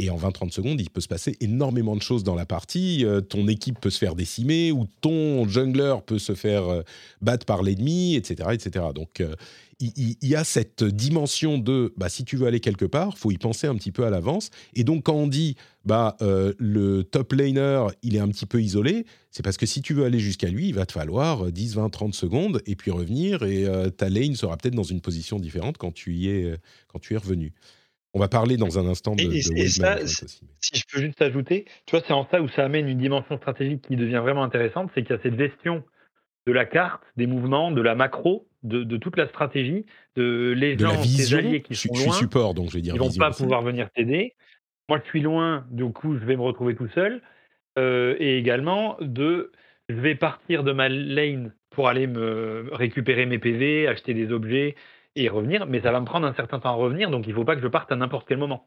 [0.00, 3.04] Et en 20-30 secondes, il peut se passer énormément de choses dans la partie.
[3.04, 6.82] Euh, ton équipe peut se faire décimer ou ton jungler peut se faire euh,
[7.20, 8.86] battre par l'ennemi, etc., etc.
[8.94, 9.34] Donc, euh,
[9.80, 13.38] il, y, a cette dimension de, bah, si tu veux aller quelque part, faut y
[13.38, 14.50] penser un petit peu à l'avance.
[14.74, 19.06] Et donc, quand on dit, bah, le top laner, il est un petit peu isolé,
[19.30, 21.90] c'est parce que si tu veux aller jusqu'à lui, il va te falloir 10, 20,
[21.90, 23.44] 30 secondes et puis revenir.
[23.44, 26.56] Et ta lane sera peut-être dans une position différente quand tu y es,
[26.88, 27.52] quand tu es revenu.
[28.18, 31.94] On va parler dans un instant de, et, ça, Si je peux juste ajouter, tu
[31.94, 35.02] vois, c'est en ça où ça amène une dimension stratégique qui devient vraiment intéressante, c'est
[35.04, 35.84] qu'il y a cette gestion
[36.48, 41.00] de la carte, des mouvements, de la macro, de, toute la stratégie, de les gens,
[41.00, 41.98] tes alliés qui sont loin.
[41.98, 42.94] Je suis support, donc je vais dire.
[42.96, 44.34] Ils vont pas pouvoir venir t'aider.
[44.88, 47.22] Moi, je suis loin, du coup, je vais me retrouver tout seul.
[47.78, 49.52] Euh, et également de,
[49.88, 54.74] je vais partir de ma lane pour aller me récupérer mes PV, acheter des objets,
[55.24, 57.34] et revenir, mais ça va me prendre un certain temps à revenir, donc il ne
[57.34, 58.66] faut pas que je parte à n'importe quel moment.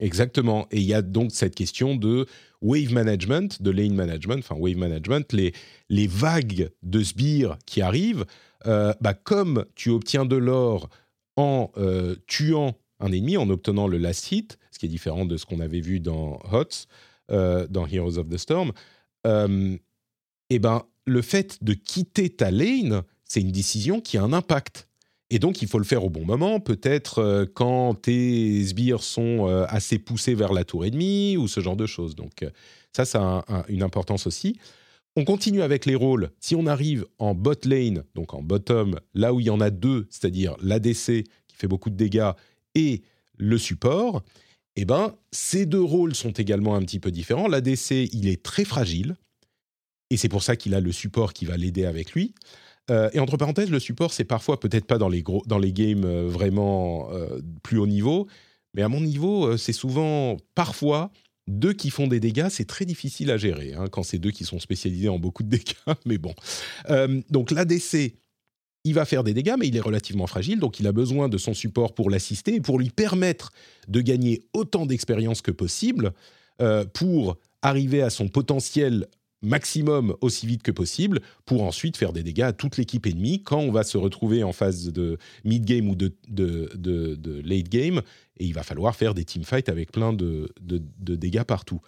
[0.00, 0.66] Exactement.
[0.70, 2.26] Et il y a donc cette question de
[2.60, 5.52] wave management, de lane management, enfin wave management, les,
[5.88, 8.24] les vagues de sbires qui arrivent.
[8.66, 10.88] Euh, bah, comme tu obtiens de l'or
[11.36, 15.36] en euh, tuant un ennemi, en obtenant le last hit, ce qui est différent de
[15.36, 16.86] ce qu'on avait vu dans HOTS,
[17.30, 18.72] euh, dans Heroes of the Storm,
[20.50, 24.88] et ben, le fait de quitter ta lane, c'est une décision qui a un impact.
[25.30, 29.48] Et donc, il faut le faire au bon moment, peut-être euh, quand tes sbires sont
[29.48, 32.14] euh, assez poussés vers la tour ennemie ou ce genre de choses.
[32.14, 32.50] Donc, euh,
[32.92, 34.58] ça, ça a une importance aussi.
[35.16, 36.30] On continue avec les rôles.
[36.40, 39.70] Si on arrive en bot lane, donc en bottom, là où il y en a
[39.70, 42.32] deux, c'est-à-dire l'ADC qui fait beaucoup de dégâts
[42.74, 43.02] et
[43.36, 44.22] le support,
[44.76, 47.48] eh ben, ces deux rôles sont également un petit peu différents.
[47.48, 49.16] L'ADC, il est très fragile,
[50.10, 52.34] et c'est pour ça qu'il a le support qui va l'aider avec lui.
[52.90, 55.72] Euh, et entre parenthèses, le support, c'est parfois peut-être pas dans les, gros, dans les
[55.72, 58.26] games euh, vraiment euh, plus haut niveau,
[58.74, 61.10] mais à mon niveau, c'est souvent, parfois,
[61.46, 64.44] deux qui font des dégâts, c'est très difficile à gérer, hein, quand c'est deux qui
[64.44, 65.74] sont spécialisés en beaucoup de dégâts,
[66.06, 66.34] mais bon.
[67.30, 68.16] donc l'ADC,
[68.86, 71.38] il va faire des dégâts, mais il est relativement fragile, donc il a besoin de
[71.38, 73.52] son support pour l'assister et pour lui permettre
[73.88, 76.12] de gagner autant d'expérience que possible
[76.92, 79.06] pour arriver à son potentiel
[79.44, 83.58] maximum aussi vite que possible pour ensuite faire des dégâts à toute l'équipe ennemie quand
[83.58, 88.02] on va se retrouver en phase de mid-game ou de, de, late game
[88.38, 91.80] et il va falloir faire des teamfights avec plein de, dégâts partout.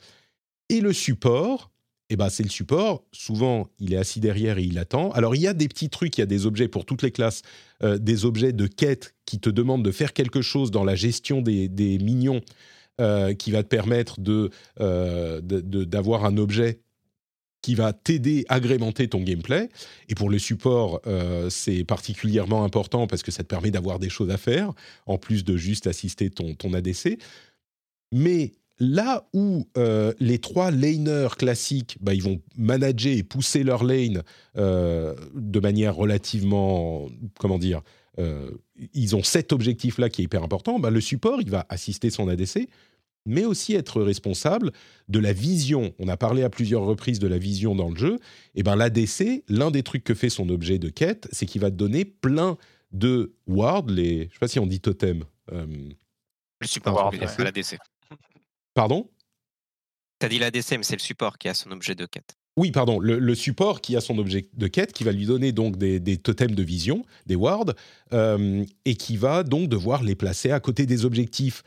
[0.68, 1.70] Et le support,
[2.10, 3.04] eh ben c'est le support.
[3.12, 5.10] Souvent, il est assis derrière et il attend.
[5.12, 7.10] Alors, il y a des petits trucs, il y a des objets pour toutes les
[7.10, 7.42] classes,
[7.82, 11.42] euh, des objets de quête qui te demandent de faire quelque chose dans la gestion
[11.42, 12.40] des, minions
[13.00, 14.16] euh, qui va te permettre
[14.80, 16.80] euh, de, d'avoir un objet
[17.62, 19.68] qui va t'aider à agrémenter ton gameplay.
[20.08, 21.00] Et pour le support,
[21.50, 24.72] c'est particulièrement important parce que ça te permet d'avoir des choses à faire,
[25.06, 27.18] en plus de juste assister ton, ADC.
[28.12, 33.84] Mais Là où euh, les trois laners classiques, bah, ils vont manager et pousser leur
[33.84, 34.22] lane
[34.58, 37.80] euh, de manière relativement, comment dire,
[38.18, 38.50] euh,
[38.92, 40.78] ils ont cet objectif-là qui est hyper important.
[40.78, 42.68] Bah, le support, il va assister son ADC,
[43.26, 44.72] mais aussi être responsable
[45.08, 45.94] de la vision.
[45.98, 48.18] On a parlé à plusieurs reprises de la vision dans le jeu.
[48.54, 51.70] Et ben l'ADC, l'un des trucs que fait son objet de quête, c'est qu'il va
[51.70, 52.56] te donner plein
[52.92, 55.24] de wards, les, je sais pas si on dit totem.
[55.50, 57.78] le support, l'ADC.
[58.74, 59.10] Pardon?
[60.20, 62.36] Tu as dit l'ADC, mais c'est le support qui a son objet de quête.
[62.58, 65.76] Oui, pardon, le, support qui a son objet de quête, qui va lui donner donc
[65.76, 67.74] des, totems de vision, des wards,
[68.14, 71.62] euh, et qui va donc devoir les placer à côté des objectifs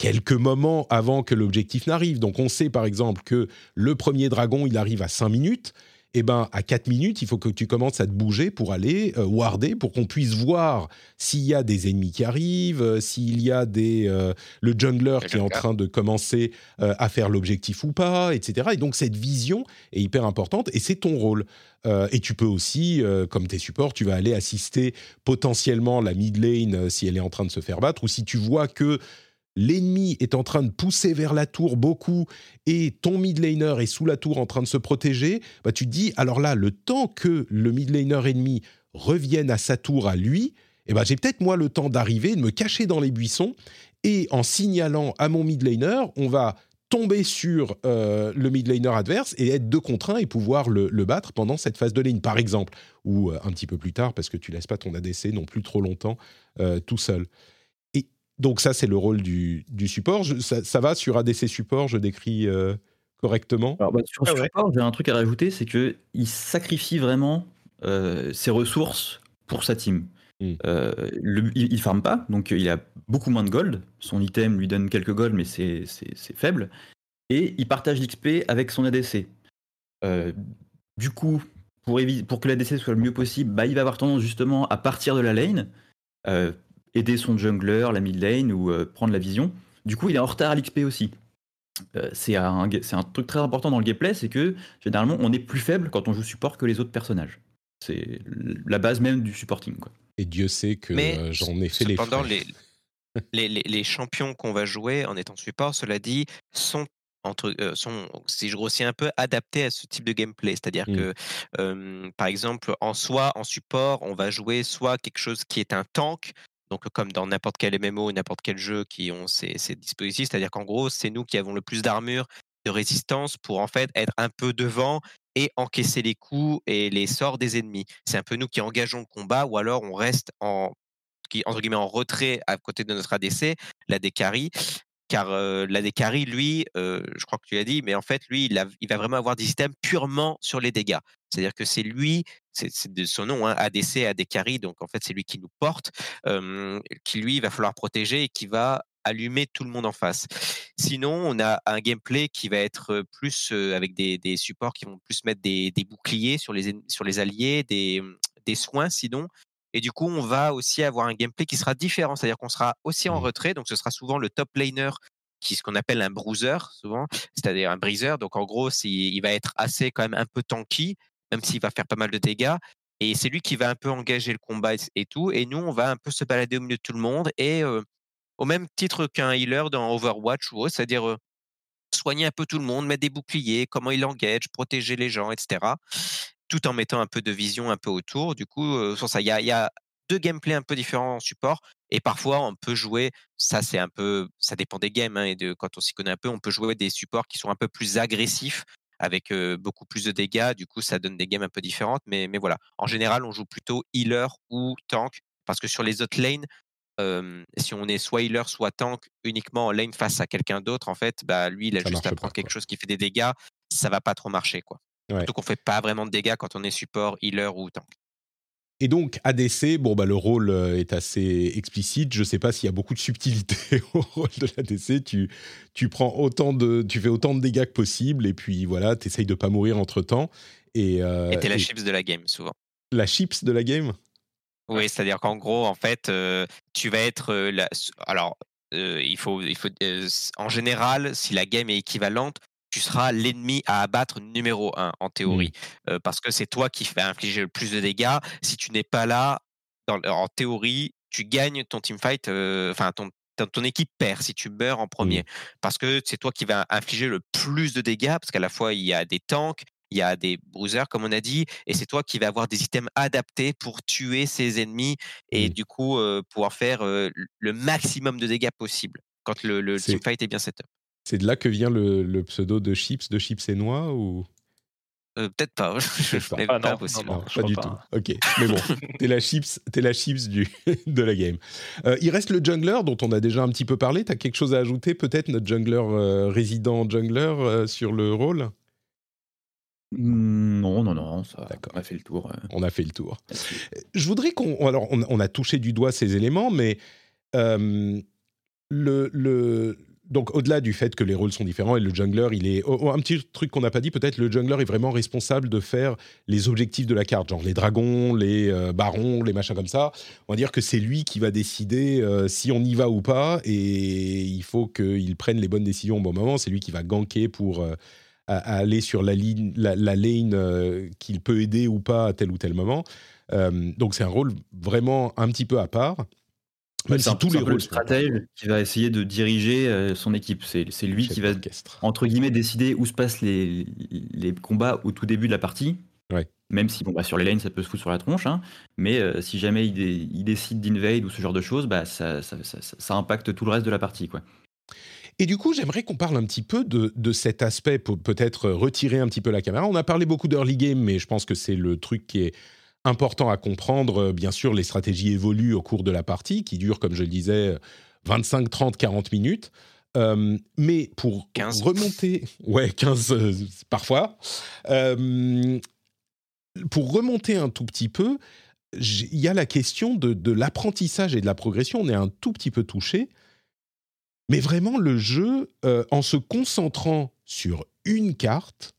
[0.00, 2.18] quelques moments avant que l'objectif n'arrive.
[2.18, 5.74] Donc on sait par exemple que le premier dragon, il arrive à 5 minutes,
[6.14, 9.12] eh ben, à 4 minutes, il faut que tu commences à te bouger pour aller
[9.18, 10.88] euh, warder, pour qu'on puisse voir
[11.18, 14.32] s'il y a des ennemis qui arrivent, euh, s'il y a des, euh,
[14.62, 18.70] le jungler qui est en train de commencer à faire l'objectif ou pas, etc.
[18.72, 21.44] Et donc, cette vision est hyper importante et c'est ton rôle.
[21.84, 24.94] et tu peux aussi, comme tes supports, tu vas aller assister
[25.24, 28.24] potentiellement la mid lane si elle est en train de se faire battre ou si
[28.24, 28.98] tu vois que
[29.56, 32.26] l'ennemi est en train de pousser vers la tour beaucoup
[32.66, 35.86] et ton mid laner est sous la tour en train de se protéger, bah tu
[35.86, 38.62] te dis alors là le temps que le mid laner ennemi
[38.94, 40.54] revienne à sa tour à lui,
[40.86, 43.54] eh ben j'ai peut-être moi le temps d'arriver, de me cacher dans les buissons
[44.04, 46.56] et en signalant à mon mid laner, on va
[46.90, 51.32] tomber sur euh, le mid laner adverse et être deux contre et pouvoir le, battre
[51.32, 54.28] pendant cette phase de ligne, par exemple, ou euh, un petit peu plus tard, parce
[54.28, 56.18] que tu laisses pas ton ADC non plus trop longtemps
[56.58, 57.26] euh, tout seul.
[58.40, 60.24] Donc ça, c'est le rôle du, support.
[60.24, 62.74] ça, va sur ADC support, je décris euh,
[63.18, 63.76] correctement?
[63.78, 67.46] Alors, bah, sur support, j'ai un truc à rajouter, c'est qu'il sacrifie vraiment
[67.84, 70.06] euh, ses ressources pour sa team.
[70.40, 70.54] Hmm.
[70.64, 72.78] Euh, il, ne farme pas, donc il a
[73.08, 73.82] beaucoup moins de gold.
[73.98, 75.84] Son item lui donne quelques gold, mais c'est
[76.34, 76.70] faible.
[77.28, 79.26] Et il partage l'XP avec son ADC.
[80.96, 81.42] du coup,
[81.82, 84.78] pour, pour que l'ADC soit le mieux possible, bah, il va avoir tendance justement à
[84.78, 85.68] partir de la lane
[86.94, 89.52] aider son jungler, la mid lane ou euh, prendre la vision.
[89.86, 91.10] Du coup, il est en retard à l'XP aussi.
[91.96, 95.38] Euh, c'est un, un, truc très important dans le gameplay, c'est que généralement on est
[95.38, 97.40] plus faible quand on joue support que les autres personnages.
[97.82, 98.20] C'est
[98.66, 99.76] la base même du supporting.
[99.76, 99.90] Quoi.
[100.18, 101.96] Et Dieu sait que euh, j'en ai fait les,
[103.32, 106.86] les, les, les, champions qu'on va jouer en étant support, cela dit, sont
[107.22, 110.52] entre, sont, si je grossis un peu, adaptés à ce type de gameplay.
[110.52, 110.96] C'est-à-dire mmh.
[111.56, 115.72] que, par exemple, en soi, en support, on va jouer soit quelque chose qui est
[115.72, 116.32] un tank,
[116.70, 120.64] donc comme dans n'importe quel MMO n'importe quel jeu qui ont ces, dispositifs, c'est-à-dire qu'en
[120.64, 122.26] gros, c'est nous qui avons le plus d'armure,
[122.64, 125.00] de résistance pour en fait être un peu devant
[125.34, 127.84] et encaisser les coups et les sorts des ennemis.
[128.06, 130.72] C'est un peu nous qui engageons le combat ou alors on reste en
[131.46, 133.54] entre guillemets en retrait à côté de notre ADC,
[133.88, 134.50] la carry,
[135.08, 138.46] car euh, la lui, euh, je crois que tu l'as dit, mais en fait, lui,
[138.46, 140.98] il, va vraiment avoir des systèmes purement sur les dégâts.
[141.30, 145.12] C'est-à-dire que c'est lui, c'est de son nom, hein, ADC, AD donc en fait, c'est
[145.12, 145.90] lui qui nous porte,
[147.04, 150.26] qui lui, va falloir protéger et qui va allumer tout le monde en face.
[150.78, 155.24] Sinon, on a un gameplay qui va être plus avec des, supports qui vont plus
[155.24, 158.02] mettre des, boucliers sur les, sur les alliés, des,
[158.44, 159.28] des soins sinon,
[159.72, 162.74] et du coup, on va aussi avoir un gameplay qui sera différent, c'est-à-dire qu'on sera
[162.84, 163.24] aussi en mmh.
[163.24, 164.90] retrait, donc ce sera souvent le top laner
[165.40, 168.18] qui ce qu'on appelle un bruiser souvent, c'est-à-dire un briseur.
[168.18, 170.96] Donc en gros, il va être assez quand même un peu tanky,
[171.30, 172.56] même s'il va faire pas mal de dégâts.
[173.00, 175.30] Et c'est lui qui va un peu engager le combat et tout.
[175.32, 177.30] Et nous, on va un peu se balader au milieu de tout le monde.
[177.38, 177.62] Et
[178.36, 181.16] au même titre qu'un healer dans Overwatch ou c'est-à-dire
[181.94, 185.30] soigner un peu tout le monde, mettre des boucliers, comment il engage, protéger les gens,
[185.30, 185.60] etc.
[186.48, 188.34] Tout en mettant un peu de vision un peu autour.
[188.34, 189.70] Du coup, il y a,
[190.10, 191.60] deux gameplays un peu différents en support.
[191.90, 195.36] Et parfois, on peut jouer, ça c'est un peu, ça dépend des games hein, et
[195.56, 197.68] quand on s'y connaît un peu, on peut jouer des supports qui sont un peu
[197.68, 198.64] plus agressifs
[199.00, 200.54] avec beaucoup plus de dégâts.
[200.54, 202.02] Du coup, ça donne des games un peu différentes.
[202.06, 206.02] Mais, mais voilà, en général, on joue plutôt healer ou tank parce que sur les
[206.02, 206.44] autres lanes,
[207.56, 210.94] si on est soit healer, soit tank uniquement en lane face à quelqu'un d'autre, en
[210.94, 213.30] fait, bah, lui, il a juste à prendre quelque chose qui fait des dégâts.
[213.72, 214.78] Ça va pas trop marcher, quoi.
[215.08, 217.88] Surtout qu'on fait pas vraiment de dégâts quand on est support, healer ou tank.
[218.82, 222.14] Et donc, ADC, bon, bah, le rôle euh, est assez explicite.
[222.14, 225.04] Je ne sais pas s'il y a beaucoup de subtilité au rôle de l'ADC.
[225.04, 225.30] Tu,
[225.74, 229.08] tu, prends autant de, tu fais autant de dégâts que possible et puis voilà, tu
[229.08, 230.30] essayes de pas mourir entre temps.
[230.74, 232.52] Et euh, es la chips de la game, souvent.
[232.92, 233.92] La chips de la game?
[234.68, 237.32] Oui, c'est-à-dire qu'en gros, en fait, euh, tu vas être.
[237.32, 237.68] Euh, la...
[238.06, 238.36] Alors,
[238.72, 239.68] il faut, il faut
[240.36, 242.36] en général, si la game est équivalente,
[242.70, 245.52] tu seras l'ennemi à abattre numéro un, en théorie.
[245.88, 245.98] Mmh.
[246.02, 248.18] parce que c'est toi qui vas infliger le plus de dégâts.
[248.42, 249.40] Si tu n'es pas là,
[249.88, 253.10] en théorie, tu gagnes ton teamfight, enfin ton,
[253.46, 255.20] ton équipe perd si tu meurs en premier.
[255.20, 255.24] Mmh.
[255.60, 258.72] Parce que c'est toi qui vas infliger le plus de dégâts, parce qu'à la fois,
[258.72, 261.74] il y a des tanks, il y a des bruisers, comme on a dit, et
[261.74, 264.96] c'est toi qui vas avoir des items adaptés pour tuer ses ennemis
[265.32, 265.52] et mmh.
[265.52, 265.98] du coup
[266.32, 270.66] pouvoir faire le maximum de dégâts possible quand le, le teamfight est bien set up.
[271.04, 274.24] C'est de là que vient le, pseudo de Chips, de Chips et Noix ou?
[275.18, 275.74] Euh, Peut-être pas.
[276.30, 276.36] pas.
[276.48, 277.68] Ah, non, pas du tout.
[277.92, 278.56] Ok, mais bon,
[278.98, 280.48] t'es la chips, es la chips du,
[280.86, 281.36] de la game.
[281.84, 284.04] Euh, il reste le jungler dont on a déjà un petit peu parlé.
[284.04, 288.50] T'as quelque chose à ajouter, peut-être notre jungler euh, résident jungler sur le rôle?
[289.92, 292.30] Mmh, non, non, non, ça, on a fait le tour.
[292.52, 293.16] On a fait le tour.
[293.92, 294.64] Je voudrais qu'on.
[294.68, 296.78] Alors, on, a touché du doigt ces éléments, mais
[297.32, 298.04] le,
[299.12, 299.76] le,
[300.10, 302.78] donc au-delà du fait que les rôles sont différents et le jungler, il est oh,
[302.80, 305.60] oh, un petit truc qu'on n'a pas dit peut-être le jungler est vraiment responsable de
[305.60, 305.96] faire
[306.26, 309.92] les objectifs de la carte, genre les dragons, les euh, barons, les machins comme ça.
[310.26, 313.02] On va dire que c'est lui qui va décider euh, si on y va ou
[313.02, 316.38] pas et il faut qu'il prenne les bonnes décisions au bon moment.
[316.38, 317.74] C'est lui qui va ganker pour euh,
[318.26, 322.84] aller sur la la, lane qu'il peut aider ou pas à tel ou tel moment.
[323.32, 325.96] donc c'est un rôle vraiment un petit peu à part
[326.88, 330.44] c'est tous les rôles stratège qui va essayer de diriger euh, son équipe.
[330.44, 331.32] C'est lui qui va,
[331.82, 335.76] entre guillemets, décider où se passent les, les combats au tout début de la partie.
[336.52, 338.26] Même si bon, bah, sur les lanes, ça peut se foutre sur la tronche.
[338.26, 338.40] Hein.
[338.76, 342.36] mais euh, si jamais il, décide d'invade ou ce genre de choses, bah, ça, ça,
[342.42, 344.08] ça, impacte tout le reste de la partie.
[344.08, 344.20] Quoi.
[345.20, 348.50] Et du coup, j'aimerais qu'on parle un petit peu de, de cet aspect, pour peut-être
[348.50, 349.66] retirer un petit peu la caméra.
[349.68, 352.34] On a parlé beaucoup d'early game, mais je pense que c'est le truc qui est
[352.84, 354.02] important à comprendre.
[354.02, 357.02] Euh, bien sûr, les stratégies évoluent au cours de la partie, qui dure, comme je
[357.02, 357.58] le disais,
[358.04, 359.52] 25, 30, 40 minutes.
[359.96, 361.62] Euh, mais pour 15.
[361.62, 363.32] remonter, ouais, 15 euh,
[363.68, 364.16] parfois,
[366.70, 368.18] pour remonter un tout petit peu,
[368.72, 371.80] il y a la question de, de l'apprentissage et de la progression.
[371.80, 373.08] On est un tout petit peu touché,
[374.28, 375.52] mais vraiment le jeu,
[375.90, 378.74] en se concentrant sur une carte,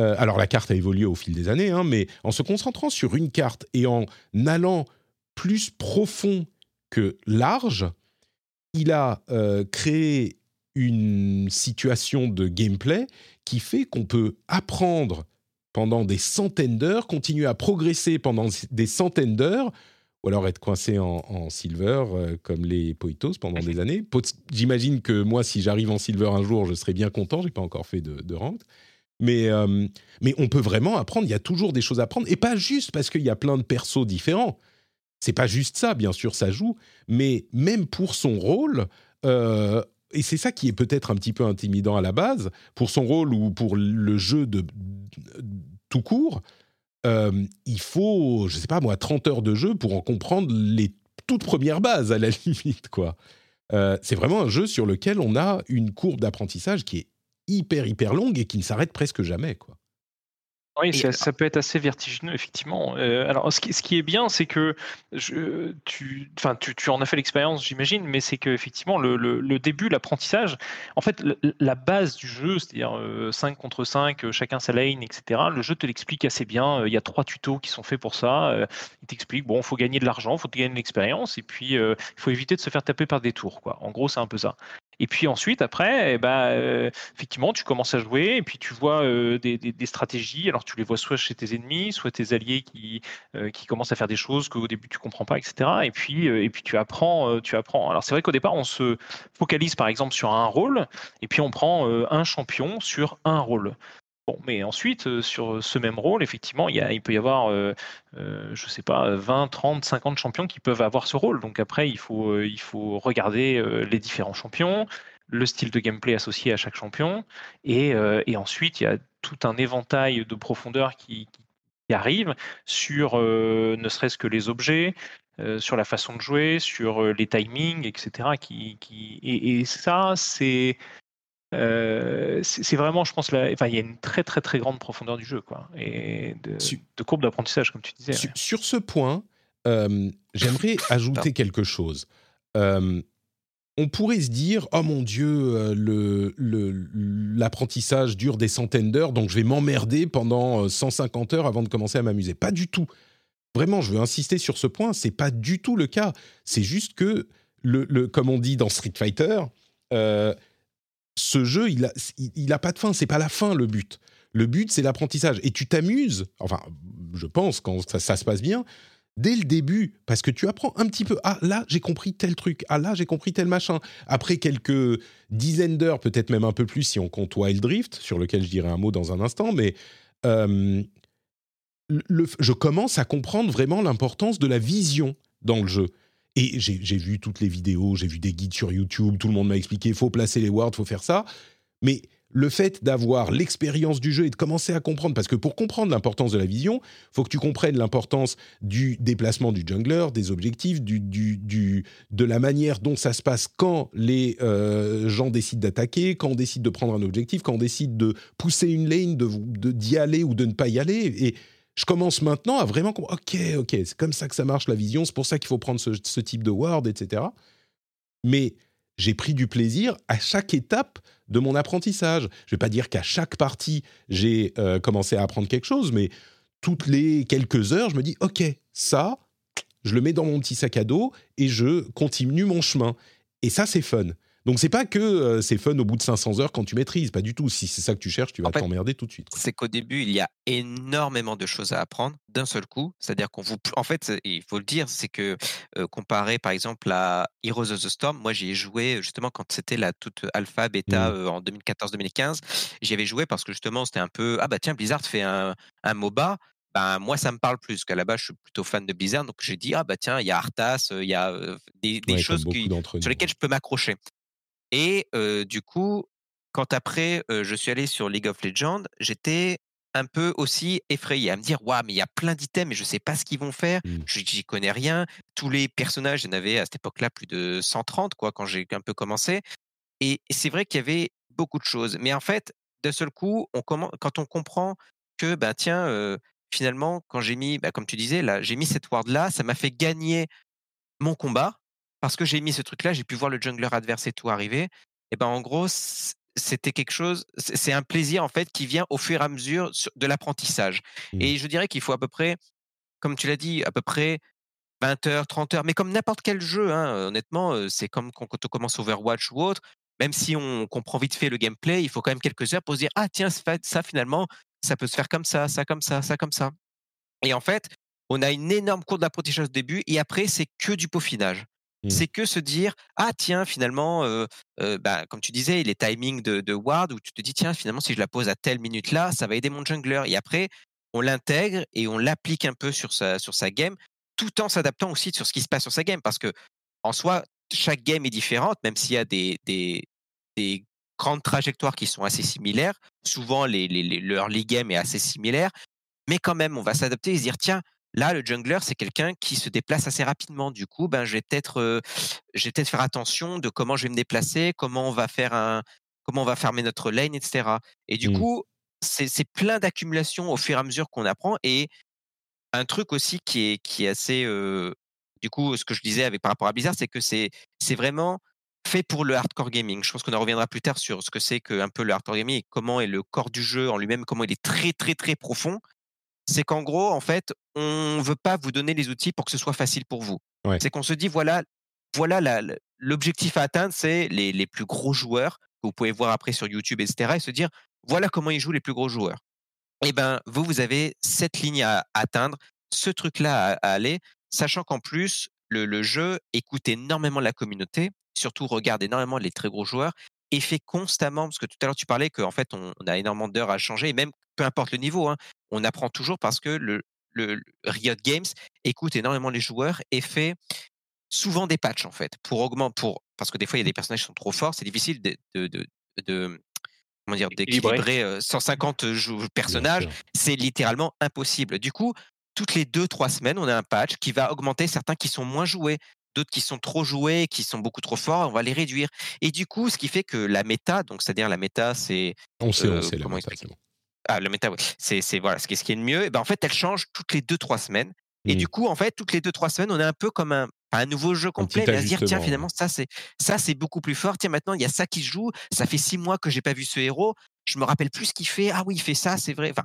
[0.00, 2.90] euh, alors la carte a évolué au fil des années, hein, mais en se concentrant
[2.90, 4.06] sur une carte et en
[4.46, 4.86] allant
[5.34, 6.46] plus profond
[6.90, 7.86] que large,
[8.72, 10.38] il a euh, créé
[10.74, 13.06] une situation de gameplay
[13.44, 15.24] qui fait qu'on peut apprendre
[15.72, 19.72] pendant des centaines d'heures, continuer à progresser pendant des centaines d'heures,
[20.22, 24.02] ou alors être coincé en, silver euh, comme les Poitos pendant des années.
[24.52, 27.42] J'imagine que moi, si j'arrive en silver un jour, je serai bien content.
[27.42, 28.60] J'ai pas encore fait de, de rank.
[29.20, 29.86] Mais, euh,
[30.20, 32.56] mais on peut vraiment apprendre, il y a toujours des choses à apprendre, et pas
[32.56, 34.58] juste parce qu'il y a plein de persos différents.
[35.20, 36.76] C'est pas juste ça, bien sûr, ça joue,
[37.08, 38.86] mais même pour son rôle,
[39.24, 42.90] euh, et c'est ça qui est peut-être un petit peu intimidant à la base, pour
[42.90, 44.64] son rôle ou pour le jeu de,
[45.88, 46.42] tout court,
[47.06, 50.94] euh, il faut, je sais pas moi, 30 heures de jeu pour en comprendre les
[51.26, 53.16] toutes premières bases, à la limite, quoi.
[53.70, 57.06] c'est vraiment un jeu sur lequel on a une courbe d'apprentissage qui est
[57.48, 59.76] hyper hyper longue et qui ne s'arrête presque jamais quoi.
[60.80, 62.96] Oui, ça, peut être assez vertigineux, effectivement.
[62.96, 64.74] Euh, alors, ce qui, ce qui, est bien, c'est que
[65.12, 69.40] je, tu, enfin, tu, tu, en as fait l'expérience, j'imagine, mais c'est qu'effectivement, le, le,
[69.40, 70.56] le, début, l'apprentissage,
[70.96, 71.22] en fait,
[71.60, 75.62] la base du jeu, c'est-à-dire 5 euh, contre 5, euh, chacun sa lane, etc., le
[75.62, 76.84] jeu te l'explique assez bien.
[76.84, 78.66] Il y a trois tutos qui sont faits pour ça.
[79.02, 81.74] Il t'explique, bon, il faut gagner de l'argent, il faut gagner de l'expérience, et puis
[81.74, 83.60] il faut éviter de se faire taper par des tours.
[83.60, 83.78] Quoi.
[83.80, 84.56] En gros, c'est un peu ça.
[85.00, 89.02] Et puis ensuite, après, eh ben, effectivement, tu commences à jouer et puis tu vois
[89.38, 90.48] des, des, stratégies.
[90.48, 93.02] Alors tu les vois soit chez tes ennemis, soit tes alliés qui,
[93.52, 95.70] qui commencent à faire des choses qu'au début tu comprends pas, etc.
[95.84, 97.90] Et puis, et puis tu apprends, tu apprends.
[97.90, 98.96] Alors c'est vrai qu'au départ, on se
[99.36, 100.86] focalise par exemple sur un rôle
[101.22, 103.76] et puis on prend un champion sur un rôle.
[104.26, 107.50] Bon, mais ensuite, sur ce même rôle, effectivement, il, y a, il peut y avoir,
[107.50, 111.40] je ne sais pas, 20, 30, 50 champions qui peuvent avoir ce rôle.
[111.40, 114.86] Donc après, il faut, il faut regarder les différents champions,
[115.28, 117.24] le style de gameplay associé à chaque champion.
[117.64, 117.94] Et,
[118.34, 121.28] ensuite, il y a tout un éventail de profondeur qui,
[121.92, 124.94] arrive sur ne serait-ce que les objets,
[125.58, 128.30] sur la façon de jouer, sur les timings, etc.
[128.40, 129.20] Qui, qui...
[129.22, 130.78] Et ça, c'est
[132.42, 135.40] c'est vraiment, je pense, il y a une très très très grande profondeur du jeu,
[135.40, 138.12] quoi, et de, courbe d'apprentissage, comme tu disais.
[138.34, 139.22] Sur, ce point,
[140.34, 142.06] j'aimerais ajouter quelque chose.
[142.54, 145.74] on pourrait se dire, oh mon Dieu,
[147.36, 151.68] l'apprentissage le, dure des centaines d'heures, donc je vais m'emmerder pendant 150 heures avant de
[151.68, 152.34] commencer à m'amuser.
[152.34, 152.86] Pas du tout.
[153.54, 156.12] Vraiment, je veux insister sur ce point, c'est pas du tout le cas.
[156.44, 157.28] C'est juste que,
[157.62, 159.40] le, comme on dit dans Street Fighter,
[161.16, 162.92] ce jeu, il n'a a pas de fin.
[162.92, 164.00] C'est pas la fin le but.
[164.32, 165.38] Le but, c'est l'apprentissage.
[165.42, 166.60] Et tu t'amuses, enfin,
[167.14, 168.64] je pense, quand ça, se passe bien,
[169.16, 171.16] dès le début, parce que tu apprends un petit peu.
[171.22, 172.64] Ah, là, j'ai compris tel truc.
[172.68, 173.78] Ah, là, j'ai compris tel machin.
[174.08, 175.00] Après quelques
[175.30, 178.48] dizaines d'heures, peut-être même un peu plus si on compte Wild Drift, sur lequel je
[178.48, 179.74] dirai un mot dans un instant, mais
[180.26, 180.82] euh,
[181.90, 185.86] je commence à comprendre vraiment l'importance de la vision dans le jeu.
[186.36, 189.48] Et j'ai vu toutes les vidéos, j'ai vu des guides sur YouTube, tout le monde
[189.48, 191.24] m'a expliqué, faut placer les words, il faut faire ça.
[191.80, 192.02] Mais
[192.34, 195.92] le fait d'avoir l'expérience du jeu et de commencer à comprendre, parce que pour comprendre
[195.92, 196.80] l'importance de la vision,
[197.12, 202.40] faut que tu comprennes l'importance du déplacement du jungler, des objectifs, du, du, de la
[202.40, 206.70] manière dont ça se passe quand les euh, gens décident d'attaquer, quand on décide de
[206.70, 210.44] prendre un objectif, quand on décide de pousser une lane, de d'y aller ou de
[210.44, 211.14] ne pas y aller.
[211.16, 211.36] Et
[211.74, 214.74] je commence maintenant à vraiment comprendre, ok, ok, c'est comme ça que ça marche la
[214.74, 217.22] vision, c'est pour ça qu'il faut prendre ce, type de word, etc.
[218.22, 218.54] Mais
[218.96, 222.22] j'ai pris du plaisir à chaque étape de mon apprentissage.
[222.22, 225.90] Je ne vais pas dire qu'à chaque partie, j'ai euh, commencé à apprendre quelque chose,
[225.90, 226.10] mais
[226.60, 229.18] toutes les quelques heures, je me dis, ok, ça,
[229.84, 232.94] je le mets dans mon petit sac à dos et je continue mon chemin.
[233.42, 234.06] Et ça, c'est fun.
[234.46, 237.10] Donc c'est pas que euh, c'est fun au bout de 500 heures quand tu maîtrises,
[237.10, 237.48] pas du tout.
[237.48, 239.28] Si c'est ça que tu cherches, tu vas t'emmerder tout de suite.
[239.34, 242.92] C'est qu'au début, il y a énormément de choses à apprendre d'un seul coup.
[242.98, 245.36] C'est-à-dire qu'on vous, en fait, il faut le dire, c'est que
[245.78, 249.50] euh, comparé par exemple à Heroes of the Storm, moi j'y ai joué justement quand
[249.50, 251.14] c'était la toute alpha bêta mmh.
[251.14, 252.40] euh, en 2014-2015.
[252.82, 255.54] J'y avais joué parce que justement c'était un peu ah bah tiens Blizzard fait un,
[255.82, 256.36] un MOBA.
[256.74, 259.24] Ben, moi, ça me parle plus, qu'à la base, je suis plutôt fan de Blizzard.
[259.24, 261.32] Donc, j'ai dit, ah, bah, tiens, il y a Arthas, il y a
[261.80, 262.68] des, choses qui,
[263.00, 263.94] sur lesquelles je peux m'accrocher.
[264.74, 265.08] Et
[265.46, 266.04] du coup,
[266.50, 269.58] quand après, je suis allé sur League of Legends, j'étais
[269.94, 272.74] un peu aussi effrayé à me dire waouh mais il y a plein d'items et
[272.74, 273.98] je sais pas ce qu'ils vont faire mmh.
[274.06, 275.06] Je j'y connais rien
[275.36, 278.44] tous les personnages il y en avait à cette époque-là plus de 130 quoi quand
[278.44, 279.40] j'ai un peu commencé
[280.00, 282.52] et c'est vrai qu'il y avait beaucoup de choses mais en fait
[282.82, 284.74] d'un seul coup on quand on comprend
[285.16, 286.18] que ben tiens
[286.52, 289.44] finalement quand j'ai mis bah, comme tu disais là j'ai mis cette ward là ça
[289.44, 290.26] m'a fait gagner
[290.98, 291.60] mon combat
[292.04, 294.68] parce que j'ai mis ce truc-là, j'ai pu voir le jungler adverse et tout arriver.
[295.10, 298.98] Et ben en gros, c'était quelque chose, c'est un plaisir en fait qui vient au
[298.98, 300.82] fur et à mesure de l'apprentissage.
[301.14, 301.22] Mmh.
[301.22, 302.36] Et je dirais qu'il faut à peu près,
[303.00, 304.18] comme tu l'as dit, à peu près
[304.82, 308.48] 20 heures, 30 heures, mais comme n'importe quel jeu, hein, honnêtement, c'est comme quand on
[308.48, 309.62] commence Overwatch ou autre,
[309.98, 312.74] même si on comprend vite fait le gameplay, il faut quand même quelques heures pour
[312.74, 314.26] se dire ah tiens ça finalement
[314.62, 316.50] ça peut se faire comme ça, ça comme ça, ça comme ça.
[317.24, 317.70] Et en fait,
[318.10, 321.46] on a une énorme courbe d'apprentissage au début et après c'est que du peaufinage.
[321.84, 321.90] Mmh.
[321.90, 324.04] C'est que se dire ah tiens finalement
[324.80, 327.94] bah, comme tu disais les timings de, ward où tu te dis tiens finalement si
[327.94, 330.48] je la pose à telle minute là ça va aider mon jungler et après
[330.94, 333.76] on l'intègre et on l'applique un peu sur sa sur game
[334.16, 336.00] tout en s'adaptant aussi sur ce qui se passe sur sa game.
[336.00, 336.32] Parce que
[336.82, 339.84] en soi chaque game est différente même s'il y a des, des,
[340.36, 340.64] des
[340.98, 342.78] grandes trajectoires qui sont assez similaires.
[343.06, 343.68] Souvent les,
[344.46, 345.50] game est assez similaire.
[346.08, 347.62] Mais quand même on va s'adapter et se dire tiens
[347.94, 350.50] Là, le jungler, c'est quelqu'un qui se déplace assez rapidement.
[350.50, 351.80] Du coup, ben, je vais peut-être,
[352.32, 355.62] peut faire attention de comment je vais me déplacer, comment on va faire un,
[356.02, 357.58] comment on va fermer notre lane, etc.
[357.86, 358.18] Et du mmh.
[358.18, 358.42] coup,
[358.82, 361.36] c'est plein d'accumulations au fur et à mesure qu'on apprend.
[361.44, 361.68] Et
[362.52, 364.24] un truc aussi qui est, qui est assez,
[365.22, 367.30] du coup, ce que je disais avec par rapport à Blizzard, c'est que c'est,
[367.60, 368.18] c'est vraiment
[368.66, 369.84] fait pour le hardcore gaming.
[369.84, 372.16] Je pense qu'on en reviendra plus tard sur ce que c'est qu'un peu le hardcore
[372.16, 374.94] gaming et comment est le corps du jeu en lui-même, comment il est très très
[374.94, 375.60] très profond
[376.26, 379.30] c'est qu'en gros, en fait, on ne veut pas vous donner les outils pour que
[379.30, 380.18] ce soit facile pour vous.
[380.60, 381.42] C'est qu'on se dit, voilà,
[381.94, 382.42] voilà
[382.78, 386.80] l'objectif à atteindre, c'est les, plus gros joueurs que vous pouvez voir après sur YouTube,
[386.80, 387.14] etc.
[387.16, 387.48] Et se dire,
[387.86, 389.18] voilà comment ils jouent les plus gros joueurs.
[389.84, 392.36] Eh bien, vous, vous avez cette ligne à atteindre,
[392.72, 394.00] ce truc-là à, aller,
[394.30, 399.64] sachant qu'en plus, le, jeu écoute énormément la communauté, surtout regarde énormément les très gros
[399.64, 399.92] joueurs
[400.34, 403.28] et fait constamment, parce que tout à l'heure tu parlais qu'en fait on, a énormément
[403.28, 405.16] d'heures à changer, et même peu importe le niveau, hein,
[405.52, 406.82] on apprend toujours parce que le,
[407.64, 408.24] Riot Games
[408.64, 410.34] écoute énormément les joueurs et fait
[411.08, 413.64] souvent des patchs en fait pour augmenter, pour parce que des fois il y a
[413.64, 416.42] des personnages qui sont trop forts, c'est difficile de, de,
[417.06, 418.84] comment dire d'équilibrer 150
[419.32, 421.60] personnages, c'est littéralement impossible.
[421.60, 421.94] Du coup,
[422.34, 425.24] toutes les deux trois semaines, on a un patch qui va augmenter certains qui sont
[425.24, 425.78] moins joués.
[426.14, 428.88] D'autres qui sont trop joués, qui sont beaucoup trop forts, on va les réduire.
[429.20, 432.52] Et du coup, ce qui fait que la méta, donc c'est-à-dire la méta, c'est on
[432.52, 433.30] sait, on sait la méta,
[434.08, 434.56] Ah, la méta, oui.
[434.78, 436.04] C'est, voilà, ce qui, est le mieux.
[436.04, 437.92] Et ben, en fait, elle change toutes les deux trois semaines.
[438.26, 438.48] Et du mmh.
[438.48, 440.48] coup, en fait, toutes les deux trois semaines, on est un peu comme un,
[440.78, 442.86] un nouveau jeu complet, et à se dire tiens finalement ça c'est
[443.20, 444.18] ça c'est beaucoup plus fort.
[444.18, 445.30] Tiens maintenant il y a ça qui se joue.
[445.52, 447.14] Ça fait six mois que j'ai pas vu ce héros.
[447.44, 448.50] Je me rappelle plus ce qu'il fait.
[448.50, 449.50] Ah oui il fait ça c'est vrai.
[449.50, 449.64] Enfin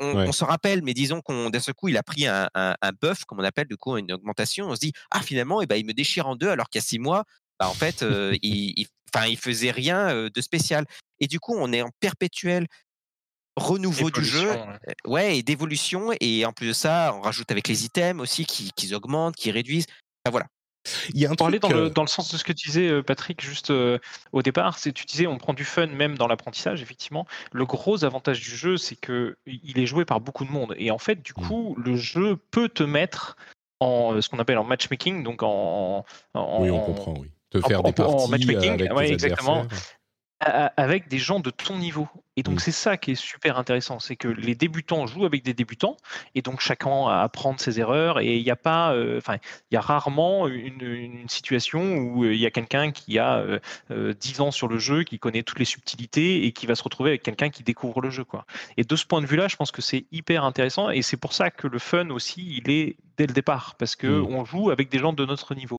[0.00, 2.92] on, on, se rappelle, mais disons qu'on d'un seul coup il a pris un, un,
[3.00, 4.68] buff comme on appelle du coup une augmentation.
[4.68, 6.80] On se dit ah finalement et eh ben, il me déchire en deux alors qu'il
[6.80, 7.24] y a six mois
[7.58, 10.86] bah, en fait euh, il, il, faisait rien euh, de spécial.
[11.20, 12.66] Et du coup on est en perpétuel
[13.56, 14.50] renouveau du jeu,
[15.06, 16.10] ouais, et d'évolution.
[16.20, 19.50] Et en plus de ça, on rajoute avec les items aussi qui, qui augmentent, qui
[19.50, 19.86] réduisent
[20.30, 20.46] voilà.
[21.14, 22.68] Il y a un Pour aller dans, le, dans, le, sens de ce que tu
[22.68, 23.98] disais, euh, Patrick, juste euh,
[24.32, 27.26] au départ, c'est tu disais on prend du fun même dans l'apprentissage, effectivement.
[27.52, 30.74] Le gros avantage du jeu, c'est que il est joué par beaucoup de monde.
[30.78, 31.46] Et en fait, du mmh.
[31.46, 33.36] coup, le jeu peut te mettre
[33.80, 37.30] en euh, ce qu'on appelle en matchmaking, donc en, Oui, on comprend, oui.
[37.50, 39.66] Te faire des parties en matchmaking, avec exactement
[40.40, 42.08] avec des gens de ton niveau.
[42.38, 45.54] Et donc, c'est ça qui est super intéressant, c'est que les débutants jouent avec des
[45.54, 45.96] débutants,
[46.34, 49.38] et donc chacun apprend ses erreurs, et il n'y a pas, euh, enfin,
[49.70, 53.38] il y a rarement une, situation où euh, il y a quelqu'un qui a
[53.90, 56.82] euh, 10 ans sur le jeu, qui connaît toutes les subtilités, et qui va se
[56.82, 58.44] retrouver avec quelqu'un qui découvre le jeu, quoi.
[58.76, 61.32] Et de ce point de vue-là, je pense que c'est hyper intéressant, et c'est pour
[61.32, 64.26] ça que le fun aussi, il est dès le départ, parce que mmh.
[64.26, 65.78] on joue avec des gens de notre niveau.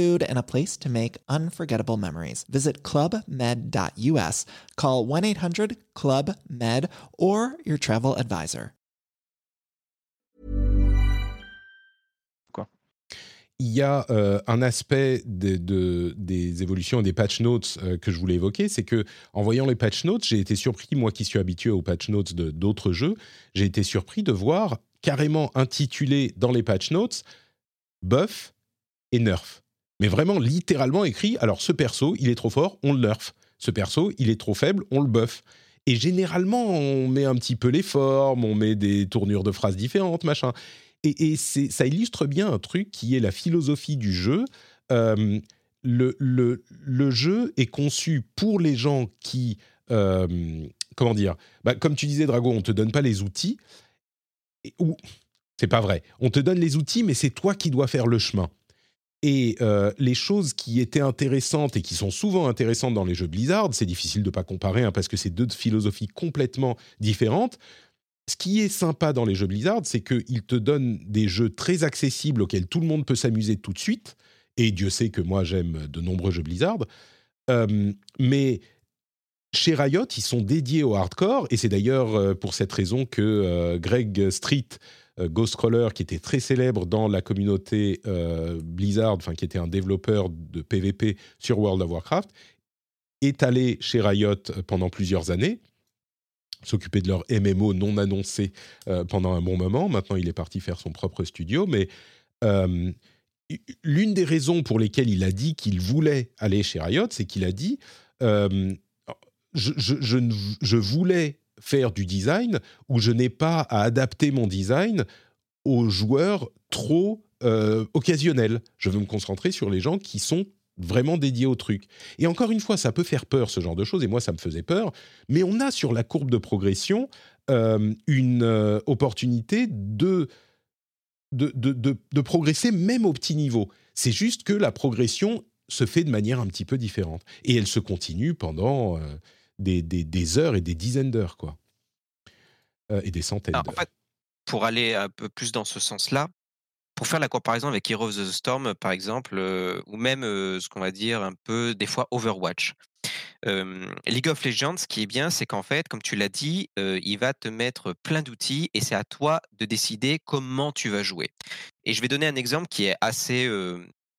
[0.00, 2.44] food, and a place to make unforgettable memories.
[2.48, 4.46] Visit clubmed.us,
[4.76, 6.88] call 1 800 Club Med,
[7.18, 8.72] or your travel advisor.
[12.52, 12.66] Quoi?
[13.58, 17.98] Il y a euh, un aspect de, de, des évolutions et des patch notes euh,
[17.98, 21.12] que je voulais évoquer, c'est que en voyant les patch notes, j'ai été surpris, moi
[21.12, 23.14] qui suis habitué aux patch notes de d'autres jeux,
[23.54, 27.22] j'ai été surpris de voir carrément intitulé dans les patch notes
[28.02, 28.54] buff
[29.12, 29.62] et nerf
[30.00, 33.34] mais vraiment littéralement écrit alors ce perso, il est trop fort, on le nerf.
[33.58, 35.42] Ce perso, il est trop faible, on le buff.
[35.86, 39.76] Et généralement, on met un petit peu les formes, on met des tournures de phrases
[39.76, 40.52] différentes, machin.
[41.02, 44.44] Et, ça illustre bien un truc qui est la philosophie du jeu.
[44.92, 45.40] Euh,
[45.82, 49.58] le, jeu est conçu pour les gens qui...
[49.90, 53.58] Euh, comment dire bah, Comme tu disais, Drago, on te donne pas les outils.
[54.78, 54.96] Ou
[55.58, 56.02] c'est pas vrai.
[56.20, 58.50] On te donne les outils, mais c'est toi qui dois faire le chemin.
[59.22, 63.26] Et euh, les choses qui étaient intéressantes et qui sont souvent intéressantes dans les jeux
[63.26, 67.58] Blizzard, c'est difficile de ne pas comparer hein, parce que c'est deux philosophies complètement différentes.
[68.30, 71.84] Ce qui est sympa dans les jeux Blizzard, c'est qu'ils te donnent des jeux très
[71.84, 74.16] accessibles auxquels tout le monde peut s'amuser tout de suite.
[74.56, 76.78] Et Dieu sait que moi j'aime de nombreux jeux Blizzard.
[77.50, 78.60] Euh, mais
[79.52, 83.76] chez Riot, ils sont dédiés au hardcore, et c'est d'ailleurs euh, pour cette raison que
[83.78, 84.68] Greg Street
[85.18, 90.28] Ghostcrawler, qui était très célèbre dans la communauté euh, Blizzard, enfin qui était un développeur
[90.30, 92.30] de PvP sur World of Warcraft,
[93.20, 94.36] est allé chez Riot
[94.66, 95.60] pendant plusieurs années,
[96.62, 98.52] s'occuper de leur MMO non annoncé
[98.88, 99.88] euh, pendant un bon moment.
[99.88, 101.88] Maintenant, il est parti faire son propre studio, mais
[103.82, 107.44] l'une des raisons pour lesquelles il a dit qu'il voulait aller chez Riot, c'est qu'il
[107.44, 107.78] a dit
[109.54, 109.72] je,
[110.60, 112.58] je, voulais faire du design
[112.88, 115.04] où je n'ai pas à adapter mon design
[115.64, 117.24] aux joueurs trop
[117.94, 118.60] occasionnels.
[118.76, 120.44] Je veux me concentrer sur les gens qui sont
[120.76, 121.84] vraiment dédiés au truc.
[122.18, 124.32] Et encore une fois, ça peut faire peur, ce genre de choses, et moi, ça
[124.32, 124.92] me faisait peur,
[125.28, 127.08] mais on a sur la courbe de progression
[128.06, 130.28] une opportunité de
[131.32, 133.70] de, de, progresser même au petit niveau.
[133.94, 137.22] C'est juste que la progression se fait de manière un petit peu différente.
[137.44, 138.98] Et elle se continue pendant
[139.60, 141.56] euh, des, des, heures et des dizaines d'heures, quoi.
[142.90, 143.68] Euh, et des centaines d'heures.
[143.68, 143.90] En fait,
[144.46, 146.28] pour aller un peu plus dans ce sens-là,
[146.94, 150.68] pour faire la comparaison avec Heroes of the Storm, par exemple, euh, ou même ce
[150.68, 152.74] qu'on va dire un peu des fois Overwatch.
[154.06, 157.16] League of Legends, ce qui est bien, c'est qu'en fait, comme tu l'as dit, il
[157.16, 161.30] va te mettre plein d'outils et c'est à toi de décider comment tu vas jouer.
[161.84, 163.48] Et je vais donner un exemple qui est assez,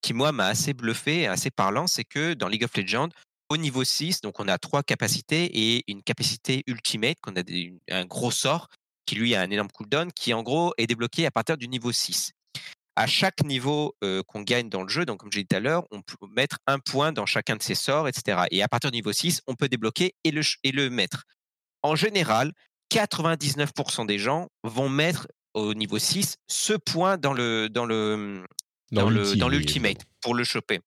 [0.02, 3.10] qui moi m'a assez bluffé et assez parlant, c'est que dans League of Legends,
[3.52, 7.44] au niveau 6, donc on a trois capacités et une capacité ultimate, qu'on a
[7.90, 8.70] un gros sort
[9.06, 11.92] qui lui a un énorme cooldown, qui en gros est débloqué à partir du niveau
[11.92, 12.32] 6
[12.96, 13.96] à chaque niveau
[14.28, 16.60] qu'on gagne dans le jeu, donc comme j'ai dit tout à l'heure, on peut mettre
[16.68, 18.44] un point dans chacun de ses sorts, etc.
[18.52, 21.24] Et à partir du niveau 6, on peut débloquer et le, et le mettre.
[21.84, 22.52] En général,
[22.92, 28.44] 99% des gens vont mettre au niveau 6 ce point dans le dans le
[28.92, 30.80] dans, le dans l'ultimate pour le choper.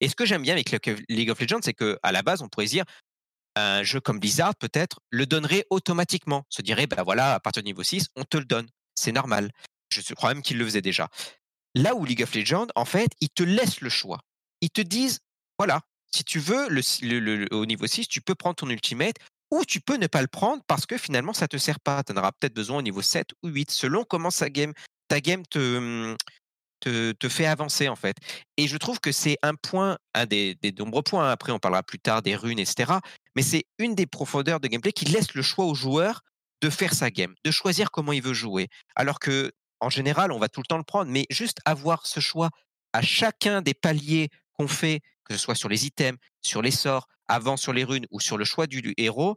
[0.00, 0.70] Et ce que j'aime bien avec
[1.08, 2.84] League of Legends, c'est que à la base, on pourrait dire
[3.56, 7.68] un jeu comme Blizzard peut-être le donnerait automatiquement, se dirait ben voilà, à partir du
[7.68, 9.50] niveau 6, on te le donne, c'est normal.
[9.92, 11.08] Je crois même qu'ils le faisaient déjà.
[11.74, 14.20] Là où League of Legends, en fait, ils te laissent le choix.
[14.60, 15.20] Ils te disent,
[15.58, 15.82] voilà,
[16.12, 16.68] si tu veux,
[17.50, 19.16] au niveau 6, tu peux prendre ton ultimate
[19.50, 22.02] ou tu peux ne pas le prendre parce que finalement, ça ne te sert pas.
[22.04, 24.72] Tu en auras peut-être besoin au niveau 7 ou 8, selon comment game,
[25.08, 26.16] ta game te,
[26.80, 28.16] te, fait avancer, en fait.
[28.56, 31.32] Et je trouve que c'est un point, un des, des nombreux points, hein.
[31.32, 32.92] après on parlera plus tard des runes, etc.
[33.36, 36.22] Mais c'est une des profondeurs de gameplay qui laisse le choix au joueur
[36.60, 38.68] de faire sa game, de choisir comment il veut jouer.
[38.94, 42.20] Alors que en général, on va tout le temps le prendre, mais juste avoir ce
[42.20, 42.50] choix
[42.92, 47.06] à chacun des paliers qu'on fait, que ce soit sur les items, sur les sorts,
[47.28, 49.36] avant sur les runes ou sur le choix du, héros,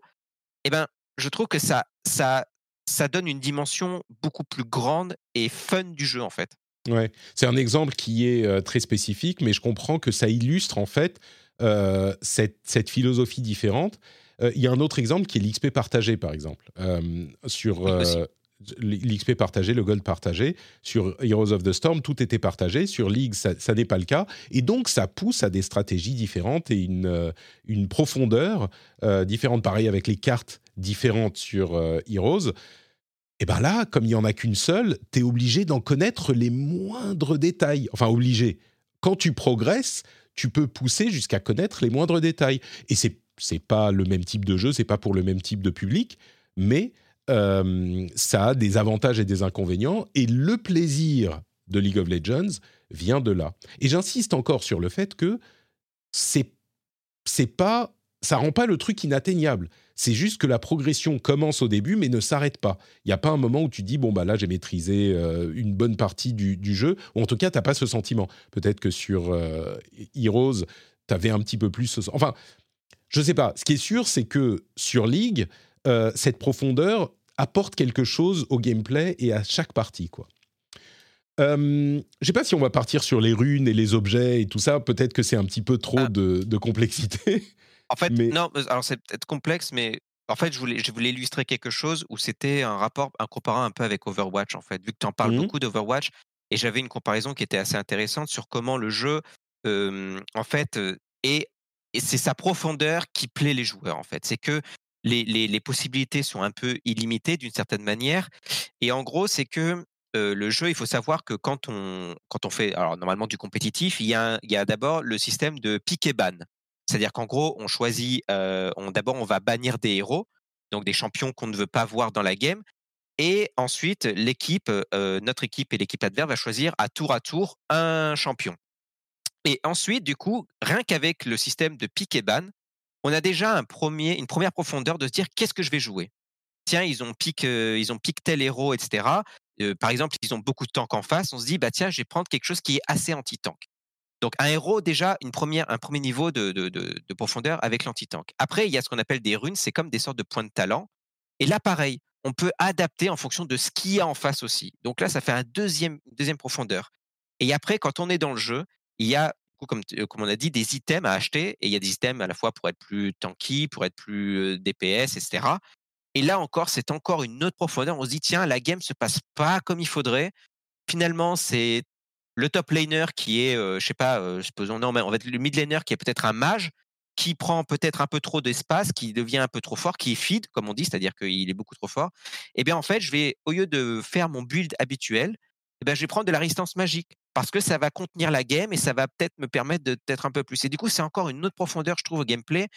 [0.64, 0.88] eh ben,
[1.18, 2.46] je trouve que ça, ça,
[2.90, 6.56] ça donne une dimension beaucoup plus grande et fun du jeu en fait.
[6.90, 10.78] Ouais, c'est un exemple qui est euh, très spécifique, mais je comprends que ça illustre
[10.78, 11.20] en fait
[11.62, 14.00] euh, cette, cette, philosophie différente.
[14.42, 16.72] Euh, il y a un autre exemple qui est l'XP partagé, par exemple,
[17.46, 17.88] sur
[18.80, 20.58] l'XP partagé, le gold partagé.
[20.82, 22.86] Sur Heroes of the Storm, tout était partagé.
[22.86, 24.26] Sur League, ça, n'est pas le cas.
[24.52, 27.34] Et donc, ça pousse à des stratégies différentes et une,
[27.66, 28.70] une profondeur
[29.26, 29.64] différente.
[29.64, 32.52] Pareil avec les cartes différentes sur Heroes.
[33.44, 36.32] Et bien là, comme il n'y en a qu'une seule, tu es obligé d'en connaître
[36.32, 37.90] les moindres détails.
[37.92, 38.58] Enfin, obligé.
[39.02, 42.62] Quand tu progresses, tu peux pousser jusqu'à connaître les moindres détails.
[42.88, 45.62] Et c'est c'est pas le même type de jeu, c'est pas pour le même type
[45.62, 46.18] de public,
[46.56, 46.94] mais
[47.30, 52.60] euh, ça a des avantages et des inconvénients, et le plaisir de League of Legends
[52.92, 53.56] vient de là.
[53.82, 55.38] Et j'insiste encore sur le fait que
[56.14, 56.54] c'est
[57.26, 57.94] c'est pas
[58.24, 59.70] ça rend pas le truc inatteignable.
[59.96, 62.78] C'est juste que la progression commence au début mais ne s'arrête pas.
[63.06, 65.52] Il n'y a pas un moment où tu dis bon bah là j'ai maîtrisé euh,
[65.56, 68.28] une bonne partie du, jeu ou en tout cas t'as pas ce sentiment.
[68.52, 69.76] Peut-être que sur euh,
[70.16, 70.66] Heroes
[71.08, 71.88] tu avais un petit peu plus.
[71.88, 72.02] Ce...
[72.12, 72.34] Enfin
[73.10, 73.54] je sais pas.
[73.56, 75.48] Ce qui est sûr c'est que sur League
[75.86, 80.28] euh, cette profondeur apporte quelque chose au gameplay et à chaque partie, quoi.
[81.40, 84.42] Euh, je ne sais pas si on va partir sur les runes et les objets
[84.42, 84.80] et tout ça.
[84.80, 86.10] Peut-être que c'est un petit peu trop ah.
[86.10, 87.44] de, complexité.
[87.90, 88.50] En fait, non.
[88.70, 92.18] Alors c'est peut-être complexe, mais en fait, je voulais, je voulais illustrer quelque chose où
[92.18, 95.12] c'était un rapport, un comparant un peu avec Overwatch, en fait, vu que tu en
[95.12, 96.10] parles mmh beaucoup d'Overwatch.
[96.52, 99.22] Et j'avais une comparaison qui était assez intéressante sur comment le jeu,
[99.66, 100.80] en fait,
[101.24, 101.48] est
[101.94, 104.26] et c'est sa profondeur qui plaît les joueurs en fait.
[104.26, 104.62] C'est que
[105.04, 108.30] les, possibilités sont un peu illimitées d'une certaine manière.
[108.82, 112.50] Et en gros, c'est que le jeu, il faut savoir que quand on, quand on
[112.50, 115.78] fait, alors normalement du compétitif, il y a, il y a d'abord le système de
[115.78, 116.32] pick et ban.
[116.88, 120.28] C'est-à-dire qu'en gros, on choisit, d'abord, on va bannir des héros,
[120.72, 122.62] donc des champions qu'on ne veut pas voir dans la game.
[123.18, 128.16] Et ensuite, l'équipe, notre équipe et l'équipe adverse va choisir à tour à tour un
[128.16, 128.56] champion.
[129.46, 132.50] Et ensuite, du coup, rien qu'avec le système de pick et ban,
[133.04, 136.12] on a déjà une première profondeur de se dire qu'est-ce que je vais jouer?
[136.66, 139.06] Tiens, ils ont euh, ils ont tel héros, etc.
[139.80, 141.34] Par exemple, ils ont beaucoup de tanks en face.
[141.34, 143.58] On se dit bah tiens, je vais prendre quelque chose qui est assez anti-tank.
[144.24, 148.30] Donc un héros déjà une première, un premier niveau de, de, profondeur avec l'anti-tank.
[148.38, 150.46] Après, il y a ce qu'on appelle des runes, c'est comme des sortes de points
[150.46, 150.90] de talent.
[151.40, 154.42] Et là, pareil, on peut adapter en fonction de ce qu'il y a en face
[154.42, 154.72] aussi.
[154.82, 156.92] Donc là, ça fait un deuxième, deuxième profondeur.
[157.42, 158.64] Et après, quand on est dans le jeu,
[158.98, 159.34] il y a
[159.68, 161.58] comme, comme on a dit, des items à acheter.
[161.60, 163.96] Et il y a des items à la fois pour être plus tanky, pour être
[163.96, 165.48] plus DPS, etc.
[166.14, 168.00] Et là encore, c'est encore une autre profondeur.
[168.00, 170.32] On se dit, tiens, la game se passe pas comme il faudrait.
[170.90, 171.84] Finalement, c'est
[172.36, 175.38] le top laner qui est, je je sais pas, supposons, non, mais en fait, le
[175.38, 176.72] mid laner qui est peut-être un mage,
[177.16, 180.16] qui prend peut-être un peu trop d'espace, qui devient un peu trop fort, qui est
[180.16, 182.10] feed, comme on dit, c'est-à-dire qu'il est beaucoup trop fort,
[182.56, 185.36] eh bien, en fait, je vais, au lieu de faire mon build habituel,
[185.82, 188.44] eh bien, je vais prendre de la résistance magique parce que ça va contenir la
[188.44, 190.64] game et ça va peut-être me permettre d'être un peu plus.
[190.66, 192.68] Et du coup, c'est encore une autre profondeur, je trouve, au gameplay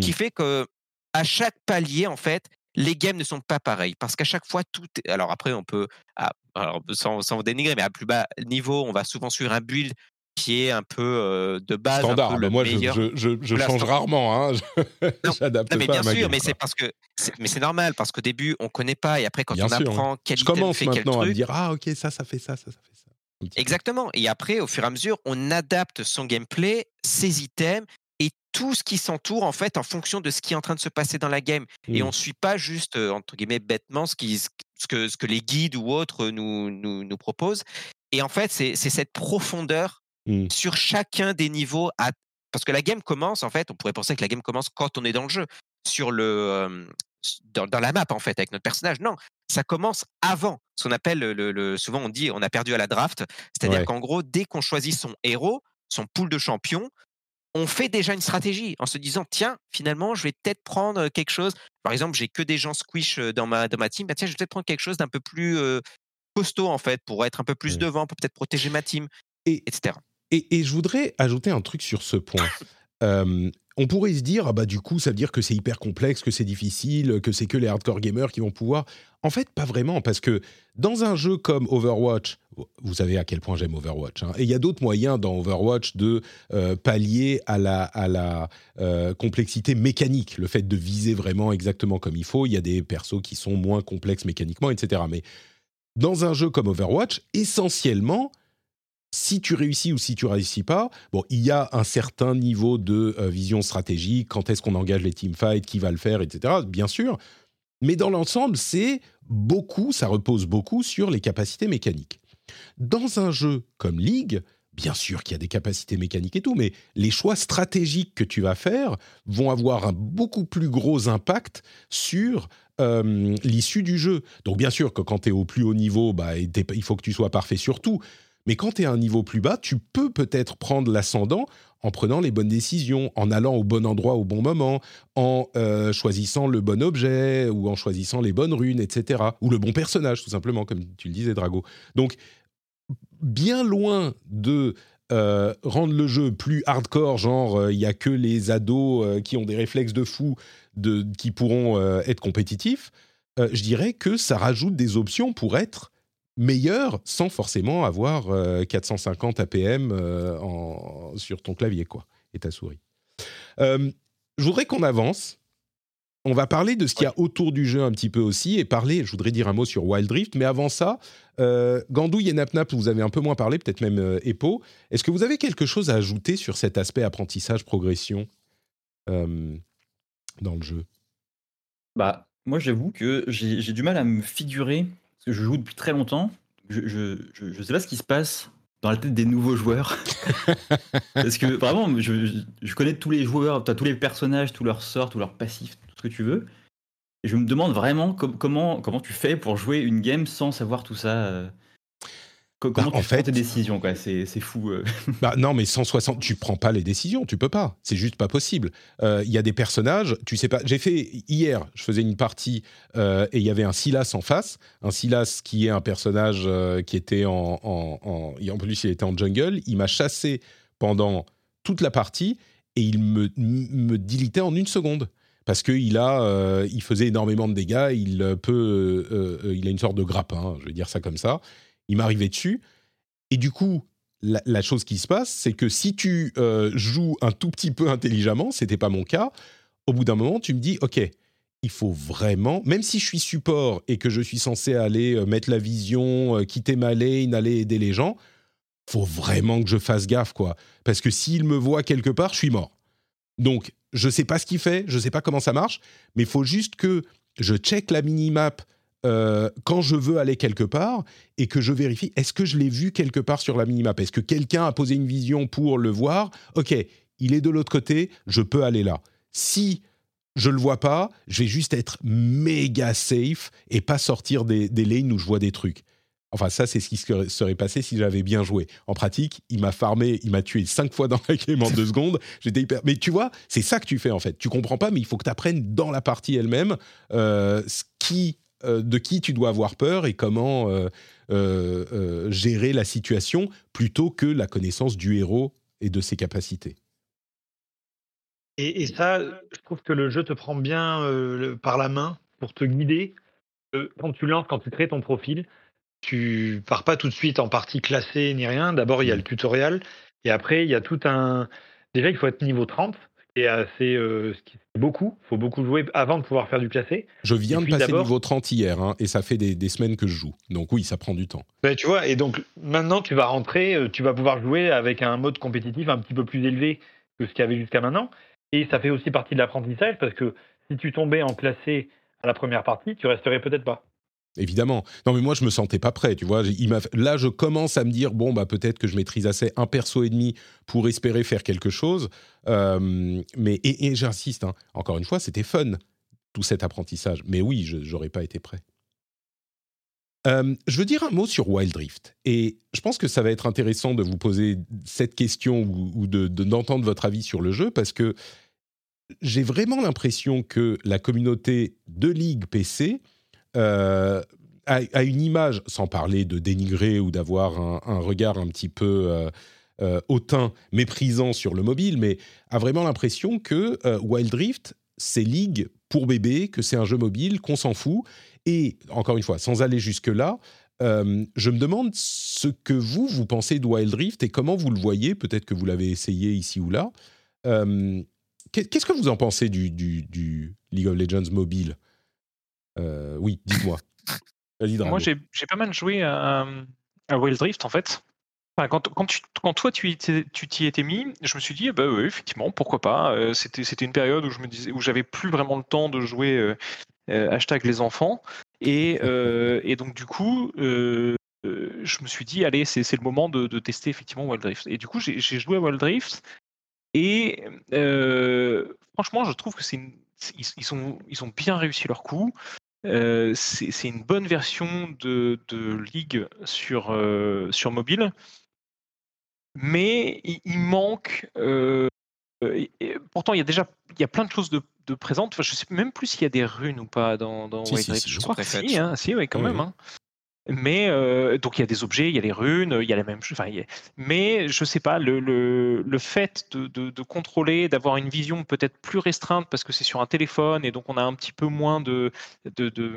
[0.00, 0.14] qui mmh.
[0.14, 0.66] fait que
[1.12, 2.44] à chaque palier, en fait,
[2.74, 5.88] les games ne sont pas pareils parce qu'à chaque fois tout alors après on peut
[6.16, 9.60] ah, alors sans, sans dénigrer mais à plus bas niveau on va souvent suivre un
[9.60, 9.92] build
[10.34, 12.04] qui est un peu de base.
[12.04, 12.38] Standard.
[12.38, 14.48] le moi, je, je, change rarement.
[14.48, 14.52] Hein.
[15.38, 16.90] J'adapte mais bien sûr, mais c'est parce que,
[17.38, 20.38] mais c'est normal parce qu'au début on connaît pas et après quand on apprend quel
[20.38, 22.78] je commence fait maintenant à me dire ah ok ça ça fait ça ça ça
[22.82, 23.50] fait ça.
[23.56, 24.08] Exactement.
[24.14, 27.86] Et après, au fur et à mesure, on adapte son gameplay, ses items
[28.20, 30.76] et tout ce qui s'entoure en fait en fonction de ce qui est en train
[30.76, 31.66] de se passer dans la game.
[31.88, 32.06] Et mmh.
[32.06, 34.40] on suit pas juste entre guillemets bêtement ce, qui,
[34.82, 37.62] ce que, ce que les guides ou autres nous, nous, nous proposent.
[38.10, 40.50] Et en fait, c'est cette profondeur Mmh.
[40.50, 41.90] sur chacun des niveaux.
[42.52, 44.98] Parce que la game commence, en fait, on pourrait penser que la game commence quand
[44.98, 45.46] on est dans le jeu,
[45.86, 46.86] sur le,
[47.44, 49.00] dans, la map, en fait, avec notre personnage.
[49.00, 49.16] Non,
[49.50, 50.60] ça commence avant.
[50.76, 53.24] Ce qu'on appelle, le, souvent on dit, on a perdu à la draft.
[53.58, 56.90] C'est-à-dire qu'en gros, dès qu'on choisit son héros, son pool de champions,
[57.54, 61.30] on fait déjà une stratégie en se disant tiens finalement je vais peut-être prendre quelque
[61.30, 61.52] chose.
[61.82, 64.06] Par exemple j'ai que des gens squish dans ma dans ma team.
[64.06, 65.58] Bah, tiens je vais peut-être prendre quelque chose d'un peu plus
[66.34, 69.06] costaud en fait pour être un peu plus devant pour peut-être protéger ma team
[69.44, 69.94] et etc
[70.32, 72.48] et, je voudrais ajouter un truc sur ce point.
[73.76, 76.22] On pourrait se dire, ah bah du coup, ça veut dire que c'est hyper complexe,
[76.22, 78.84] que c'est difficile, que c'est que les hardcore gamers qui vont pouvoir.
[79.22, 80.40] En fait, pas vraiment, parce que
[80.76, 82.38] dans un jeu comme Overwatch,
[82.82, 85.38] vous savez à quel point j'aime Overwatch, hein, et il y a d'autres moyens dans
[85.38, 86.20] Overwatch de
[86.52, 88.48] euh, pallier à la, à la
[88.78, 92.46] euh, complexité mécanique, le fait de viser vraiment exactement comme il faut.
[92.46, 95.02] Il y a des persos qui sont moins complexes mécaniquement, etc.
[95.08, 95.22] Mais
[95.96, 98.32] dans un jeu comme Overwatch, essentiellement,
[99.12, 102.78] si tu réussis ou si tu réussis pas, bon, il y a un certain niveau
[102.78, 106.54] de euh, vision stratégique, quand est-ce qu'on engage les teamfights, qui va le faire, etc.
[106.66, 107.18] Bien sûr,
[107.82, 112.20] mais dans l'ensemble, c'est beaucoup, ça repose beaucoup sur les capacités mécaniques.
[112.78, 116.54] Dans un jeu comme League, bien sûr qu'il y a des capacités mécaniques et tout,
[116.54, 121.62] mais les choix stratégiques que tu vas faire vont avoir un beaucoup plus gros impact
[121.90, 122.48] sur
[122.80, 124.22] euh, l'issue du jeu.
[124.44, 127.02] Donc bien sûr que quand tu es au plus haut niveau, bah, il faut que
[127.02, 128.00] tu sois parfait sur tout.
[128.46, 131.46] Mais quand tu es à un niveau plus bas, tu peux peut-être prendre l'ascendant
[131.82, 134.80] en prenant les bonnes décisions, en allant au bon endroit au bon moment,
[135.16, 139.22] en euh, choisissant le bon objet ou en choisissant les bonnes runes, etc.
[139.40, 141.64] Ou le bon personnage, tout simplement, comme tu le disais, Drago.
[141.96, 142.14] Donc,
[143.20, 144.74] bien loin de
[145.10, 149.36] euh, rendre le jeu plus hardcore, genre euh, il n'y a que les ados qui
[149.36, 150.36] ont des réflexes de fou
[150.76, 152.92] de, qui pourront être compétitifs,
[153.38, 155.91] je dirais que ça rajoute des options pour être
[156.36, 158.26] meilleur sans forcément avoir
[158.66, 159.92] 450 APM
[160.40, 162.78] en, sur ton clavier quoi, et ta souris.
[163.58, 163.92] je
[164.38, 165.38] voudrais qu'on avance.
[166.24, 168.60] On va parler de ce qu'il y a autour du jeu un petit peu aussi
[168.60, 171.00] et parler, je voudrais dire un mot sur Wild Rift, mais avant ça,
[171.40, 174.62] euh, Gandouille et Napnap, vous avez un peu moins parlé, peut-être même euh, Epo.
[174.92, 178.28] Est-ce que vous avez quelque chose à ajouter sur cet aspect apprentissage, progression
[179.08, 180.84] dans le jeu?
[181.96, 184.86] Bah, moi j'avoue que j'ai du mal à me figurer
[185.24, 186.32] parce que je joue depuis très longtemps.
[186.68, 188.50] Je ne sais pas ce qui se passe
[188.82, 189.96] dans la tête des nouveaux joueurs.
[191.14, 195.10] parce que vraiment, je, connais tous les joueurs, as tous les personnages, tous leurs sorts,
[195.10, 196.46] tous leurs passifs, tout ce que tu veux.
[197.22, 200.82] Et je me demande vraiment comment, comment tu fais pour jouer une game sans savoir
[200.82, 201.52] tout ça.
[202.64, 202.70] Euh.
[202.70, 203.94] Comment bah, tu en prends tes décisions quoi?
[203.94, 204.70] C'est fou.
[204.70, 204.84] Euh.
[205.20, 207.76] Bah, non, mais 160, tu prends pas les décisions, tu peux pas.
[207.82, 208.70] C'est juste pas possible.
[209.02, 210.60] Euh, il y a des personnages, tu sais pas.
[210.64, 212.62] J'ai fait hier, je faisais une partie
[212.96, 214.58] euh, et il y avait un Silas en face.
[214.82, 216.48] Un Silas qui est un personnage
[216.86, 218.58] qui était en, en, en, en.
[218.58, 219.60] plus, il était en jungle.
[219.66, 220.40] Il m'a chassé
[220.78, 221.26] pendant
[221.62, 222.38] toute la partie
[222.74, 225.08] et il me, me dilitait en une seconde
[225.44, 227.90] parce qu'il a, il faisait énormément de dégâts.
[227.92, 231.40] Il peut, il a une sorte de grappin, je vais dire ça comme ça
[231.88, 232.60] il m'arrivait dessus.
[233.30, 233.82] Et du coup,
[234.22, 237.90] la, chose qui se passe, c'est que si tu euh, joues un tout petit peu
[237.90, 239.32] intelligemment, c'était pas mon cas,
[239.86, 241.00] au bout d'un moment, tu me dis, OK,
[241.62, 245.26] il faut vraiment, même si je suis support et que je suis censé aller euh,
[245.26, 248.16] mettre la vision, euh, quitter ma lane, aller aider les gens,
[248.90, 250.56] faut vraiment que je fasse gaffe, quoi.
[250.84, 252.76] Parce que s'il me voit quelque part, je suis mort.
[253.38, 255.80] Donc, je sais pas ce qu'il fait, je sais pas comment ça marche,
[256.14, 257.02] mais il faut juste que
[257.38, 258.62] je check la minimap
[259.04, 261.04] euh, quand je veux aller quelque part
[261.38, 263.98] et que je vérifie, est-ce que je l'ai vu quelque part sur la minimap?
[264.00, 266.30] Est-ce que quelqu'un a posé une vision pour le voir?
[266.54, 266.74] Ok,
[267.18, 269.00] il est de l'autre côté, je peux aller là.
[269.32, 269.82] Si
[270.36, 274.84] je le vois pas, je vais juste être méga safe et pas sortir des, des
[274.84, 275.84] lanes où je vois des trucs.
[276.32, 278.66] Enfin, ça, c'est ce qui serait passé si j'avais bien joué.
[278.86, 281.86] En pratique, il m'a farmé, il m'a tué cinq fois dans la game en deux
[281.88, 282.18] secondes.
[282.40, 282.80] J'étais hyper.
[282.84, 284.38] Mais tu vois, c'est ça que tu fais en fait.
[284.38, 286.76] Tu comprends pas, mais il faut que tu apprennes dans la partie elle-même
[287.12, 290.68] euh, ce qui, de qui tu dois avoir peur et comment
[291.30, 296.76] euh, gérer la situation plutôt que la connaissance du héros et de ses capacités.
[298.58, 301.00] Et, ça, je trouve que le jeu te prend bien
[301.62, 303.14] par la main pour te guider.
[303.98, 305.46] quand tu lances, quand tu crées ton profil,
[306.02, 308.72] tu pars pas tout de suite en partie classée ni rien.
[308.74, 309.80] D'abord, il y a le tutoriel
[310.24, 311.48] et après, il y a tout un.
[311.94, 312.96] Déjà, il faut être niveau 30,
[313.36, 313.94] ce qui est assez.
[313.94, 314.34] Euh,
[314.78, 315.18] beaucoup.
[315.22, 317.06] Il faut beaucoup jouer avant de pouvoir faire du classé.
[317.24, 320.14] Je viens de passer niveau 30 hier hein, et ça fait des, semaines que je
[320.14, 320.34] joue.
[320.50, 321.42] Donc, oui, ça prend du temps.
[321.76, 325.16] tu vois, et donc maintenant, tu vas rentrer, euh, tu vas pouvoir jouer avec un
[325.16, 326.80] mode compétitif un petit peu plus élevé
[327.18, 328.10] que ce qu'il y avait jusqu'à maintenant.
[328.52, 330.34] Et ça fait aussi partie de l'apprentissage parce que
[330.70, 331.88] si tu tombais en classé
[332.22, 333.84] à la première partie, tu resterais peut-être pas.
[334.36, 334.84] Évidemment.
[335.06, 336.42] Non, mais moi, je me sentais pas prêt, tu vois.
[336.94, 340.04] Là, je commence à me dire, bon, bah, peut-être que je maîtrise assez un perso
[340.04, 340.34] et demi
[340.66, 342.08] pour espérer faire quelque chose.
[342.48, 345.72] Euh, mais, et, j'insiste, hein, encore une fois, c'était fun,
[346.32, 347.22] tout cet apprentissage.
[347.26, 348.60] Mais oui, je n'aurais pas été prêt.
[350.26, 352.16] Euh, je veux dire un mot sur Wild Rift.
[352.24, 356.84] Et je pense que ça va être intéressant de vous poser cette question ou, d'entendre
[356.84, 358.14] votre avis sur le jeu parce que
[359.20, 363.00] j'ai vraiment l'impression que la communauté de Ligue PC
[363.56, 364.22] euh,
[364.66, 369.30] à, une image, sans parler de dénigrer ou d'avoir un, regard un petit peu euh,
[369.80, 372.16] euh, hautain, méprisant sur le mobile, mais
[372.48, 377.40] a vraiment l'impression que Wild Rift, c'est League pour bébé, que c'est un jeu mobile,
[377.40, 378.04] qu'on s'en fout.
[378.46, 380.38] Et encore une fois, sans aller jusque-là,
[380.80, 384.80] je me demande ce que vous, vous pensez de Wild Rift et comment vous le
[384.80, 385.16] voyez.
[385.16, 386.92] Peut-être que vous l'avez essayé ici ou là.
[388.52, 391.76] Qu'est-ce que vous en pensez du League of Legends mobile?
[392.78, 393.78] Euh, oui, dites-moi.
[394.60, 396.46] Moi, j'ai pas mal joué à,
[397.10, 398.04] Wild Drift, en fait.
[398.56, 402.80] quand, quand, toi, tu t'y étais mis, je me suis dit, bah oui, effectivement, pourquoi
[402.80, 403.12] pas.
[403.12, 406.00] Euh, c'était une période où je me disais, où j'avais plus vraiment le temps de
[406.00, 406.36] jouer
[407.10, 408.22] euh, hashtag les enfants.
[408.60, 408.98] Et,
[409.76, 411.16] donc, du coup, je
[412.02, 414.66] me suis dit, allez, c'est le moment de, tester effectivement Wild Drift.
[414.68, 416.22] Et du coup, j'ai joué à Wild Drift.
[416.94, 417.44] Et
[418.94, 419.80] franchement, je trouve que c'est
[420.36, 422.32] ils, sont, ils ont bien réussi leur coup.
[422.84, 428.12] Euh, c'est une bonne version de, de League sur, euh, sur mobile,
[429.54, 431.30] mais il, manque.
[431.36, 431.88] Euh,
[433.12, 435.34] pourtant, il y a déjà il y a plein de choses de, de présentes.
[435.34, 437.82] Enfin, je sais même plus s'il y a des runes ou pas dans, dans si,
[437.82, 439.60] si, Je crois que si, hein, si quand même.
[439.60, 439.74] Hein.
[440.48, 442.92] Mais euh, donc il y a des objets, il y a les runes, il y
[442.92, 443.38] a la même chose.
[443.38, 443.50] Enfin,
[443.96, 448.42] Mais je sais pas, le, le, le fait de, de, de contrôler, d'avoir une vision
[448.42, 451.30] peut-être plus restreinte parce que c'est sur un téléphone et donc on a un petit
[451.30, 452.10] peu moins de,
[452.56, 452.96] de, de,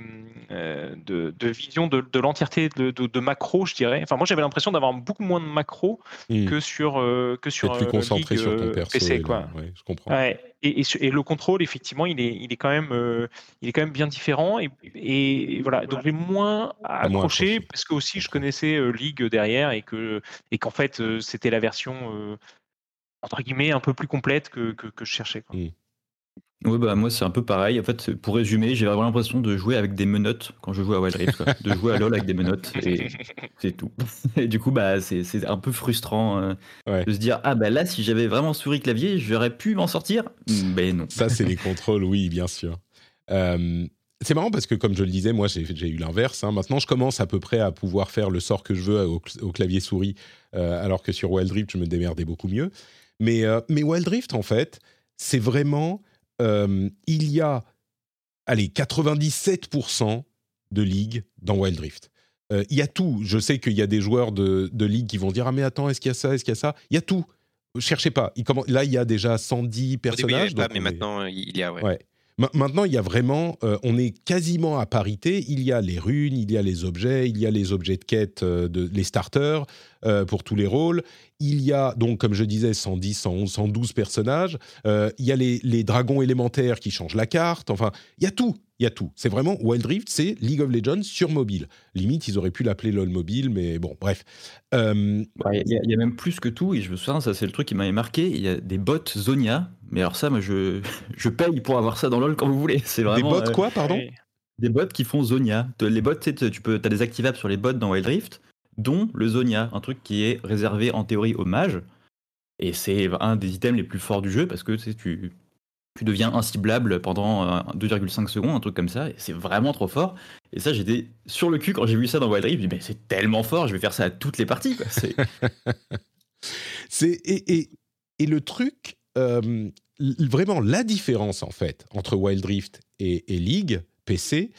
[0.49, 3.99] euh, de vision de, l'entièreté de, de, macro, je dirais.
[4.01, 5.99] Enfin, moi j'avais l'impression d'avoir beaucoup moins de macro
[6.29, 6.45] hmm.
[6.45, 9.47] que sur euh, que sur plus concentré sur ton perso PC, quoi.
[9.55, 10.11] Ouais, je comprends.
[10.11, 10.39] Ouais.
[10.63, 13.27] Et, et, le contrôle, effectivement, il est, il est quand même,
[13.61, 14.57] il est quand même bien différent.
[14.57, 17.34] Et, et voilà, donc j'ai moins accroché
[17.69, 20.21] parce que aussi je connaissais euh, League derrière et que
[20.51, 22.37] et qu'en fait euh, c'était la version euh,
[23.21, 25.41] entre guillemets un peu plus complète que, que, je cherchais.
[25.41, 25.55] Quoi.
[25.55, 25.71] Mmh.
[26.63, 27.79] Oui, bah moi c'est un peu pareil.
[27.79, 30.95] En fait, pour résumer, j'ai vraiment l'impression de jouer avec des menottes quand je joue
[30.95, 33.07] à Wild Rift, de jouer à LoL avec des menottes et
[33.59, 33.91] c'est tout.
[34.35, 36.55] Et du coup, bah c'est un peu frustrant
[36.87, 40.23] de se dire ah bah là si j'avais vraiment souris clavier, j'aurais pu m'en sortir.
[40.75, 41.05] Ben non.
[41.09, 42.79] Ça c'est les contrôles, oui, bien sûr.
[44.21, 46.43] C'est marrant parce que, comme je le disais, moi j'ai eu l'inverse.
[46.43, 46.51] Hein.
[46.51, 49.51] Maintenant, je commence à peu près à pouvoir faire le sort que je veux au,
[49.51, 50.15] clavier souris,
[50.55, 52.71] euh, alors que sur Wild Rift, je me démerdais beaucoup mieux.
[53.19, 54.79] Mais, euh, mais Wild Rift, en fait,
[55.17, 56.01] c'est vraiment.
[56.41, 57.63] Euh, il y a,
[58.45, 60.23] allez, 97%
[60.71, 62.09] de ligue dans Wild Rift.
[62.51, 63.19] Il y a tout.
[63.23, 65.63] Je sais qu'il y a des joueurs de, de ligue qui vont dire Ah, mais
[65.63, 66.75] attends, est-ce qu'il y a ça Est-ce qu'il y a ça?
[66.89, 67.25] Il y a tout.
[67.79, 68.31] Cherchez pas.
[68.35, 70.53] Il, là, il y a déjà 110 personnages.
[70.53, 71.73] Pas, mais maintenant, il y a.
[71.73, 71.99] ouais
[72.53, 75.43] maintenant, il y a vraiment, euh, on est quasiment à parité.
[75.47, 77.97] Il y a les runes, il y a les objets, il y a les objets
[77.97, 79.65] de quête, euh, de, les starters
[80.05, 81.03] euh, pour tous les rôles.
[81.39, 84.57] Il y a donc, comme je disais, 110, 111, 112 personnages.
[84.85, 87.69] il y a les, les, dragons élémentaires qui changent la carte.
[87.69, 89.11] Enfin, il y a tout il y a tout.
[89.15, 91.67] C'est vraiment Wild Rift, c'est League of Legends sur mobile.
[91.93, 94.23] Limite, ils auraient pu l'appeler LOL mobile, mais bon, bref.
[94.73, 95.23] Euh,
[95.53, 97.67] il y, a même plus que tout, et je me souviens, ça c'est le truc
[97.67, 98.27] qui m'avait marqué.
[98.27, 100.81] Il y a des bots Zonia, mais alors ça, moi je,
[101.17, 102.81] je paye pour avoir ça dans LOL quand vous voulez.
[102.83, 103.39] C'est vraiment.
[103.39, 103.99] Des bots quoi, pardon?
[104.59, 105.67] Des bots qui font Zonia.
[105.81, 108.41] Les bots, tu peux, as des activables sur les bots dans Wild Rift,
[108.77, 111.81] dont le Zonia, un truc qui est réservé en théorie aux mages.
[112.59, 115.33] Et c'est un des items les plus forts du jeu parce que tu,
[116.01, 120.15] deviens inciblable pendant 2,5 secondes, un truc comme ça, et c'est vraiment trop fort.
[120.53, 122.71] Et ça, j'étais sur le cul quand j'ai vu ça dans Wild Rift, je me
[122.71, 124.77] mais c'est tellement fort, je vais faire ça à toutes les parties.
[124.89, 125.15] C'est...
[128.19, 128.97] et, le truc,
[129.99, 134.51] vraiment la différence en fait entre Wild Rift et, League PC,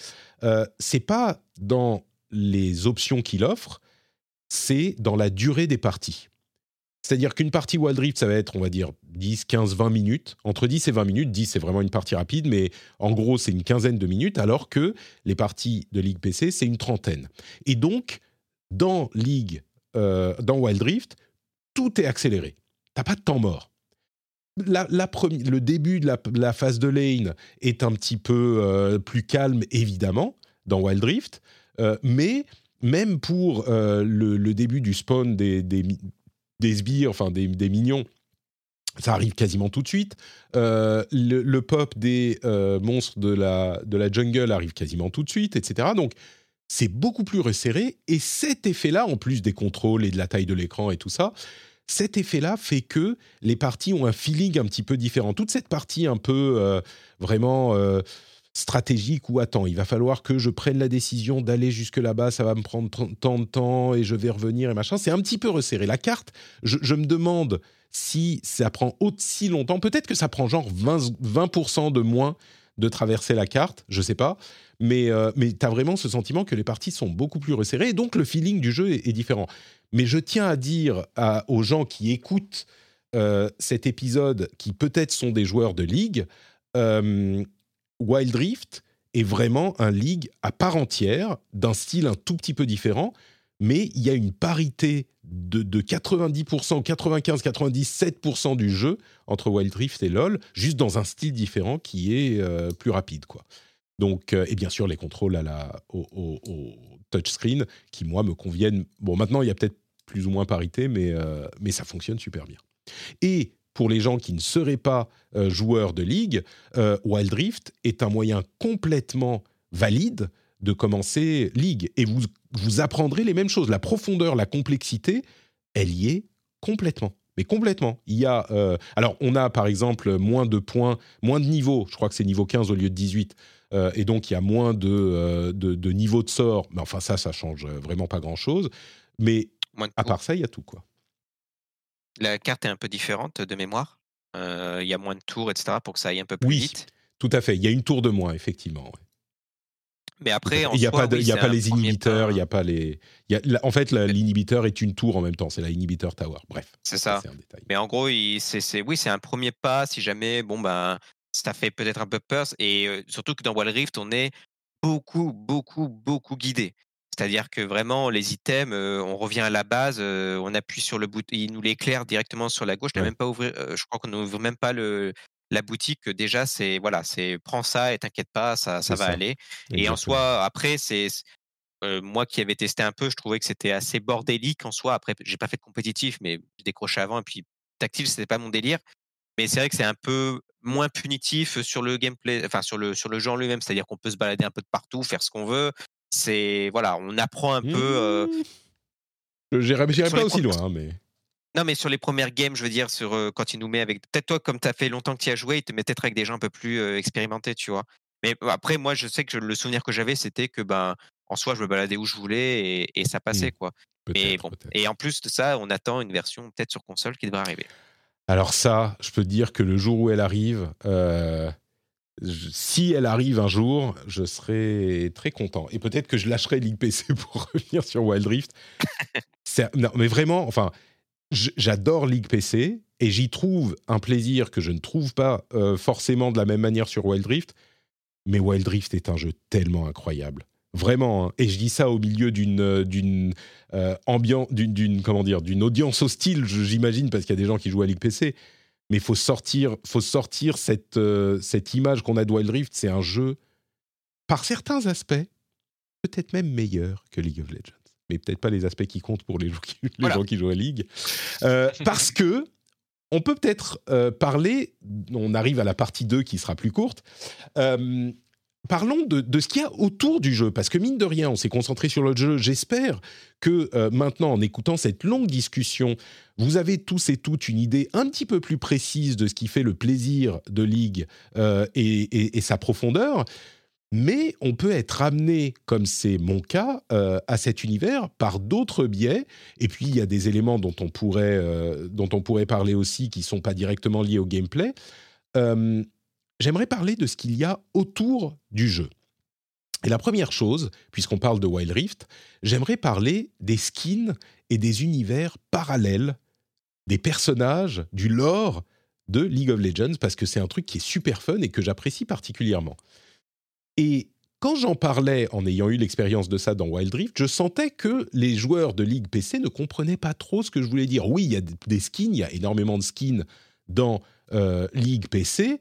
[0.42, 3.80] euh, c'est pas dans les options qu'il offre,
[4.48, 6.28] c'est dans la durée des parties.
[7.02, 10.36] C'est-à-dire qu'une partie Wild Rift, ça va être, on va dire, 10, 15, 20 minutes.
[10.42, 13.52] Entre 10 et 20 minutes, 10 c'est vraiment une partie rapide, mais en gros c'est
[13.52, 14.94] une quinzaine de minutes, alors que
[15.24, 17.28] les parties de League PC, c'est une trentaine.
[17.64, 18.18] Et donc,
[18.72, 19.62] dans League,
[19.94, 21.16] euh, dans Wild Rift,
[21.74, 22.56] tout est accéléré.
[22.94, 23.70] T'as pas de temps mort
[24.56, 30.36] le début de la, phase de lane est un petit peu euh, plus calme, évidemment,
[30.66, 31.42] dans Wild Rift,
[31.80, 32.46] euh, mais
[32.82, 38.04] même pour euh, le, début du spawn des, des, sbires, enfin des, mignons,
[38.98, 40.16] ça arrive quasiment tout de suite.
[40.54, 42.38] Le, pop des
[42.82, 45.90] monstres de la, jungle arrive quasiment tout de suite, etc.
[45.96, 46.12] Donc,
[46.68, 47.96] c'est beaucoup plus resserré.
[48.08, 51.08] Et cet effet-là, en plus des contrôles et de la taille de l'écran et tout
[51.08, 51.32] ça,
[51.86, 55.34] cet effet-là fait que les parties ont un feeling un petit peu différent.
[55.34, 56.80] Toute cette partie un peu euh,
[57.20, 58.00] vraiment euh,
[58.56, 62.42] stratégique où attends, il va falloir que je prenne la décision d'aller jusque là-bas, ça
[62.42, 62.88] va me prendre
[63.20, 64.96] tant de temps et je vais revenir et machin.
[64.96, 65.84] C'est un petit peu resserré.
[65.84, 67.60] La carte, je, me demande
[67.90, 69.78] si ça prend aussi longtemps.
[69.78, 72.34] Peut-être que ça prend genre 20%, de moins
[72.78, 74.38] de traverser la carte, je sais pas.
[74.80, 77.90] Mais, euh, mais tu as vraiment ce sentiment que les parties sont beaucoup plus resserrées
[77.90, 79.48] et donc le feeling du jeu est différent.
[79.92, 81.04] Mais je tiens à dire
[81.46, 82.66] aux gens qui écoutent
[83.14, 86.26] euh, cet épisode, qui peut-être sont des joueurs de ligue,
[86.76, 87.42] euh,
[88.00, 88.82] Wild Rift
[89.14, 93.12] est vraiment un ligue à part entière, d'un style un tout petit peu différent,
[93.60, 100.02] mais il y a une parité de, 90%, 95, 97% du jeu entre Wild Rift
[100.02, 103.44] et LoL, juste dans un style différent qui est euh, plus rapide, quoi.
[103.98, 106.38] Donc, et bien sûr, les contrôles à la, au
[107.10, 108.84] touchscreen qui, moi, me conviennent.
[109.00, 112.18] Bon, maintenant, il y a peut-être plus ou moins parité, mais, euh, mais ça fonctionne
[112.18, 112.58] super bien.
[113.20, 116.42] Et pour les gens qui ne seraient pas euh, joueurs de ligue,
[116.78, 120.30] euh, Wild Rift est un moyen complètement valide
[120.62, 121.92] de commencer ligue.
[121.98, 122.22] Et vous,
[122.52, 123.68] vous apprendrez les mêmes choses.
[123.68, 125.22] La profondeur, la complexité,
[125.74, 126.24] elle y est
[126.60, 127.12] complètement.
[127.36, 128.00] Mais complètement.
[128.06, 128.46] Il y a,
[128.96, 131.86] alors, on a par exemple moins de points, moins de niveaux.
[131.90, 133.34] Je crois que c'est niveau 15 au lieu de 18.
[133.94, 136.66] et donc, il y a moins de, de, de niveaux de sort.
[136.70, 138.70] Mais enfin, ça, ça change vraiment pas grand-chose.
[139.18, 139.50] Mais
[139.96, 140.82] à part ça, il y a tout, quoi.
[142.20, 143.98] La carte est un peu différente de mémoire.
[144.34, 146.58] Il y a moins de tours, etc., pour que ça aille un peu plus oui,
[146.58, 146.86] vite.
[147.18, 147.56] Tout à fait.
[147.56, 148.92] Il y a une tour de moins, effectivement.
[150.20, 153.00] Mais après, il n'y a, pas, a pas les inhibiteurs, il n'y a pas les.
[153.62, 155.50] en fait, l'inhibiteur est une tour en même temps.
[155.50, 156.38] C'est la inhibiteur tower.
[156.48, 156.72] Bref.
[156.82, 157.22] C'est ça.
[157.68, 159.86] Mais en gros, c'est, oui, c'est un premier pas.
[159.86, 160.98] Si jamais, bon ben,
[161.32, 162.46] ça fait peut-être un peu peur.
[162.58, 164.30] Et surtout que dans Wild Rift, on est
[164.82, 166.74] beaucoup, beaucoup, beaucoup guidé.
[167.16, 171.28] C'est-à-dire que vraiment, les items, on revient à la base, on appuie sur le bouton,
[171.36, 172.90] il nous l'éclaire directement sur la gauche.
[172.94, 175.14] Je, même pas ouvrir, je crois qu'on n'ouvre même pas le,
[175.50, 176.08] la boutique.
[176.10, 179.36] Déjà, c'est voilà, c'est prends ça et t'inquiète pas, ça, ça va aller.
[179.70, 181.08] Et en soi, après, c'est
[182.02, 184.92] moi qui avais testé un peu, je trouvais que c'était assez bordélique en soi.
[184.92, 187.20] Après, j'ai pas fait de compétitif, mais j'ai décroché avant.
[187.20, 187.44] Et puis
[187.78, 188.78] tactile, c'était pas mon délire.
[189.38, 192.94] Mais c'est vrai que c'est un peu moins punitif sur le gameplay, enfin sur le
[192.94, 193.62] sur le genre lui-même.
[193.62, 195.72] C'est-à-dire qu'on peut se balader un peu de partout, faire ce qu'on veut
[196.10, 197.72] c'est voilà, on apprend un peu.
[197.74, 198.26] Euh,
[199.52, 199.60] mmh.
[199.60, 200.90] J'irai pas aussi loin, hein, mais.
[201.56, 203.80] Non, mais sur les premières games, je veux dire, sur euh, quand il nous met
[203.80, 204.02] avec.
[204.10, 206.04] Peut-être toi, comme tu as fait longtemps que tu as joué, il te met peut-être
[206.04, 207.84] avec des gens un peu plus euh, expérimentés, tu vois.
[208.22, 210.96] Mais après, moi, je sais que le souvenir que j'avais, c'était que, ben,
[211.28, 213.20] en soi, je me baladais où je voulais et, ça mmh.
[213.20, 213.72] passait, quoi.
[214.14, 214.50] Mais bon.
[214.72, 217.66] Et en plus de ça, on attend une version peut-être sur console qui devrait arriver.
[218.28, 220.70] Alors, ça, je peux te dire que le jour où elle arrive,
[222.22, 225.66] si elle arrive un jour, je serai très content.
[225.70, 228.52] Et peut-être que je lâcherai League PC pour revenir sur Wild Rift.
[229.74, 230.70] non, mais vraiment, enfin,
[231.30, 236.32] j'adore League PC et j'y trouve un plaisir que je ne trouve pas euh, forcément
[236.32, 237.54] de la même manière sur Wild Rift.
[238.26, 240.44] Mais Wild Rift est un jeu tellement incroyable.
[240.74, 241.32] Vraiment, hein.
[241.38, 243.32] et je dis ça au milieu d'une euh, d'une
[243.72, 247.56] euh, ambiance, d'une comment dire, d'une audience hostile, j'imagine, parce qu'il y a des gens
[247.56, 248.34] qui jouent à League PC
[248.90, 252.72] mais il faut sortir, faut sortir cette, euh, cette image qu'on a de Wild Rift.
[252.74, 253.36] C'est un jeu,
[254.26, 255.14] par certains aspects,
[256.02, 257.72] peut-être même meilleur que League of Legends.
[258.08, 260.50] Mais peut-être pas les aspects qui comptent pour les, gens qui, les gens qui jouent
[260.50, 260.86] à League.
[261.42, 262.44] Euh, parce que
[263.12, 264.74] on peut peut-être euh, parler,
[265.12, 267.04] on arrive à la partie 2 qui sera plus courte,
[268.66, 271.36] parlons de, ce qu'il y a autour du jeu, parce que mine de rien, on
[271.36, 272.36] s'est concentré sur le jeu.
[272.38, 273.00] J'espère
[273.40, 275.96] que euh, maintenant, en écoutant cette longue discussion,
[276.38, 279.46] vous avez tous et toutes une idée un petit peu plus précise de ce qui
[279.46, 281.06] fait le plaisir de League
[281.36, 283.24] euh, et, sa profondeur.
[283.92, 288.86] Mais on peut être amené, comme c'est mon cas, euh, à cet univers par d'autres
[288.86, 289.26] biais.
[289.58, 291.40] Et puis, il y a des éléments dont on pourrait,
[291.90, 294.74] dont on pourrait parler aussi qui ne sont pas directement liés au gameplay
[296.40, 298.88] j'aimerais parler de ce qu'il y a autour du jeu.
[299.84, 302.08] Et la première chose, puisqu'on parle de Wild Rift,
[302.42, 304.14] j'aimerais parler des skins
[304.50, 306.16] et des univers parallèles,
[306.86, 308.64] des personnages, du lore
[309.08, 311.62] de League of Legends, parce que c'est un truc qui est super fun et que
[311.62, 312.76] j'apprécie particulièrement.
[313.76, 314.08] Et
[314.40, 318.08] quand j'en parlais en ayant eu l'expérience de ça dans Wild Rift, je sentais que
[318.12, 321.08] les joueurs de League PC ne comprenaient pas trop ce que je voulais dire.
[321.08, 323.24] Oui, il y a des skins, il y a énormément de skins
[323.68, 324.02] dans
[324.32, 325.60] euh, League PC,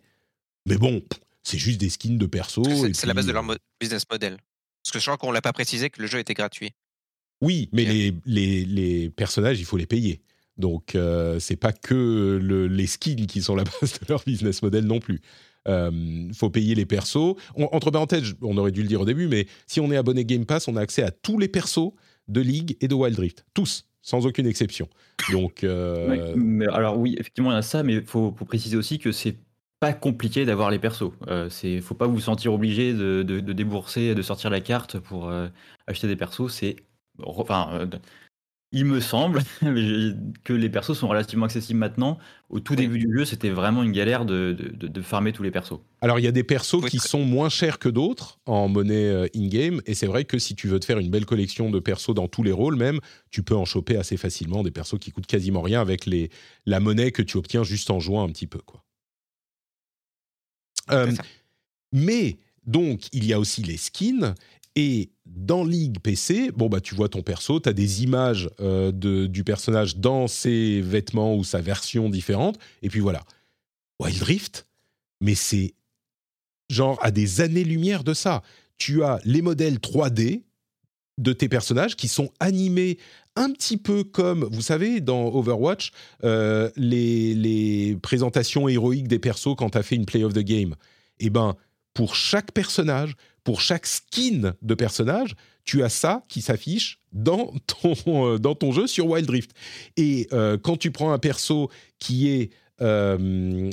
[0.65, 1.03] mais bon,
[1.43, 2.63] c'est juste des skins de perso.
[2.93, 3.43] C'est la base de leur
[3.79, 4.37] business model.
[4.83, 6.71] Parce que je crois qu'on l'a pas précisé que le jeu était gratuit.
[7.41, 10.21] Oui, mais les, les, les, personnages, il faut les payer.
[10.57, 14.61] Donc, euh, c'est pas que le, les skins qui sont la base de leur business
[14.61, 15.21] model non plus.
[15.67, 17.35] Il euh, faut payer les persos.
[17.55, 20.45] entre parenthèses, on aurait dû le dire au début, mais si on est abonné Game
[20.45, 21.91] Pass, on a accès à tous les persos
[22.27, 23.45] de League et de Wild Rift.
[23.53, 24.87] Tous, sans aucune exception.
[25.31, 26.33] Donc, euh...
[26.35, 29.11] mais alors oui, effectivement, il y a ça, mais il faut, faut, préciser aussi que
[29.11, 29.35] c'est
[29.79, 31.11] pas compliqué d'avoir les persos.
[31.27, 34.99] Euh, c'est, faut pas vous sentir obligé de, de, de, débourser, de sortir la carte
[34.99, 35.47] pour euh,
[35.87, 36.49] acheter des persos.
[36.49, 36.77] C'est,
[37.23, 37.85] enfin, euh,
[38.71, 39.41] il me semble
[40.43, 42.17] que les persos sont relativement accessibles maintenant.
[42.49, 45.79] Au tout début du jeu, c'était vraiment une galère de, de, farmer tous les persos.
[46.01, 49.27] Alors, il y a des persos qui sont moins chers que d'autres en monnaie euh,
[49.35, 49.81] in-game.
[49.85, 52.27] Et c'est vrai que si tu veux te faire une belle collection de persos dans
[52.27, 52.99] tous les rôles, même,
[53.31, 56.29] tu peux en choper assez facilement des persos qui coûtent quasiment rien avec les,
[56.65, 58.59] la monnaie que tu obtiens juste en jouant un petit peu.
[58.59, 58.84] Quoi.
[60.91, 61.11] Euh,
[61.91, 64.35] mais donc, il y a aussi les skins.
[64.75, 68.91] Et dans League PC, bon bah tu vois ton perso, tu as des images euh,
[68.91, 73.23] de, du personnage dans ses vêtements ou sa version différente, et puis voilà.
[74.01, 74.67] Wild Rift,
[75.21, 75.73] mais c'est
[76.69, 78.43] genre à des années-lumière de ça.
[78.77, 80.43] Tu as les modèles 3D
[81.17, 82.97] de tes personnages qui sont animés
[83.35, 85.91] un petit peu comme, vous savez, dans Overwatch,
[86.23, 90.39] euh, les, les, présentations héroïques des persos quand tu as fait une play of the
[90.39, 90.75] game.
[91.19, 91.55] Eh ben,
[91.93, 98.33] pour chaque personnage, pour chaque skin de personnage, tu as ça qui s'affiche dans ton,
[98.33, 99.51] euh, dans ton jeu sur Wild Rift.
[99.97, 101.69] Et euh, quand tu prends un perso
[101.99, 102.51] qui est
[102.81, 103.69] enfin,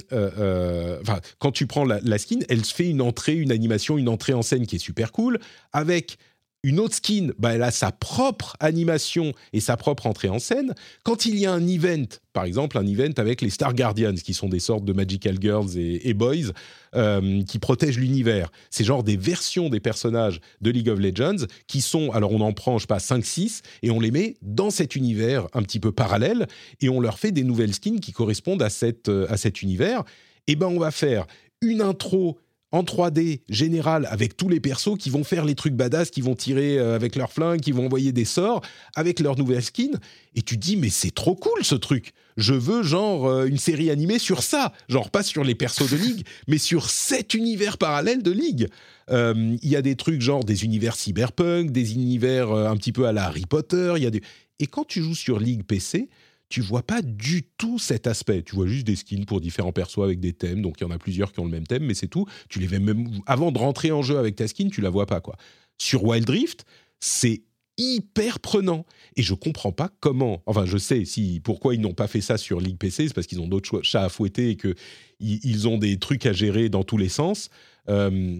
[1.40, 4.42] quand tu prends la, la, skin, elle fait une entrée, une animation, une entrée en
[4.42, 5.40] scène qui est super cool,
[5.72, 6.18] avec
[6.64, 10.74] une autre skin, bah, elle a sa propre animation et sa propre entrée en scène.
[11.02, 14.32] Quand il y a un event, par exemple un event avec les Star Guardians, qui
[14.32, 16.52] sont des sortes de Magical Girls et, Boys,
[16.94, 21.80] euh, qui protègent l'univers, c'est genre des versions des personnages de League of Legends qui
[21.80, 24.94] sont, alors on en prend, je sais pas, 5-6, et on les met dans cet
[24.94, 26.46] univers un petit peu parallèle,
[26.80, 30.04] et on leur fait des nouvelles skins qui correspondent à, cette, euh, à cet univers.
[30.46, 31.26] Et ben on va faire
[31.60, 32.38] une intro
[32.72, 36.34] en 3D général avec tous les persos qui vont faire les trucs badass, qui vont
[36.34, 38.62] tirer euh, avec leurs flingues, qui vont envoyer des sorts
[38.96, 39.90] avec leur nouvelle skin.
[40.34, 42.14] Et tu dis, mais c'est trop cool ce truc.
[42.38, 44.72] Je veux genre euh, une série animée sur ça.
[44.88, 48.68] Genre pas sur les persos de League, mais sur cet univers parallèle de League.
[49.10, 53.06] Euh, il y a des trucs genre des univers cyberpunk, des univers un petit peu
[53.06, 53.94] à la Harry Potter.
[53.96, 54.22] Il y a des...
[54.58, 56.08] Et quand tu joues sur League PC,
[56.52, 58.42] tu vois pas du tout cet aspect.
[58.42, 60.60] Tu vois juste des skins pour différents persos avec des thèmes.
[60.60, 62.26] Donc il y en a plusieurs qui ont le même thème, mais c'est tout.
[62.50, 65.22] Tu les même avant de rentrer en jeu avec ta skin, tu la vois pas
[65.22, 65.36] quoi.
[65.78, 66.66] Sur Wild Rift,
[67.00, 67.40] c'est
[67.78, 68.84] hyper prenant
[69.16, 70.42] et je comprends pas comment.
[70.44, 73.26] Enfin, je sais si pourquoi ils n'ont pas fait ça sur League PC, c'est parce
[73.26, 74.74] qu'ils ont d'autres chats à fouetter et que
[75.20, 77.48] ils ont des trucs à gérer dans tous les sens.
[77.88, 78.36] Euh,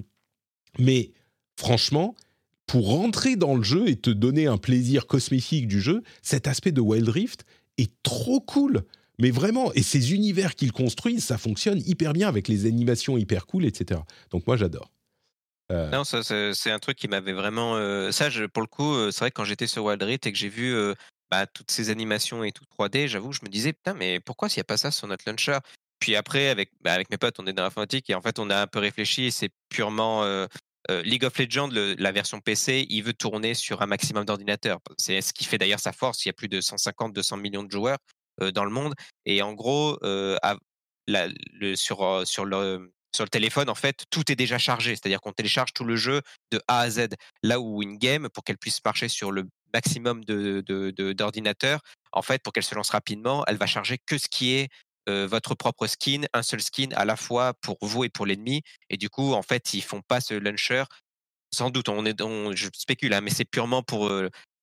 [0.79, 1.13] mais
[1.57, 2.15] franchement,
[2.67, 6.73] pour rentrer dans le jeu et te donner un plaisir cosmétique du jeu, cet aspect
[6.73, 7.47] de Wild Rift,
[7.79, 8.83] est trop cool.
[9.19, 13.47] Mais vraiment, et ces univers qu'ils construisent, ça fonctionne hyper bien avec les animations hyper
[13.47, 14.01] cool, etc.
[14.31, 14.91] Donc moi, j'adore.
[15.71, 17.77] Euh, non, ça, c'est un truc qui m'avait vraiment.
[17.77, 20.33] Euh, ça, pour le coup, euh, c'est vrai que quand j'étais sur Wild Rift et
[20.33, 20.75] que j'ai vu
[21.31, 24.59] bah, toutes ces animations et tout 3D, j'avoue, je me disais, putain, mais pourquoi s'il
[24.59, 25.59] n'y a pas ça sur notre launcher?
[25.99, 28.51] Puis après, avec, bah, avec mes potes, on est dans l'informatique et en fait, on
[28.51, 30.25] a un peu réfléchi c'est purement
[30.91, 34.81] euh, League of Legends, la version PC, il veut tourner sur un maximum d'ordinateurs.
[34.99, 36.25] C'est ce qui fait d'ailleurs sa force.
[36.25, 37.99] Il y a plus de 150-200 millions de joueurs
[38.41, 38.95] euh, dans le monde.
[39.25, 40.37] Et en gros, euh,
[41.75, 44.97] sur, le, sur le téléphone, en fait, tout est déjà chargé.
[44.97, 47.09] C'est-à-dire qu'on télécharge tout le jeu de A à Z.
[47.43, 52.43] Là où une game, pour qu'elle puisse marcher sur le maximum d'ordinateurs, de, en fait,
[52.43, 54.69] pour qu'elle se lance rapidement, elle va charger que ce qui est
[55.09, 58.63] votre propre skin, un seul skin à la fois pour vous et pour l'ennemi.
[58.91, 60.85] Et du coup, en fait, ils font pas ce launcher.
[61.55, 62.17] Sans doute, on est,
[62.55, 64.11] je spécule, hein, mais c'est purement pour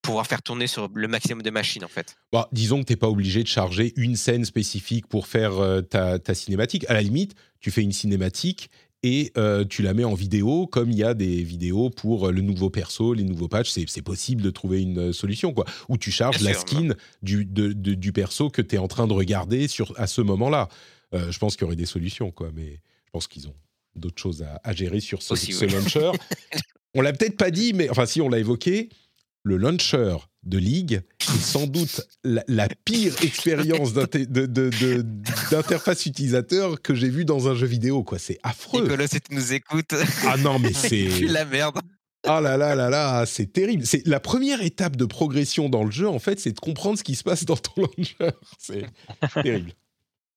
[0.02, 2.16] pouvoir faire tourner sur le maximum de machines en fait.
[2.32, 5.52] Bah, disons que tu n'es pas obligé de charger une scène spécifique pour faire
[5.90, 6.84] ta, ta, cinématique.
[6.88, 8.70] À la limite, tu fais une cinématique
[9.02, 12.32] et euh, tu la mets en vidéo comme il y a des vidéos pour euh,
[12.32, 13.70] le nouveau perso, les nouveaux patchs.
[13.86, 15.64] C'est possible de trouver une euh, solution, quoi.
[15.88, 19.68] Ou tu charges la skin du, du perso que tu es en train de regarder
[19.68, 20.68] sur, à ce moment-là.
[21.12, 22.50] je pense qu'il y aurait des solutions, quoi.
[22.54, 23.54] Mais je pense qu'ils ont
[23.96, 26.12] d'autres choses à, gérer sur ce, ce launcher.
[26.94, 28.90] on l'a peut-être pas dit, mais enfin, si on l'a évoqué,
[29.42, 37.24] le launcher de League est sans doute la, pire expérience d'interface utilisateur que j'ai vue
[37.24, 38.02] dans un jeu vidéo.
[38.02, 38.18] quoi.
[38.18, 38.82] C'est affreux.
[38.82, 39.94] Nicolas, si tu nous écoutes.
[40.26, 41.08] Ah non, mais c'est.
[41.26, 41.80] la merde.
[42.26, 43.86] Ah là là là là, c'est terrible.
[43.86, 47.04] C'est la première étape de progression dans le jeu, en fait, c'est de comprendre ce
[47.04, 48.34] qui se passe dans ton launcher.
[48.58, 48.84] C'est
[49.42, 49.72] terrible.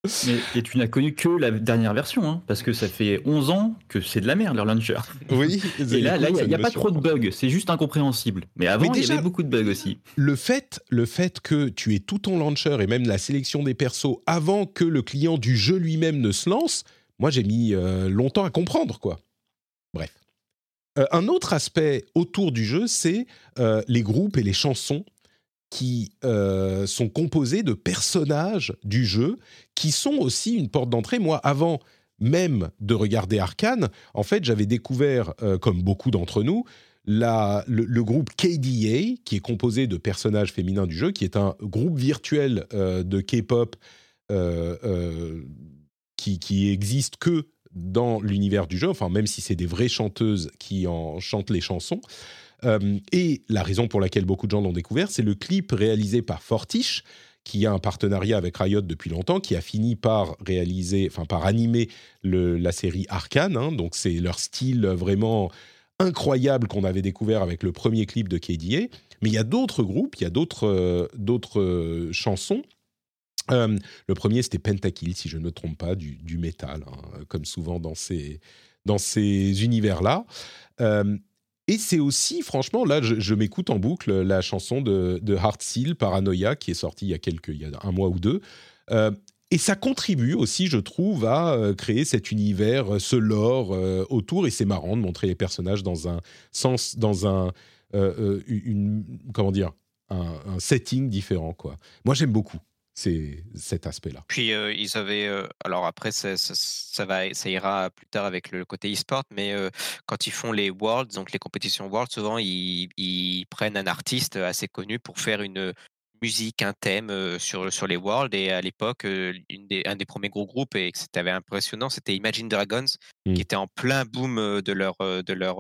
[0.06, 3.50] Mais, et tu n'as connu que la dernière version, hein, parce que ça fait 11
[3.52, 4.98] ans que c'est de la merde, leur launcher.
[5.32, 5.64] Oui.
[5.80, 8.44] et là, il n'y a, pas trop de bugs, c'est juste incompréhensible.
[8.58, 10.00] Mais avant, il y avait beaucoup de bugs aussi.
[10.18, 13.76] Le fait, le fait que tu aies tout ton launcher et même la sélection des
[13.76, 16.84] persos avant que le client du jeu lui-même ne se lance,
[17.18, 19.22] moi j'ai mis euh, longtemps à comprendre, quoi.
[19.94, 20.14] Bref.
[21.00, 23.26] Euh, un autre aspect autour du jeu, c'est
[23.58, 25.06] euh, les groupes et les chansons
[25.74, 29.40] qui euh, sont composés de personnages du jeu
[29.74, 31.18] qui sont aussi une porte d'entrée.
[31.18, 31.80] Moi, avant
[32.20, 36.64] même de regarder Arkane, en fait, j'avais découvert, euh, comme beaucoup d'entre nous,
[37.06, 41.56] la, le, groupe KDA, qui est composé de personnages féminins du jeu, qui est un
[41.60, 43.76] groupe virtuel euh, de K-pop
[46.18, 50.52] qui, qui existe que dans l'univers du jeu, enfin même si c'est des vraies chanteuses
[50.60, 52.02] qui en chantent les chansons.
[52.66, 56.22] Euh, et la raison pour laquelle beaucoup de gens l'ont découvert, c'est le clip réalisé
[56.22, 57.04] par Fortiche,
[57.44, 61.46] qui a un partenariat avec Riot depuis longtemps, qui a fini par réaliser, enfin par
[61.46, 61.90] animer
[62.24, 63.58] la série Arkane.
[63.58, 63.72] Hein.
[63.72, 65.52] donc c'est leur style vraiment
[66.00, 68.88] incroyable qu'on avait découvert avec le premier clip de KDA.
[69.22, 71.08] Mais il y a d'autres groupes, il y a d'autres euh,
[71.58, 72.64] euh, chansons.
[73.50, 77.46] le premier, c'était Pentakill, si je ne me trompe pas, du, du métal, hein, comme
[77.46, 78.40] souvent dans ces,
[78.86, 80.26] dans ces univers-là.
[81.68, 85.96] Et c'est aussi, franchement, là, je, m'écoute en boucle la chanson de, de Heart Seal,
[85.96, 88.42] Paranoia, qui est sortie il y a, quelques, il y a un mois ou deux.
[88.92, 89.12] Euh,
[89.50, 93.70] et ça contribue aussi, je trouve, à euh, créer cet univers, euh, ce lore
[94.10, 94.46] autour.
[94.46, 96.20] Et c'est marrant de montrer les personnages dans un
[96.52, 97.54] sens, dans un,
[99.34, 99.72] comment dire,
[100.10, 101.78] un, un setting différent, quoi.
[102.04, 102.58] Moi, j'aime beaucoup
[102.94, 104.24] c'est cet aspect-là.
[104.28, 105.30] Puis ils avaient,
[105.64, 106.36] alors après ça,
[107.06, 109.54] va, ça ira plus tard avec le côté e-sport, mais
[110.06, 114.68] quand ils font les Worlds, donc les compétitions Worlds, souvent ils, prennent un artiste assez
[114.68, 115.74] connu pour faire une
[116.22, 118.36] musique, un thème sur, sur les Worlds.
[118.36, 122.86] Et à l'époque, un des premiers gros groupes et c'était impressionnant, c'était Imagine Dragons,
[123.26, 123.42] qui mmh.
[123.42, 125.60] était en plein boom de leur, de leur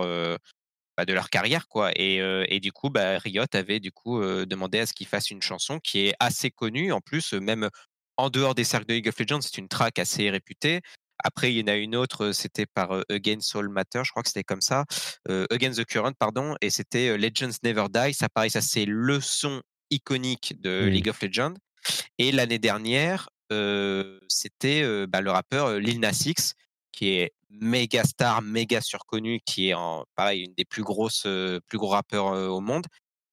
[0.98, 1.91] bah, de leur carrière quoi.
[1.95, 2.18] Et,
[2.48, 5.80] et du coup bah, Riot avait du coup demandé à ce qu'ils fassent une chanson
[5.80, 6.91] qui est assez connue.
[6.91, 7.70] En plus même
[8.18, 10.82] en dehors des cercles de League of Legends c'est une track assez réputée.
[11.24, 14.30] Après il y en a une autre c'était par Against Soul Matter je crois que
[14.30, 14.86] c'était comme ça
[15.28, 18.14] Against the Current pardon et c'était Legends Never Die.
[18.14, 21.56] Ça pareil ça c'est le son iconique de League of Legends.
[22.18, 23.30] Et l'année dernière
[24.28, 26.53] c'était bah, le rappeur Lil Nas X
[26.94, 31.28] qui est méga star, méga surconnu, qui est en, pareil une des plus grosses,
[31.68, 32.86] plus gros rappeurs au monde,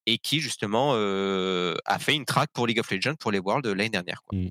[0.06, 3.88] et qui justement a fait une track pour League of Legends pour les Worlds l'année
[3.88, 4.22] dernière.
[4.26, 4.38] Quoi.
[4.38, 4.50] Mmh.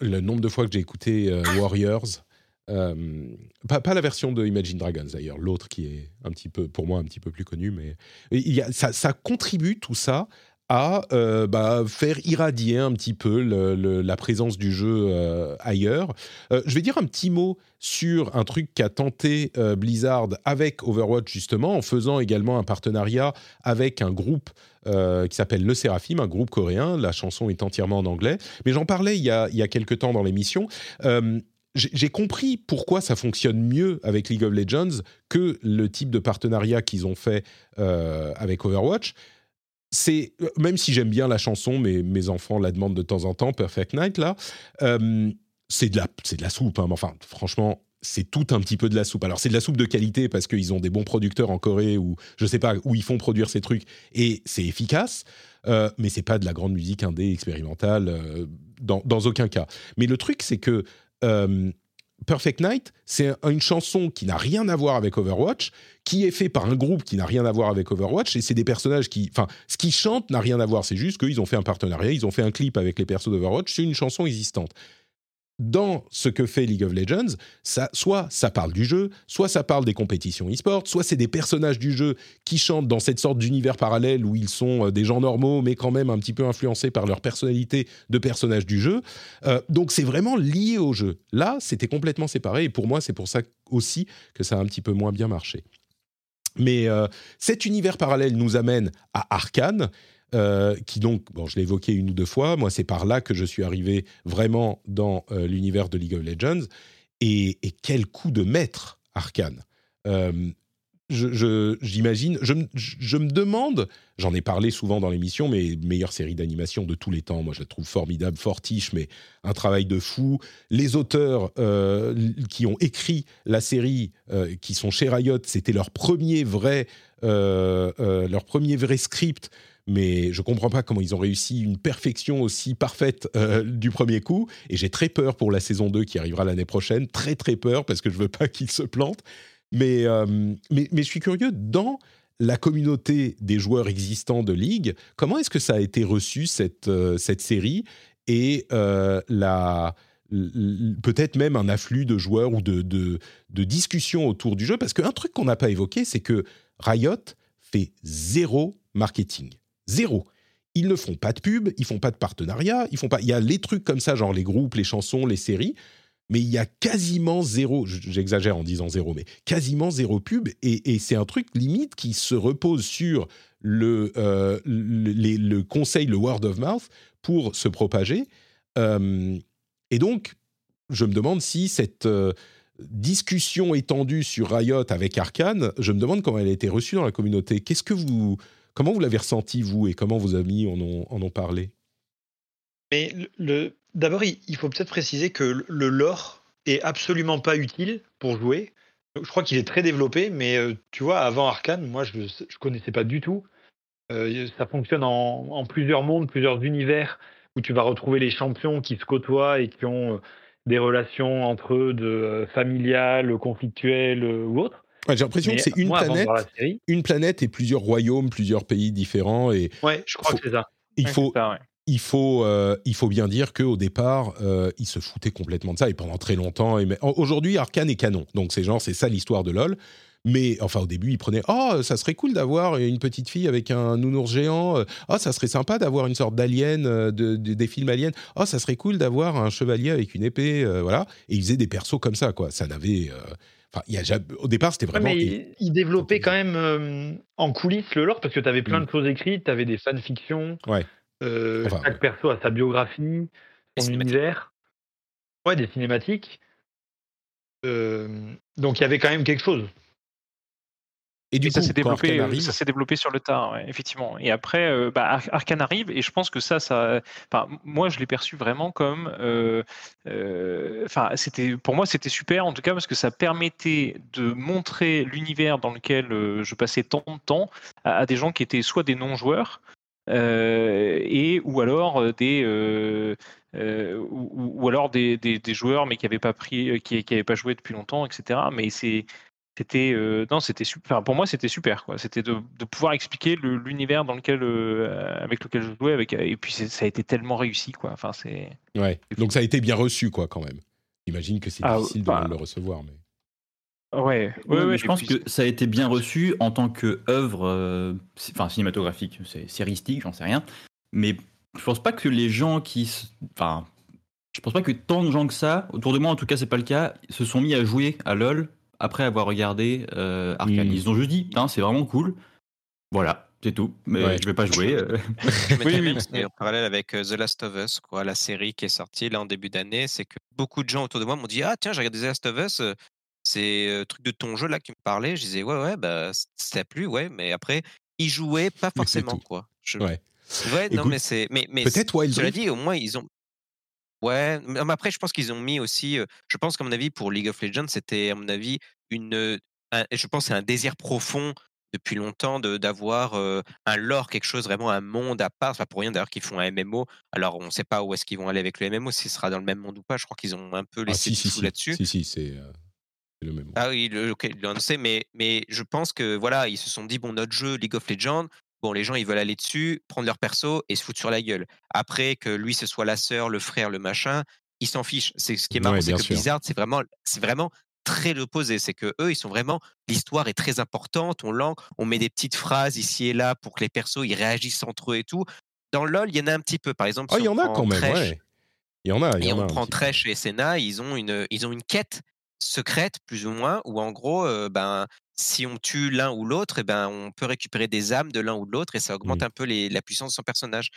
[0.00, 2.24] le nombre de fois que j'ai écouté Warriors,
[2.66, 6.86] pas, pas, la version de Imagine Dragons d'ailleurs, l'autre qui est un petit peu, pour
[6.86, 7.96] moi, un petit peu plus connu, mais
[8.30, 10.28] il y a, ça, ça, contribue tout ça
[10.68, 16.14] à euh, bah, faire irradier un petit peu la présence du jeu euh, ailleurs.
[16.52, 21.30] Euh, je vais dire un petit mot sur un truc qu'a tenté Blizzard avec Overwatch
[21.30, 24.50] justement, en faisant également un partenariat avec un groupe
[24.86, 26.96] qui s'appelle Le Séraphim, un groupe coréen.
[26.96, 29.68] La chanson est entièrement en anglais, mais j'en parlais il y a, il y a
[29.68, 30.68] quelques temps dans l'émission
[31.74, 36.82] j'ai compris pourquoi ça fonctionne mieux avec League of Legends que le type de partenariat
[36.82, 37.44] qu'ils ont fait
[37.76, 39.14] avec Overwatch
[39.94, 43.24] c'est euh, même si j'aime bien la chanson, mais mes enfants la demandent de temps
[43.24, 44.36] en temps, Perfect Night là,
[44.82, 45.30] euh,
[45.68, 45.96] c'est de
[46.40, 46.78] la soupe.
[46.78, 49.24] Hein, enfin, franchement, c'est tout un petit peu de la soupe.
[49.24, 51.96] Alors c'est de la soupe de qualité parce qu'ils ont des bons producteurs en Corée
[51.96, 55.24] ou je sais pas où ils font produire ces trucs et c'est efficace.
[55.66, 58.46] Euh, mais c'est pas de la grande musique indé expérimentale
[58.82, 59.66] dans, aucun cas.
[59.96, 60.84] Mais le truc c'est que
[62.26, 65.72] Perfect Night, c'est une chanson qui n'a rien à voir avec Overwatch,
[66.04, 68.54] qui est fait par un groupe qui n'a rien à voir avec Overwatch, et c'est
[68.54, 70.84] des personnages qui, enfin, ce qu'ils chantent n'a rien à voir.
[70.84, 73.30] C'est juste qu'ils ont fait un partenariat, ils ont fait un clip avec les persos
[73.30, 74.70] d'Overwatch, c'est une chanson existante
[75.58, 77.36] dans ce que fait League of Legends,
[77.92, 81.78] soit ça parle du jeu, soit ça parle des compétitions e-sport, soit c'est des personnages
[81.78, 85.20] du jeu qui chantent dans cette sorte d'univers parallèle où ils sont euh, des gens
[85.20, 89.00] normaux, mais quand même un petit peu influencés par leur personnalité de personnages du jeu.
[89.46, 91.18] Euh, donc c'est vraiment lié au jeu.
[91.32, 93.40] Là, c'était complètement séparé, et pour moi, c'est pour ça
[93.70, 95.62] aussi que ça a un petit peu moins bien marché.
[96.56, 97.06] Mais euh,
[97.38, 99.90] cet univers parallèle nous amène à Arkane,
[100.34, 103.20] euh, qui donc, bon, je l'ai évoqué une ou deux fois, moi c'est par là
[103.20, 106.66] que je suis arrivé vraiment dans euh, l'univers de League of Legends,
[107.20, 109.62] et, quel coup de maître, Arkane.
[110.06, 110.32] Euh,
[111.08, 113.88] j'imagine, je, me demande,
[114.18, 117.54] j'en ai parlé souvent dans l'émission, mais meilleure série d'animation de tous les temps, moi
[117.54, 119.08] je la trouve formidable, fortiche, mais
[119.44, 120.40] un travail de fou.
[120.70, 121.52] Les auteurs
[122.48, 124.12] qui ont écrit la série,
[124.60, 126.88] qui sont chez Riot, c'était leur premier vrai,
[127.22, 129.50] leur premier vrai script
[129.86, 134.20] mais je comprends pas comment ils ont réussi une perfection aussi parfaite euh, du premier
[134.20, 134.48] coup.
[134.70, 137.06] Et j'ai très peur pour la saison 2 qui arrivera l'année prochaine.
[137.06, 139.22] Très, très peur parce que je veux pas qu'ils se plantent.
[139.72, 140.26] Mais, euh,
[140.70, 141.98] mais, mais, je suis curieux, dans
[142.40, 146.88] la communauté des joueurs existants de Ligue, comment est-ce que ça a été reçu, cette,
[146.88, 147.84] euh, cette série?
[148.26, 149.94] Et la
[151.02, 153.18] peut-être même un afflux de joueurs ou de, de,
[153.50, 154.78] de discussions autour du jeu?
[154.78, 156.44] Parce qu'un truc qu'on n'a pas évoqué, c'est que
[156.78, 157.16] Riot
[157.60, 159.50] fait zéro marketing.
[159.86, 160.26] Zéro.
[160.74, 163.20] Ils ne font pas de pub, ils font pas de partenariat, ils font pas.
[163.20, 165.74] Il y a les trucs comme ça, genre les groupes, les chansons, les séries,
[166.30, 167.86] mais il y a quasiment zéro.
[167.86, 172.34] J'exagère en disant zéro, mais quasiment zéro pub, et, c'est un truc limite qui se
[172.34, 173.28] repose sur
[173.60, 176.88] le, euh, conseil, le word of mouth
[177.22, 178.26] pour se propager.
[178.76, 179.38] Euh,
[179.90, 180.34] et donc,
[180.90, 182.32] je me demande si cette euh,
[182.80, 187.04] discussion étendue sur Riot avec Arkane, je me demande comment elle a été reçue dans
[187.04, 187.60] la communauté.
[187.60, 188.36] Qu'est-ce que vous
[188.74, 191.70] Comment vous l'avez ressenti, vous, et comment vos amis en ont, en ont parlé?
[192.90, 193.12] Mais
[193.94, 198.72] d'abord, il, faut peut-être préciser que le lore est absolument pas utile pour jouer.
[199.20, 202.58] Je crois qu'il est très développé, mais euh, tu vois, avant Arkane, moi, je ne
[202.58, 203.44] connaissais pas du tout.
[204.10, 207.20] Euh, ça fonctionne en, plusieurs mondes, plusieurs univers,
[207.56, 210.20] où tu vas retrouver les champions qui se côtoient et qui ont euh,
[210.66, 216.28] des relations entre eux de familiales, conflictuelles ou autres j'ai l'impression que c'est une planète,
[216.86, 219.52] une planète et plusieurs royaumes, plusieurs pays différents.
[219.52, 220.68] Et ouais, je crois que c'est ça.
[220.96, 221.32] Il faut,
[221.86, 225.78] il faut, euh, il faut bien dire qu'au départ, euh, ils se foutaient complètement de
[225.78, 226.78] ça et pendant très longtemps.
[226.78, 229.76] Et aujourd'hui, Arkane est canon, donc c'est genre c'est ça l'histoire de LoL.
[230.26, 233.70] Mais enfin, au début, ils prenaient Oh, ça serait cool d'avoir une petite fille avec
[233.70, 234.82] un nounours géant.
[235.10, 238.12] Oh, ça serait sympa d'avoir une sorte d'alien, euh, de, des films aliens.
[238.34, 240.64] Oh, ça serait cool d'avoir un chevalier avec une épée.
[240.80, 241.04] voilà.
[241.28, 242.50] Et ils faisaient des persos comme ça, quoi.
[242.50, 243.10] Ça n'avait
[244.38, 245.06] au départ, c'était vraiment.
[245.06, 248.80] mais il, développait quand même euh, en coulisses le lore parce que tu avais plein
[248.80, 248.90] de mm.
[248.90, 250.58] choses écrites, tu avais des fanfictions.
[250.66, 250.84] Ouais.
[251.22, 253.28] Euh, chaque perso a sa biographie,
[253.78, 254.52] son univers.
[255.46, 256.40] Ouais, des cinématiques.
[257.64, 259.64] Euh, donc il y avait quand même quelque chose.
[261.34, 264.16] Et du coup, ça s'est développé, ça s'est développé sur le tard, effectivement.
[264.20, 267.02] Et après, euh, bah, Arkane arrive, et je pense que ça, ça,
[267.64, 269.64] moi, je l'ai perçu vraiment comme, euh,
[270.06, 274.32] euh, enfin, c'était, pour moi, c'était super en tout cas parce que ça permettait de
[274.32, 276.06] montrer l'univers dans lequel
[276.44, 277.50] je passais tant de temps
[277.82, 279.60] à, des gens qui étaient soit des non-joueurs.
[280.08, 283.16] et ou alors des
[283.54, 287.54] ou, alors des, des, joueurs mais qui n'avaient pas pris qui, qui avaient pas joué
[287.54, 289.06] depuis longtemps etc mais c'est
[289.56, 291.98] c'était euh, non c'était super pour moi c'était super quoi.
[291.98, 296.36] C'était de, de, pouvoir expliquer l'univers dans lequel euh, avec lequel je jouais avec et
[296.36, 297.90] puis ça a été tellement réussi quoi.
[297.92, 299.00] Enfin c'est ouais.
[299.16, 300.60] Donc ça a été bien reçu quoi quand même.
[301.06, 302.92] J'imagine que c'est ah, difficile de bah le recevoir mais
[304.02, 307.94] Ouais, ouais, je pense que ça a été bien reçu en tant que œuvre, euh,
[308.32, 310.42] enfin cinématographique, c'est séristique, j'en sais rien.
[310.92, 311.16] Mais
[311.56, 312.90] je pense pas que les gens qui,
[313.36, 313.64] enfin,
[314.34, 316.36] je pense pas que tant de gens que ça, autour de moi en tout cas
[316.36, 318.48] c'est pas le cas, se sont mis à jouer à LoL
[318.78, 320.72] après avoir regardé euh, Arkane.
[320.72, 322.14] Ils ont juste dit, c'est vraiment cool.
[322.90, 323.74] Voilà, c'est tout.
[323.86, 324.74] Mais je vais pas jouer.
[324.74, 324.98] Euh.
[326.24, 329.20] en parallèle avec euh, The Last of Us, quoi, la série qui est sortie là
[329.20, 331.72] en début d'année, c'est que beaucoup de gens autour de moi m'ont dit Ah, tiens,
[331.72, 332.62] j'ai regardé The Last of Us,
[333.22, 335.16] c'est le truc de ton jeu là qui me parlait.
[335.16, 337.62] Je disais Ouais, ouais, bah, ça plu, ouais, mais après,
[337.98, 339.48] ils jouaient pas forcément, quoi.
[339.80, 340.00] Ouais.
[340.52, 341.26] Ouais, non, mais c'est.
[341.30, 343.06] Mais, mais peut-être Wild Cela dit, au moins, ils ont.
[344.02, 345.98] Ouais, mais après, je pense qu'ils ont mis aussi.
[346.28, 348.58] Je pense qu'à mon avis, pour League of Legends, c'était, à mon avis,
[348.90, 349.38] une.
[349.72, 351.34] je pense c'est un désir profond
[351.72, 355.50] depuis longtemps d'avoir un lore, quelque chose vraiment un monde à part.
[355.50, 356.86] Enfin, pour rien d'ailleurs qu'ils font un MMO.
[357.12, 359.16] Alors on ne sait pas où est-ce qu'ils vont aller avec le MMO, si ce
[359.16, 359.96] sera dans le même monde ou pas.
[359.96, 361.76] Je crois qu'ils ont un peu ah, laissé ah, là-dessus.
[361.76, 362.34] Si si, c'est
[363.24, 363.50] le même.
[363.56, 366.98] Ah oui, le, okay, sait, mais mais je pense que voilà, ils se sont dit
[366.98, 368.28] bon notre jeu League of Legends.
[368.64, 371.20] Bon, les gens, ils veulent aller dessus, prendre leur perso et se foutre sur la
[371.20, 371.44] gueule.
[371.74, 374.22] Après, que lui, ce soit la sœur, le frère, le machin,
[374.58, 375.12] ils s'en fichent.
[375.16, 377.50] C'est ce qui est marrant, c'est que Blizzard, c'est vraiment, c'est vraiment
[377.84, 378.58] très l'opposé.
[378.58, 379.60] C'est que eux, ils sont vraiment.
[379.86, 381.24] L'histoire est très importante.
[381.24, 384.62] On on met des petites phrases ici et là pour que les persos ils réagissent
[384.62, 385.26] entre eux et tout.
[385.70, 386.72] Dans LoL, il y en a un petit peu.
[386.72, 387.82] Par exemple, oh, il y en a quand même.
[387.82, 388.18] ouais.
[388.86, 389.18] Il y en a.
[389.18, 392.00] et on prend Tresh et Senna, ils ont une, ils ont une quête
[392.38, 394.86] secrète plus ou moins où en gros, ben
[395.16, 398.20] si on tue l'un ou l'autre, et eh ben on peut récupérer des âmes de
[398.20, 399.26] l'un ou de l'autre et ça augmente mmh.
[399.26, 400.70] un peu les, la puissance de son personnage.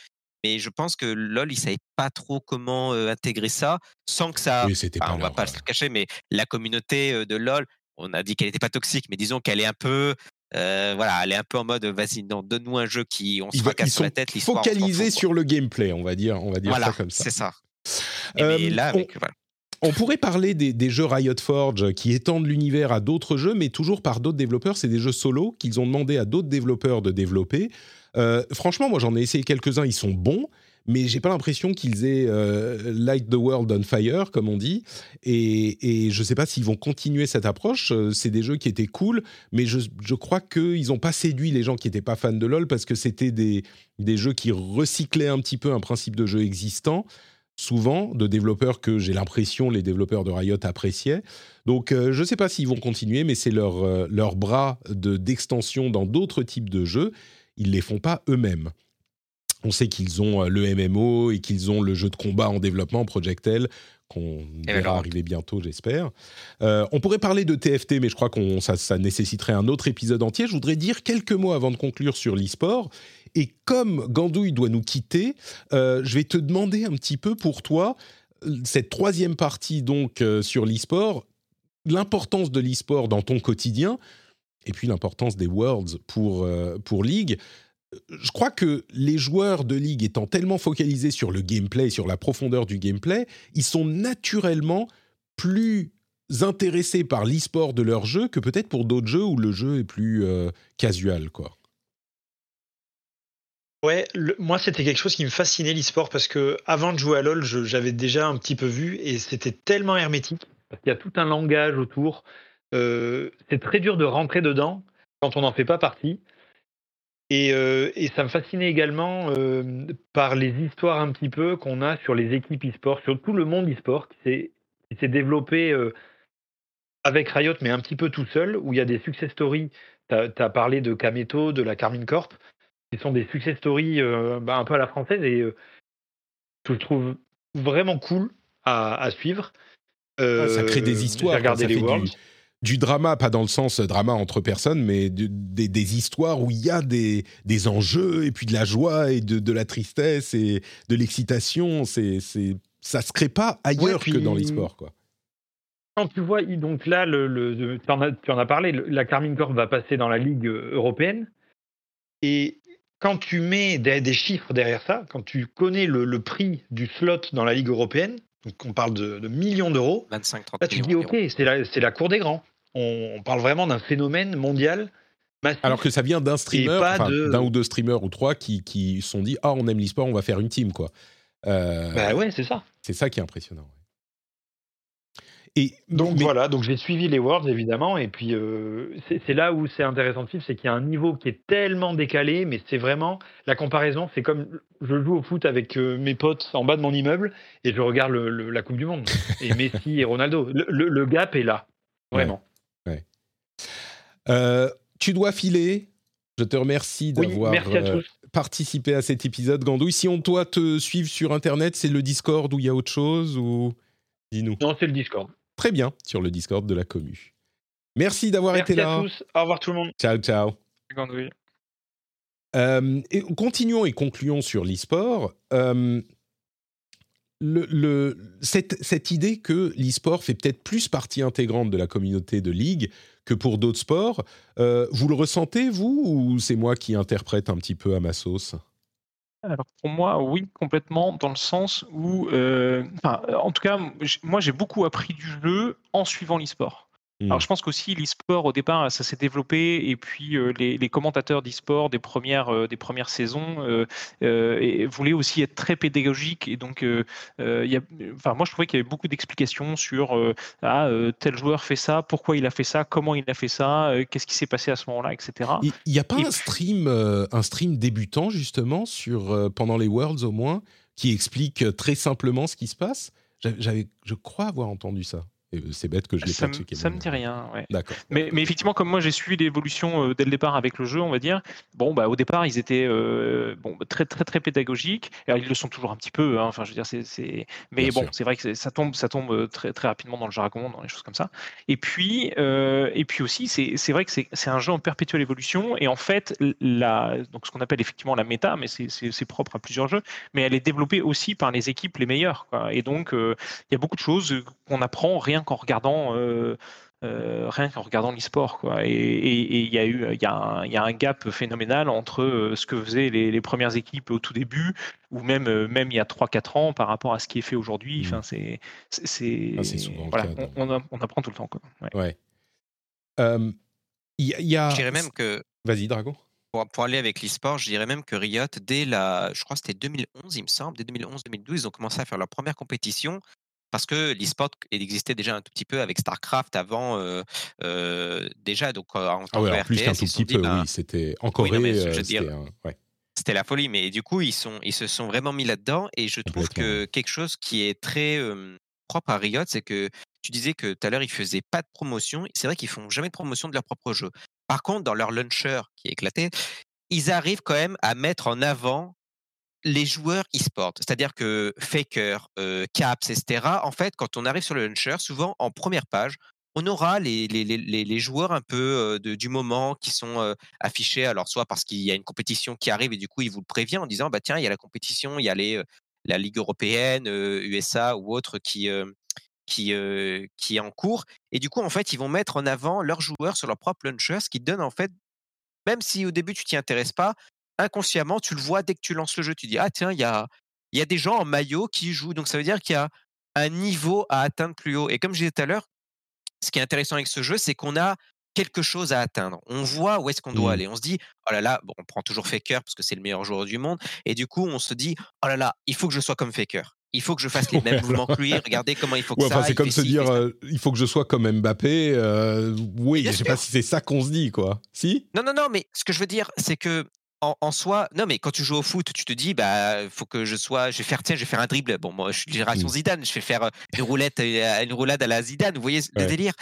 [0.43, 4.65] Mais je pense que LoL, il savait pas trop comment intégrer ça sans que ça.
[4.67, 7.65] Oui, c'était on va pas se le cacher, mais la communauté de LoL,
[7.97, 10.13] on a dit qu'elle n'était pas toxique, mais disons qu'elle est un peu.
[10.53, 13.93] voilà, elle est un peu en mode vas-y, donne-nous un jeu qui on se casse
[13.93, 14.31] sur la tête.
[14.39, 17.23] Focalisé sur le gameplay, on va dire, on va dire ça comme ça.
[17.23, 17.53] C'est ça.
[18.35, 19.33] Et là, avec, voilà.
[19.83, 24.01] On pourrait parler des, jeux Riot Forge qui étendent l'univers à d'autres jeux, mais toujours
[24.01, 24.75] par d'autres développeurs.
[24.75, 27.69] C'est des jeux solo qu'ils ont demandé à d'autres développeurs de développer.
[28.15, 30.47] Euh, franchement, moi j'en ai essayé quelques-uns, ils sont bons,
[30.87, 34.83] mais j'ai pas l'impression qu'ils aient euh, light the world on fire, comme on dit.
[35.23, 37.91] Et, je sais pas s'ils vont continuer cette approche.
[37.91, 39.21] Euh, c'est des jeux qui étaient cool,
[39.51, 39.79] mais je,
[40.15, 42.95] crois qu'ils n'ont pas séduit les gens qui n'étaient pas fans de LoL parce que
[42.95, 43.63] c'était des,
[43.99, 47.05] des jeux qui recyclaient un petit peu un principe de jeu existant
[47.57, 51.23] souvent de développeurs que j'ai l'impression les développeurs de Riot appréciaient.
[51.65, 54.79] Donc euh, je ne sais pas s'ils vont continuer, mais c'est leur, euh, leur bras
[54.89, 57.11] d'extension dans d'autres types de jeux.
[57.57, 58.69] Ils ne les font pas eux-mêmes.
[59.63, 62.59] On sait qu'ils ont euh, le MMO et qu'ils ont le jeu de combat en
[62.59, 63.67] développement, Project L,
[64.07, 66.11] qu'on verra arriver bientôt, j'espère.
[66.61, 70.23] on pourrait parler de TFT, mais je crois que ça, ça, nécessiterait un autre épisode
[70.23, 70.47] entier.
[70.47, 72.89] Je voudrais dire quelques mots avant de conclure sur l'e-sport.
[73.37, 75.35] Et comme Gandouille doit nous quitter,
[75.71, 77.95] euh, je vais te demander un petit peu pour toi,
[78.63, 81.27] cette troisième partie donc euh, sur l'e-sport,
[81.85, 83.99] l'importance de l'e-sport dans ton quotidien,
[84.65, 87.37] et puis l'importance des Worlds pour, euh, pour League.
[88.09, 92.17] Je crois que les joueurs de League étant tellement focalisés sur le gameplay, sur la
[92.17, 94.87] profondeur du gameplay, ils sont naturellement
[95.35, 95.91] plus
[96.41, 99.83] intéressés par l'e-sport de leur jeu que peut-être pour d'autres jeux où le jeu est
[99.83, 100.25] plus
[100.77, 101.56] casual, quoi.
[103.87, 104.03] Ouais,
[104.37, 107.41] moi c'était quelque chose qui me fascinait l'e-sport parce que avant de jouer à LoL,
[107.41, 111.13] j'avais déjà un petit peu vu et c'était tellement hermétique parce qu'il y a tout
[111.15, 112.25] un langage autour.
[112.75, 114.83] Euh, c'est très dur de rentrer dedans
[115.21, 116.19] quand on n'en fait pas partie.
[117.29, 121.95] Et, euh, ça me fascinait également euh, par les histoires un petit peu qu'on a
[121.99, 124.51] sur les équipes e-sport, sur tout le monde e-sport qui
[124.99, 125.73] s'est développé
[127.05, 129.69] avec Riot, mais un petit peu tout seul, où il y a des success stories.
[130.09, 132.33] Tu as, parlé de Kameto, de la Carmine Corp
[132.91, 135.55] qui sont des success stories euh, bah, un peu à la française et euh,
[136.67, 137.15] je trouve
[137.55, 138.29] vraiment cool
[138.63, 139.53] à, suivre.
[140.19, 141.37] Ah, ça crée des euh, histoires.
[141.37, 141.81] Regarder les
[142.61, 146.69] Du, drama, pas dans le sens drama entre personnes, mais des, histoires où il y
[146.69, 150.61] a des, des, enjeux et puis de la joie et de, de la tristesse et
[150.89, 151.85] de l'excitation.
[151.85, 154.91] C'est, c'est, ça se crée pas ailleurs que dans l'e-sport, quoi.
[155.95, 159.35] Quand tu vois, donc là, le, tu, en as, tu, en as, parlé, la Carmine
[159.35, 161.27] Corp va passer dans la Ligue européenne.
[162.21, 162.59] Et
[162.99, 167.43] quand tu mets des, chiffres derrière ça, quand tu connais le, prix du slot dans
[167.43, 170.19] la Ligue européenne, donc on parle de, millions d'euros, là
[170.67, 172.43] tu dis ok, c'est la, la, cour des grands.
[172.73, 174.91] On, parle vraiment d'un phénomène mondial.
[175.43, 176.79] Massif, Alors que ça vient d'un streamer,
[177.31, 180.13] d'un ou deux streamers ou trois qui qui sont dit ah on aime l'e-sport, on
[180.13, 180.89] va faire une team quoi.
[181.45, 182.63] Euh, bah ouais, c'est ça.
[182.81, 183.67] C'est ça qui est impressionnant
[185.89, 189.83] donc voilà, donc j'ai suivi les Worlds évidemment, et puis euh, c'est là où c'est
[189.83, 192.77] intéressant de suivre, c'est qu'il y a un niveau qui est tellement décalé, mais c'est
[192.77, 194.47] vraiment la comparaison, c'est comme
[194.81, 197.81] je joue au foot avec euh, mes potes en bas de mon immeuble et je
[197.81, 199.09] regarde la Coupe du Monde
[199.41, 200.49] et Messi et Ronaldo.
[200.51, 201.67] Le, gap est là,
[202.11, 202.43] vraiment.
[204.29, 204.69] Euh,
[204.99, 205.87] tu dois filer.
[206.37, 207.53] Je te remercie d'avoir
[208.33, 209.93] participé à cet épisode, Gandouille.
[209.93, 212.91] Si on doit te suivre sur Internet, c'est le Discord ou il y a autre
[212.91, 213.73] chose ou
[214.31, 214.57] dis-nous.
[214.61, 217.33] Non, c'est le Discord très bien sur le Discord de la commu.
[217.97, 219.01] Merci d'avoir été là.
[219.01, 219.25] Merci à tous.
[219.35, 219.91] Au revoir tout le monde.
[219.99, 220.51] Ciao, ciao.
[222.55, 225.33] Euh, et continuons et concluons sur l'e-sport.
[225.51, 226.01] Euh,
[227.39, 232.49] le, cette, cette, idée que l'e-sport fait peut-être plus partie intégrante de la communauté de
[232.49, 232.89] ligue
[233.25, 234.23] que pour d'autres sports,
[234.57, 238.13] euh, vous le ressentez, vous, ou c'est moi qui interprète un petit peu à ma
[238.13, 238.55] sauce?
[239.43, 243.79] Alors pour moi, oui, complètement, dans le sens où, euh, en tout cas,
[244.23, 246.86] moi j'ai beaucoup appris du jeu en suivant l'e-sport.
[247.21, 251.89] Alors, je pense qu'aussi l'e-sport, au départ, ça s'est développé, et puis les, commentateurs d'e-sport
[251.89, 253.85] des premières, des premières saisons
[254.21, 256.47] voulaient aussi être très pédagogiques.
[256.47, 257.79] Et donc, y a,
[258.13, 260.15] enfin, moi, je trouvais qu'il y avait beaucoup d'explications sur
[260.61, 260.89] ah,
[261.19, 264.27] tel joueur fait ça, pourquoi il a fait ça, comment il a fait ça, qu'est-ce
[264.27, 265.49] qui s'est passé à ce moment-là, etc.
[265.63, 270.31] Il n'y a pas un, stream, un stream débutant, justement, sur, pendant les Worlds au
[270.31, 270.61] moins,
[270.95, 273.11] qui explique très simplement ce qui se passe?
[273.39, 275.25] J'avais, Je crois avoir entendu ça.
[275.71, 276.75] C'est bête que je l'ai pas checké.
[276.75, 277.49] Ça me dit rien.
[277.53, 277.65] Ouais.
[277.69, 277.95] D'accord.
[278.09, 280.99] Mais, mais, effectivement, comme moi j'ai suivi l'évolution euh, dès le départ avec le jeu,
[280.99, 281.41] on va dire,
[281.73, 285.09] bon, bah, au départ, ils étaient euh, bon, très, très, très pédagogiques.
[285.25, 286.37] Alors, ils le sont toujours un petit peu.
[286.39, 287.47] Hein, enfin, je veux dire, c'est.
[287.71, 290.33] Mais bon, c'est vrai que ça tombe, ça tombe euh, très, très rapidement dans le
[290.33, 291.29] jargon, dans les choses comme ça.
[291.69, 295.77] Et puis, et puis aussi, c'est vrai que c'est un jeu en perpétuelle évolution.
[295.77, 299.59] Et en fait, la, donc ce qu'on appelle effectivement la méta, mais c'est propre à
[299.59, 300.01] plusieurs jeux,
[300.33, 302.47] mais elle est développée aussi par les équipes les meilleures.
[302.49, 302.73] Quoi.
[302.73, 306.57] Et donc, il y a beaucoup de choses qu'on apprend rien qu'en regardant euh,
[307.03, 308.85] euh, rien qu'en regardant l'e-sport quoi.
[308.85, 312.81] Et il y a eu il y, a un gap phénoménal entre euh, ce que
[312.81, 314.73] faisaient les, premières équipes au tout début
[315.11, 317.55] ou même même il y a 3-4 ans par rapport à ce qui est fait
[317.55, 318.01] aujourd'hui.
[318.01, 318.07] Mmh.
[318.07, 318.59] enfin c'est
[318.89, 319.55] c'est
[320.13, 321.61] ah, on, on, apprend tout le temps quoi.
[321.93, 322.17] Ouais,
[324.19, 326.15] il y, a je dirais même que vas-y Dragon.
[326.51, 329.77] pour, aller avec l'e-sport, je dirais même que Riot, dès la, je crois que c'était
[329.77, 333.21] 2011, il me semble, dès 2011-2012, ils ont commencé à faire leur première compétition
[333.71, 337.23] parce que l'e-sport existait déjà un tout petit peu avec StarCraft avant
[338.37, 341.47] déjà donc en ah ouais, plus qu'un tout petit peu ben oui c'était encore
[343.15, 346.07] c'était la folie mais du coup ils sont ils se sont vraiment mis là-dedans et
[346.07, 348.19] je trouve que quelque chose qui est très
[348.87, 349.89] propre à Riot c'est que
[350.21, 352.89] tu disais que tout à l'heure ils faisaient pas de promotion c'est vrai qu'ils font
[352.89, 354.09] jamais de promotion de leur propre jeu.
[354.47, 356.29] Par contre dans leur launcher qui est éclaté
[356.89, 358.95] ils arrivent quand même à mettre en avant
[359.63, 364.55] les joueurs e-sport, c'est-à-dire que Faker, euh, Caps, etc., en fait, quand on arrive sur
[364.55, 366.15] le launcher, souvent en première page,
[366.55, 371.45] on aura les, joueurs un peu euh, du moment qui sont euh, affichés, alors soit
[371.45, 373.77] parce qu'il y a une compétition qui arrive et du coup, il vous le prévient
[373.77, 375.61] en disant, bah tiens, il y a la compétition, il y a les,
[376.05, 378.69] la Ligue européenne, USA ou autre qui,
[379.45, 379.73] qui,
[380.37, 381.05] qui est en cours.
[381.31, 383.85] Et du coup, en fait, ils vont mettre en avant leurs joueurs sur leur propre
[383.85, 384.91] launcher, ce qui donne en fait
[385.67, 387.13] même si au début tu t'y intéresses pas,
[387.57, 389.35] inconsciemment, tu le vois dès que tu lances le jeu.
[389.35, 390.27] Tu dis, ah tiens, il y a,
[390.73, 392.13] y a des gens en maillot qui jouent.
[392.13, 392.89] Donc ça veut dire qu'il y a
[393.35, 394.89] un niveau à atteindre plus haut.
[394.89, 395.67] Et comme je disais tout à l'heure,
[396.43, 397.95] ce qui est intéressant avec ce jeu, c'est qu'on a
[398.33, 399.39] quelque chose à atteindre.
[399.47, 400.53] On voit où est-ce qu'on doit mmh.
[400.53, 400.67] aller.
[400.67, 403.01] On se dit, oh là là, bon, on prend toujours Faker parce que c'est le
[403.01, 403.79] meilleur joueur du monde.
[404.05, 406.31] Et du coup, on se dit, oh là là, il faut que je sois comme
[406.31, 406.77] Faker.
[406.93, 408.35] Il faut que je fasse les mêmes mouvements que lui.
[408.35, 409.43] Regardez comment il faut que ça.
[409.43, 411.93] C'est comme se dire, euh, il faut que je sois comme Mbappé.
[411.95, 414.61] Euh, oui, je sais pas si c'est ça qu'on se dit, quoi.
[414.71, 415.07] Si?
[415.15, 416.85] Non, non, non, mais ce que je veux dire, c'est que
[417.21, 420.25] en, soi, non, mais quand tu joues au foot, tu te dis, bah, faut que
[420.25, 421.77] je sois, je vais faire, tiens, je vais faire un dribble.
[421.77, 422.71] Bon, moi, je suis génération mmh.
[422.71, 425.55] Zidane, je vais faire une roulette, une roulade à la Zidane.
[425.55, 426.33] Vous voyez le délire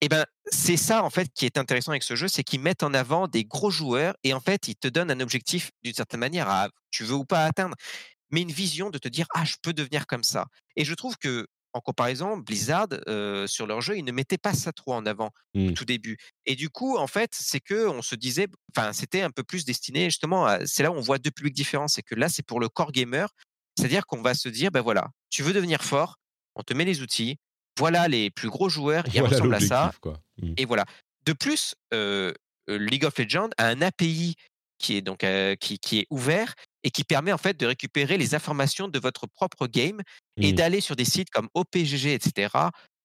[0.00, 2.82] Eh ben, c'est ça en fait qui est intéressant avec ce jeu, c'est qu'ils mettent
[2.82, 6.20] en avant des gros joueurs et en fait, ils te donnent un objectif d'une certaine
[6.20, 7.74] manière à, tu veux ou pas atteindre,
[8.30, 10.46] mais une vision de te dire, ah, je peux devenir comme ça.
[10.74, 11.46] Et je trouve que
[11.76, 12.88] en comparaison, Blizzard,
[13.46, 15.74] sur leur jeu, ils ne mettaient pas ça trop en avant au mmh.
[15.74, 16.16] tout début.
[16.46, 19.64] Et du coup, en fait, c'est que on se disait, enfin, c'était un peu plus
[19.64, 21.88] destiné justement à, c'est là où on voit deux publics différents.
[21.88, 23.28] C'est que là, c'est pour le core gamer.
[23.78, 26.16] C'est-à-dire qu'on va se dire, ben voilà, tu veux devenir fort,
[26.54, 27.36] on te met les outils,
[27.78, 29.92] voilà les plus gros joueurs, ils ressemblent à ça.
[30.40, 30.54] Mmh.
[30.56, 30.86] Et voilà.
[31.26, 31.74] De plus,
[32.68, 34.34] League of Legends a un API
[34.78, 35.24] qui est donc
[35.60, 36.54] qui, qui, est ouvert
[36.86, 40.00] et qui permet en fait de récupérer les informations de votre propre game
[40.40, 40.54] et mmh.
[40.54, 42.48] d'aller sur des sites comme OPGG, etc.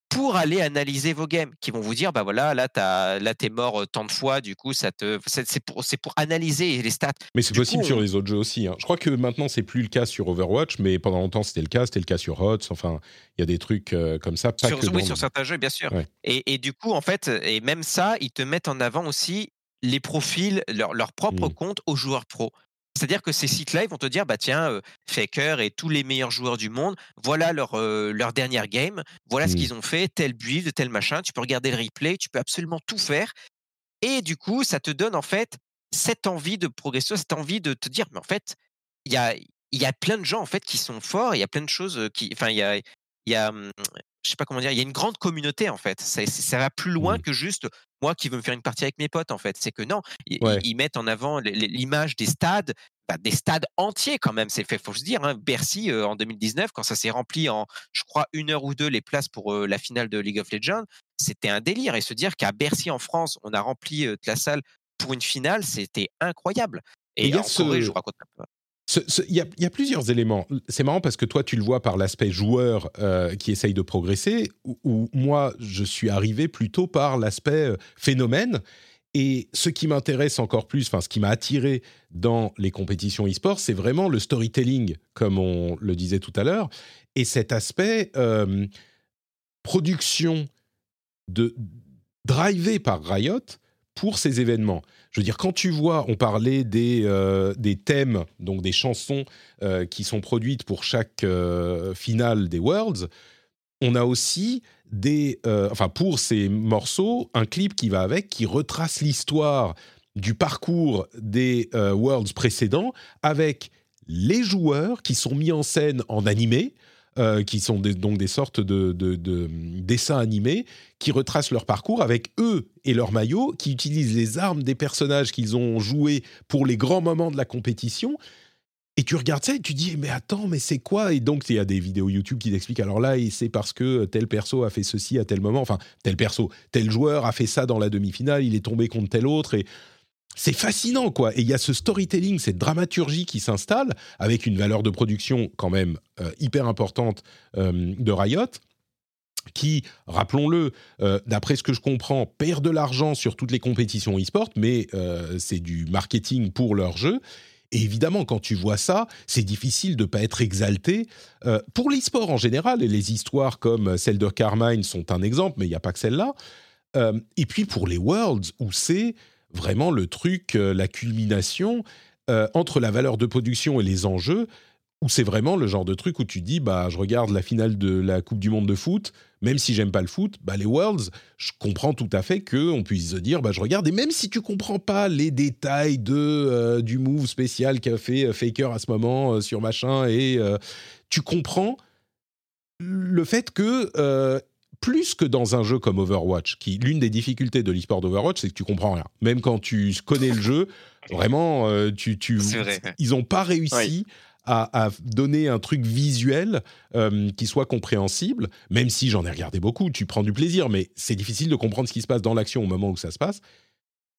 [0.07, 3.49] pour aller analyser vos games, qui vont vous dire, bah voilà, là, as, là, t'es
[3.49, 7.13] mort tant de fois, du coup, ça te, c'est pour, pour analyser les stats.
[7.33, 8.67] Mais c'est possible sur les autres jeux aussi.
[8.67, 8.75] Hein.
[8.77, 11.67] Je crois que maintenant, c'est plus le cas sur Overwatch, mais pendant longtemps, c'était le
[11.67, 11.85] cas.
[11.87, 12.69] C'était le cas sur HOTS.
[12.69, 12.99] Enfin,
[13.37, 14.51] il y a des trucs comme ça.
[14.51, 15.91] Pas sur, que oui, sur certains jeux, bien sûr.
[16.23, 19.49] Et, et, du coup, en fait, et même ça, ils te mettent en avant aussi
[19.81, 21.53] les profils, leur, leur propre mmh.
[21.53, 22.51] compte aux joueurs pro.
[22.97, 26.31] C'est-à-dire que ces sites-là, ils vont te dire, bah tiens, Faker et tous les meilleurs
[26.31, 29.55] joueurs du monde, voilà leur, leur dernière game, voilà ce mmh.
[29.55, 32.79] qu'ils ont fait, tel build, tel machin, tu peux regarder le replay, tu peux absolument
[32.85, 33.33] tout faire.
[34.01, 35.57] Et du coup, ça te donne en fait
[35.93, 38.55] cette envie de progresser, cette envie de te dire, mais en fait,
[39.05, 39.35] il y a,
[39.71, 41.69] y a plein de gens en fait qui sont forts, il y a plein de
[41.69, 42.79] choses qui, enfin, il y a,
[43.25, 43.71] y a mmh,
[44.23, 45.99] je sais pas comment dire, il y a une grande communauté en fait.
[46.01, 47.21] Ça, ça va plus loin mmh.
[47.21, 47.67] que juste
[48.01, 49.57] moi qui veux me faire une partie avec mes potes en fait.
[49.59, 52.73] C'est que non, ils, mettent en avant l'image des stades,
[53.07, 54.49] bah, des stades entiers quand même.
[54.49, 55.23] C'est fait, faut se dire.
[55.23, 55.35] Hein.
[55.35, 59.01] Bercy en 2019, quand ça s'est rempli en, je crois, une heure ou deux les
[59.01, 60.83] places pour la finale de League of Legends,
[61.19, 61.95] c'était un délire.
[61.95, 64.61] Et se dire qu'à Bercy en France, on a rempli la salle
[64.97, 66.81] pour une finale, c'était incroyable.
[67.17, 68.15] Et en Corée, je raconte
[69.29, 70.47] Il y, a plusieurs éléments.
[70.67, 73.81] C'est marrant parce que toi, tu le vois par l'aspect joueur euh, qui essaye de
[73.81, 74.51] progresser,
[74.83, 78.61] ou, moi, je suis arrivé plutôt par l'aspect euh, phénomène.
[79.13, 83.59] Et ce qui m'intéresse encore plus, enfin, ce qui m'a attiré dans les compétitions e-sport,
[83.59, 86.69] c'est vraiment le storytelling, comme on le disait tout à l'heure,
[87.15, 88.65] et cet aspect euh,
[89.63, 90.47] production
[91.27, 91.53] de
[92.25, 93.39] drivé par Riot
[93.95, 94.81] pour ces événements.
[95.11, 99.25] Je veux dire, quand tu vois, on parlait des, euh, des thèmes, donc des chansons
[99.61, 103.09] euh, qui sont produites pour chaque euh, finale des Worlds,
[103.81, 104.61] on a aussi
[104.91, 109.73] des, enfin pour ces morceaux, un clip qui va avec, qui retrace l'histoire
[110.15, 112.93] du parcours des Worlds précédents
[113.23, 113.71] avec
[114.07, 116.75] les joueurs qui sont mis en scène en animé,
[117.19, 118.93] euh, qui sont donc des sortes de,
[119.81, 120.65] dessins animés
[120.97, 125.33] qui retracent leur parcours avec eux et leur maillot, qui utilisent les armes des personnages
[125.33, 128.17] qu'ils ont joués pour les grands moments de la compétition.
[128.95, 131.13] Et tu regardes ça et tu dis mais attends mais c'est quoi?
[131.13, 134.05] Et donc il y a des vidéos YouTube qui t'expliquent alors là c'est parce que
[134.05, 137.45] tel perso a fait ceci à tel moment, enfin tel perso, tel joueur a fait
[137.45, 139.65] ça dans la demi-finale, il est tombé contre tel autre et
[140.35, 141.35] c'est fascinant, quoi.
[141.37, 143.89] Et il y a ce storytelling, cette dramaturgie qui s'installe
[144.19, 147.23] avec une valeur de production quand même euh, hyper importante
[147.57, 148.47] euh, de Riot
[149.55, 150.71] qui, rappelons-le,
[151.01, 154.87] euh, d'après ce que je comprends, perd de l'argent sur toutes les compétitions e-sport, mais
[155.39, 157.19] c'est du marketing pour leur jeu.
[157.71, 161.07] Et évidemment, quand tu vois ça, c'est difficile de ne pas être exalté.
[161.73, 165.65] pour l'e-sport en général, et les histoires comme celle de Carmine sont un exemple, mais
[165.65, 166.33] il n'y a pas que celle-là.
[167.35, 169.15] et puis pour les Worlds, où c'est
[169.53, 171.83] vraiment le truc, euh, la culmination
[172.29, 174.47] euh, entre la valeur de production et les enjeux,
[175.01, 177.77] où c'est vraiment le genre de truc où tu dis, bah, je regarde la finale
[177.77, 180.65] de la Coupe du Monde de foot, même si j'aime pas le foot, bah, les
[180.65, 184.11] Worlds, je comprends tout à fait qu'on puisse se dire, bah, je regarde, et même
[184.11, 188.79] si tu comprends pas les détails de, euh, du move spécial qu'a fait Faker à
[188.79, 190.39] ce moment sur machin, et
[191.09, 191.77] tu comprends
[192.79, 193.91] le fait que
[194.81, 198.49] plus que dans un jeu comme Overwatch, qui l'une des difficultés de l'e-sport d'Overwatch, c'est
[198.49, 199.05] que tu comprends rien.
[199.21, 200.67] Même quand tu connais le jeu,
[201.11, 202.39] vraiment, euh, tu, tu
[202.97, 204.05] ils n'ont pas réussi.
[204.43, 206.63] À, donner un truc visuel
[206.95, 210.89] euh, qui soit compréhensible, même si j'en ai regardé beaucoup, tu prends du plaisir, mais
[210.95, 213.19] c'est difficile de comprendre ce qui se passe dans l'action au moment où ça se
[213.19, 213.39] passe.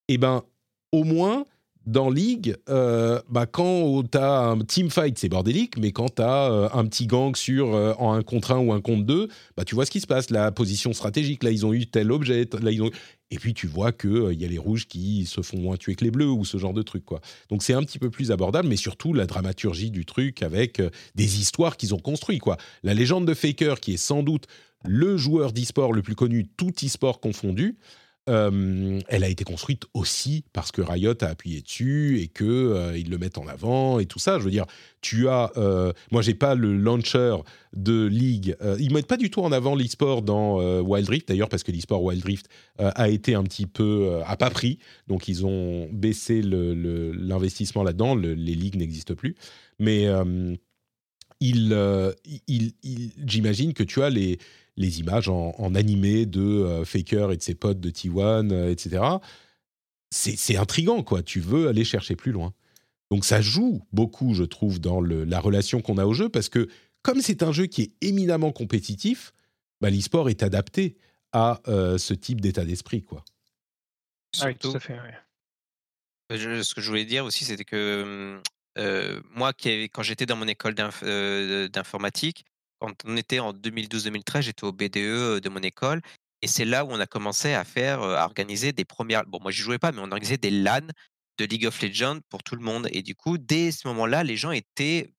[0.06, 0.44] Eh ben,
[0.92, 1.44] au moins,
[1.86, 6.22] dans League, euh, bah quand tu as un team fight, c'est bordélique, mais quand tu
[6.22, 9.28] as euh, un petit gang sur euh, en un contre un ou un contre deux,
[9.56, 11.42] bah tu vois ce qui se passe, la position stratégique.
[11.42, 12.90] Là, ils ont eu tel objet, là, ils ont...
[13.30, 15.94] et puis tu vois qu'il il y a les rouges qui se font moins tuer
[15.94, 17.04] que les bleus ou ce genre de truc.
[17.04, 17.20] Quoi.
[17.48, 20.80] Donc c'est un petit peu plus abordable, mais surtout la dramaturgie du truc avec
[21.14, 22.42] des histoires qu'ils ont construites.
[22.42, 22.56] Quoi.
[22.82, 24.46] La légende de Faker, qui est sans doute
[24.84, 27.76] le joueur d'e-sport le plus connu, tout e-sport confondu,
[28.28, 32.96] euh, elle a été construite aussi parce que Riot a appuyé dessus et que euh,
[32.96, 34.38] ils le mettent en avant et tout ça.
[34.38, 34.66] Je veux dire,
[35.00, 37.34] tu as, euh, moi j'ai pas le launcher
[37.72, 38.56] de League.
[38.78, 42.02] ils mettent pas du tout en avant l'e-sport dans Wild Rift d'ailleurs parce que l'e-sport
[42.02, 44.78] Wild Rift a été un petit peu a pas pris,
[45.08, 48.14] donc ils ont baissé l'investissement là-dedans.
[48.14, 49.36] les ligues n'existent plus,
[49.78, 50.06] mais
[53.26, 54.38] j'imagine que tu as les
[54.76, 59.02] les images en, animé de euh, Faker et de ses potes de T1, euh, etc.
[60.10, 61.22] C'est intrigant, quoi.
[61.22, 62.52] Tu veux aller chercher plus loin.
[63.10, 66.68] Donc ça joue beaucoup, je trouve, dans la relation qu'on a au jeu, parce que
[67.02, 69.32] comme c'est un jeu qui est éminemment compétitif,
[69.80, 70.96] bah, l'e-sport est adapté
[71.32, 73.24] à euh, ce type d'état d'esprit, quoi.
[74.44, 74.98] oui, tout à fait.
[76.30, 78.38] ce que je voulais dire aussi, c'était que
[79.34, 82.44] moi, quand j'étais dans mon école d'informatique,
[83.04, 86.02] on était en 2012-2013, j'étais au BDE de mon école.
[86.42, 89.24] Et c'est là où on a commencé à faire, à organiser des premières.
[89.26, 90.80] Bon, moi, je jouais pas, mais on organisait des LAN
[91.38, 92.88] de League of Legends pour tout le monde.
[92.90, 95.14] Et du coup, dès ce moment-là, les gens étaient.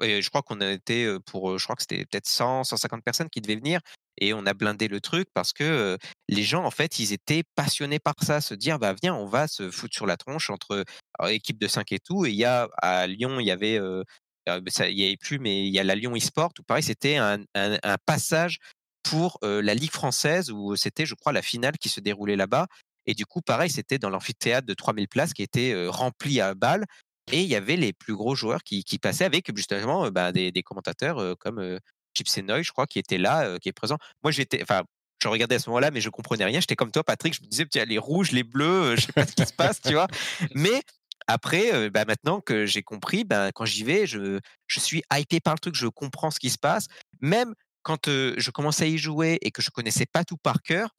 [0.00, 1.58] Je crois qu'on a été pour.
[1.58, 3.80] Je crois que c'était peut-être 100, 150 personnes qui devaient venir.
[4.18, 5.96] Et on a blindé le truc parce que
[6.28, 9.48] les gens, en fait, ils étaient passionnés par ça, se dire, bah viens, on va
[9.48, 10.84] se foutre sur la tronche entre
[11.28, 12.26] équipe de 5 et tout.
[12.26, 13.80] Et il y a à Lyon, il y avait
[14.58, 17.38] il n'y avait plus, mais il y a la Lyon eSport où pareil, c'était un,
[18.06, 18.58] passage
[19.02, 22.66] pour la Ligue française où c'était, je crois, la finale qui se déroulait là-bas.
[23.06, 26.84] Et du coup, pareil, c'était dans l'amphithéâtre de 3000 places qui était rempli à balles.
[27.32, 31.36] Et il y avait les plus gros joueurs qui, passaient avec justement bah, des, commentateurs
[31.38, 31.78] comme
[32.14, 33.96] Chips Noy, je crois, qui était là, qui est présent.
[34.22, 34.82] Moi, j'étais, enfin,
[35.22, 36.60] je regardais à ce moment-là, mais je comprenais rien.
[36.60, 37.34] J'étais comme toi, Patrick.
[37.34, 39.92] Je me disais, les rouges, les bleus, je sais pas ce qui se passe, tu
[39.92, 40.06] vois.
[40.54, 40.82] Mais
[41.32, 45.54] après, bah, maintenant que j'ai compris, bah, quand j'y vais, je, je suis hypé par
[45.54, 46.86] le truc, je comprends ce qui se passe.
[47.20, 50.90] Même quand je commence à y jouer et que je connaissais pas tout par cœur,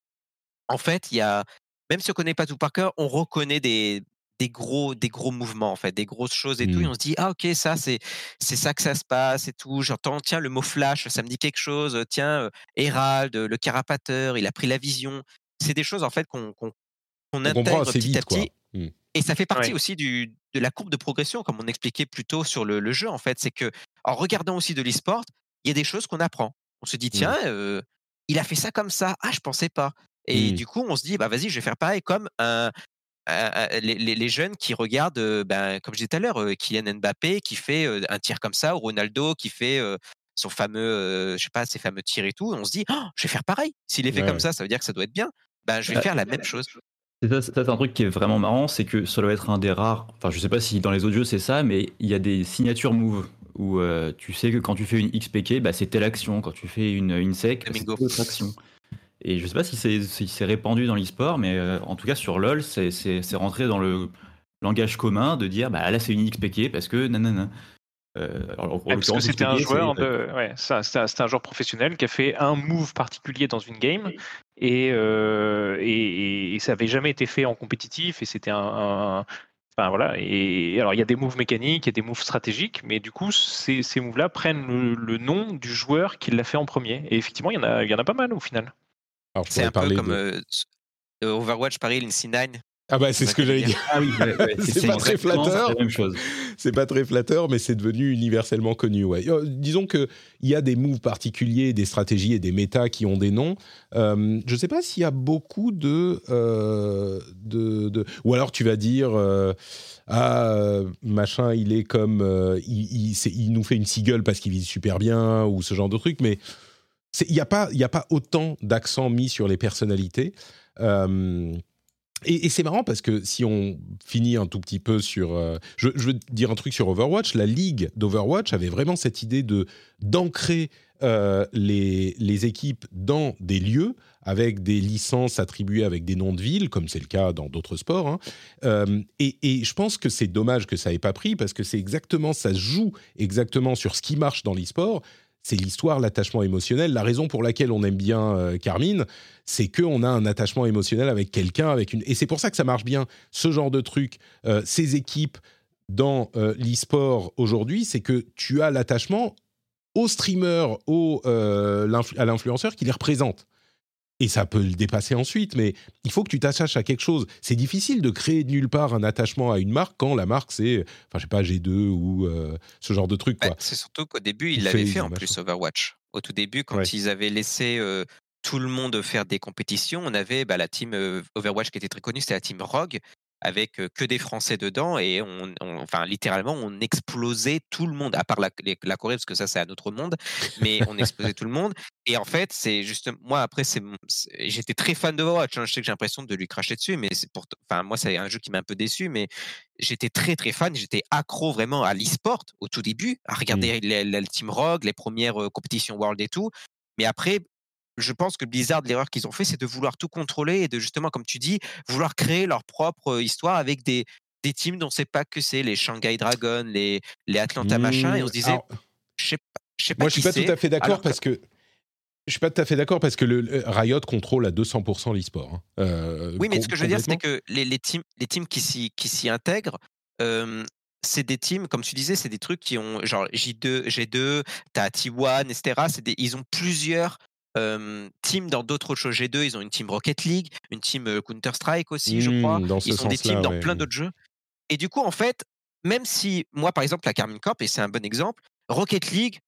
[0.68, 1.44] en fait, il y a,
[1.90, 4.04] même si on connaît pas tout par cœur, on reconnaît des,
[4.40, 6.80] des gros, des gros mouvements, en fait, des grosses choses et tout.
[6.82, 6.90] Et Mmh.
[6.90, 8.00] on se dit, ah, ok, ça, c'est,
[8.40, 9.84] c'est ça que ça se passe et tout.
[9.84, 12.04] J'entends, tiens, le mot flash, ça me dit quelque chose.
[12.10, 15.22] Tiens, euh, Hérald, le carapateur, il a pris la vision.
[15.62, 16.74] C'est des choses, en fait, qu'on, qu'on,
[17.46, 18.52] intègre petit à vite, petit.
[18.74, 18.88] Mmh.
[19.14, 19.76] Et ça fait partie Ouais.
[19.76, 22.92] aussi du, de la courbe de progression, comme on expliquait plus tôt sur le, le
[22.94, 23.40] jeu, en fait.
[23.40, 23.70] C'est que,
[24.04, 25.24] en regardant aussi de l'e-sport,
[25.64, 26.56] il y a des choses qu'on apprend.
[26.82, 27.10] On se dit, Mmh.
[27.10, 27.82] tiens, euh,
[28.28, 29.16] il a fait ça comme ça.
[29.22, 29.92] Ah, je pensais pas.
[30.28, 30.56] Et Mmh.
[30.56, 32.72] du coup, on se dit, bah vas-y, je vais faire pareil comme un,
[33.28, 36.54] un- un- les, jeunes qui regardent, euh, ben, comme je disais tout à l'heure, euh,
[36.56, 39.80] Kylian Mbappé qui fait euh, un tir comme ça, ou Ronaldo qui fait
[40.36, 42.54] son fameux, je sais pas, ses fameux tirs et tout.
[42.56, 43.74] Et on se dit, Oh, je vais faire pareil.
[43.88, 44.40] S'il est fait Ouais, comme ouais.
[44.42, 45.30] ça, ça veut dire que ça doit être bien.
[45.66, 46.02] Ben, je vais Ouais.
[46.02, 46.66] faire la même chose.
[47.22, 49.50] C'est ça, ça, c'est un truc qui est vraiment marrant, c'est que ça doit être
[49.50, 50.08] un des rares.
[50.18, 52.20] Enfin, je sais pas si dans les autres jeux c'est ça, mais il y a
[52.20, 53.28] des signatures moves
[53.58, 56.42] où euh, tu sais que quand tu fais une XPK, bah, c'est telle action.
[56.42, 58.48] Quand tu fais une, une sec, c'est autre action.
[59.24, 62.16] Et je sais pas si c'est si répandu dans l'e-sport, mais euh, en tout cas
[62.16, 64.10] sur LoL, c'est rentré dans le
[64.64, 67.50] langage commun de dire bah là c'est une XPK parce que nanana.
[68.18, 71.28] Euh, alors, en Ouais, parce que l'occurrence, c'était un joueur c'est- de, ouais, c'était un,
[71.28, 74.12] joueur professionnel qui a fait un move particulier dans une game
[74.58, 79.26] et, euh, et, et ça avait jamais été fait en compétitif et c'était un, un-
[79.78, 82.20] enfin voilà et, alors il y a des moves mécaniques, il y a des moves
[82.20, 86.44] stratégiques, mais du coup ces, ces moves-là prennent le, le nom du joueur qui l'a
[86.44, 88.34] fait en premier et effectivement il y en a, il y en a pas mal
[88.34, 88.74] au final.
[89.50, 90.42] C'est un peu comme de...
[91.24, 92.60] euh, Overwatch, pareil, l'NC9.
[92.94, 93.80] Ah bah c'est ce que j'allais dire.
[93.94, 95.74] Ah oui, ouais, ouais, C'est pas très flatteur.
[96.58, 99.06] C'est pas très flatteur, mais c'est devenu universellement connu.
[99.06, 99.28] Ouais.
[99.30, 100.10] Euh, disons que
[100.42, 103.56] il y a des moves particuliers, des stratégies et des méta qui ont des noms.
[103.96, 108.66] Euh, je sais pas s'il y a beaucoup de, euh, de, de- ou alors tu
[108.66, 109.54] vas dire euh,
[110.08, 112.20] ah machin, il est comme
[112.68, 115.98] il, il, nous fait une seagull parce qu'il vise super bien ou ce genre de
[115.98, 116.40] truc, mais
[117.26, 120.34] il n'y a pas il y a pas autant d'accent mis sur les personnalités.
[122.26, 125.88] Et, c'est marrant parce que si on finit un tout petit peu sur, euh, je,
[125.88, 129.66] veux dire un truc sur Overwatch, la ligue d'Overwatch avait vraiment cette idée de
[130.02, 130.70] d'ancrer
[131.04, 136.42] euh, les, les équipes dans des lieux avec des licences attribuées avec des noms de
[136.42, 138.08] villes, comme c'est le cas dans d'autres sports.
[138.08, 138.20] hein.
[138.64, 141.80] Euh, et, je pense que c'est dommage que ça ait pas pris parce que c'est
[141.80, 145.02] exactement, ça joue exactement sur ce qui marche dans l'e-sport.
[145.44, 146.94] C'est l'histoire, l'attachement émotionnel.
[146.94, 149.06] La raison pour laquelle on aime bien euh, Carmine,
[149.46, 152.04] c'est qu'on a un attachement émotionnel avec quelqu'un, avec une.
[152.06, 153.06] Et c'est pour ça que ça marche bien.
[153.32, 155.38] Ce genre de truc, euh, ces équipes
[155.90, 159.36] dans euh, l'e-sport aujourd'hui, c'est que tu as l'attachement
[159.96, 163.46] au streamer, au, euh, à l'influenceur qui les représente.
[164.24, 165.74] Et ça peut le dépasser ensuite, mais
[166.04, 167.26] il faut que tu t'attaches à quelque chose.
[167.42, 170.52] C'est difficile de créer de nulle part un attachement à une marque quand la marque
[170.52, 174.06] c'est, enfin je sais pas, G2 ou euh, ce genre de truc Bah, c'est surtout
[174.06, 175.38] qu'au début, Il ils l'avaient fait- en plus.
[175.40, 175.96] Overwatch.
[176.14, 176.84] Au tout début, quand Ouais.
[176.94, 178.06] ils avaient laissé euh,
[178.44, 181.88] tout le monde faire des compétitions, on avait bah, la team euh, Overwatch qui était
[181.90, 183.00] très connue, c'était la team Rogue,
[183.42, 188.16] avec que des Français dedans, et on, on- enfin littéralement, on explosait tout le monde,
[188.16, 188.50] à part la,
[188.98, 190.16] Corée, parce que ça c'est un autre monde,
[190.62, 191.74] mais on explosait tout le monde.
[192.06, 193.82] Et en fait, c'est juste moi après, c'est
[194.40, 195.58] j'étais très fan d'Overwatch.
[195.58, 197.98] hein, je sais que j'ai l'impression de lui cracher dessus, mais c'est pour, enfin moi
[197.98, 199.28] c'est un jeu qui m'a un peu déçu, mais
[199.80, 204.04] j'étais très très fan, j'étais accro vraiment à l'e-sport au tout début, à regarder les-
[204.04, 206.50] les- le Team Rogue, les premières euh, compétitions World et tout.
[206.98, 207.40] Mais après,
[207.98, 210.80] je pense que Blizzard, l'erreur qu'ils ont fait, c'est de vouloir tout contrôler et de
[210.80, 214.06] justement, comme tu dis, vouloir créer leur propre histoire avec des,
[214.44, 218.16] des teams dont on sait pas que c'est, les Shanghai Dragons, les, les Atlanta machin,
[218.16, 218.68] et on se disait, Alors,
[219.18, 221.02] je sais pas, je sais pas moi je suis pas tout c'est, à fait d'accord
[221.02, 221.42] parce que
[222.28, 225.14] je suis pas tout à fait d'accord parce que le, le Riot contrôle à 200%
[225.14, 225.56] l'e-sport.
[225.56, 225.64] hein.
[225.80, 228.48] Euh, Oui, mais ce que je veux dire, c'est que les, les teams, les teams
[228.48, 229.80] qui s'y, qui s'y intègrent,
[230.22, 230.64] euh,
[231.04, 234.90] c'est des teams, comme tu disais, c'est des trucs qui ont genre J2, G2, t'as
[234.90, 235.88] T1, etc.
[235.90, 237.18] C'est des, ils ont plusieurs
[237.58, 239.16] euh, teams dans d'autres choses.
[239.16, 242.60] G2, ils ont une team Rocket League, une team Counter-Strike aussi, je crois.
[242.80, 244.12] ce Ils ont des teams dans ouais, plein d'autres jeux.
[244.70, 245.44] Et du coup, en fait,
[245.84, 249.40] même si moi, par exemple, la Carmine Corp, et c'est un bon exemple, Rocket League,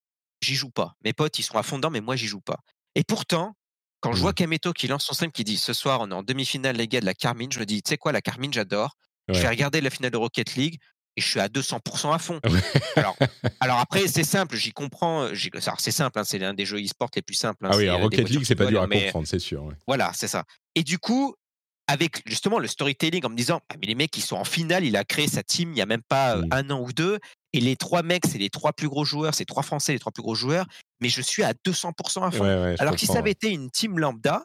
[0.41, 0.95] j'y joue pas.
[1.03, 2.59] Mes potes, ils sont à fond dedans, mais moi, j'y joue pas.
[2.95, 3.55] Et pourtant,
[4.01, 6.23] quand je vois Kameto qui lance son stream qui dit ce soir, on est en
[6.23, 8.97] demi-finale, les gars, de la Carmine, je me dis, tu sais quoi, la Carmine, j'adore.
[9.29, 10.79] Je vais regarder la finale de Rocket League
[11.15, 12.39] et je suis à 200% à fond.
[12.49, 12.59] Ouais.
[12.95, 13.15] alors,
[13.59, 15.27] alors après, c'est simple, j'y comprends.
[15.77, 17.65] C'est simple, hein, c'est l'un des jeux e-sport les plus simples.
[17.65, 19.63] hein, Ah oui, alors euh, Rocket League, c'est pas dur à mais- comprendre, c'est sûr.
[19.63, 19.75] ouais.
[19.87, 20.43] voilà, c'est ça.
[20.75, 21.35] Et du coup,
[21.87, 24.85] avec justement le storytelling en me disant, ah, mais les mecs, ils sont en finale,
[24.85, 26.47] il a créé sa team il n'y a même pas euh, Mm.
[26.51, 27.19] un an ou deux,
[27.51, 30.11] et les trois mecs, c'est les trois plus gros joueurs, c'est trois Français, les trois
[30.13, 30.65] plus gros joueurs,
[31.01, 32.43] mais je suis à 200% à fond.
[32.43, 34.43] Ouais, ouais, je Alors que si ça avait été une team lambda,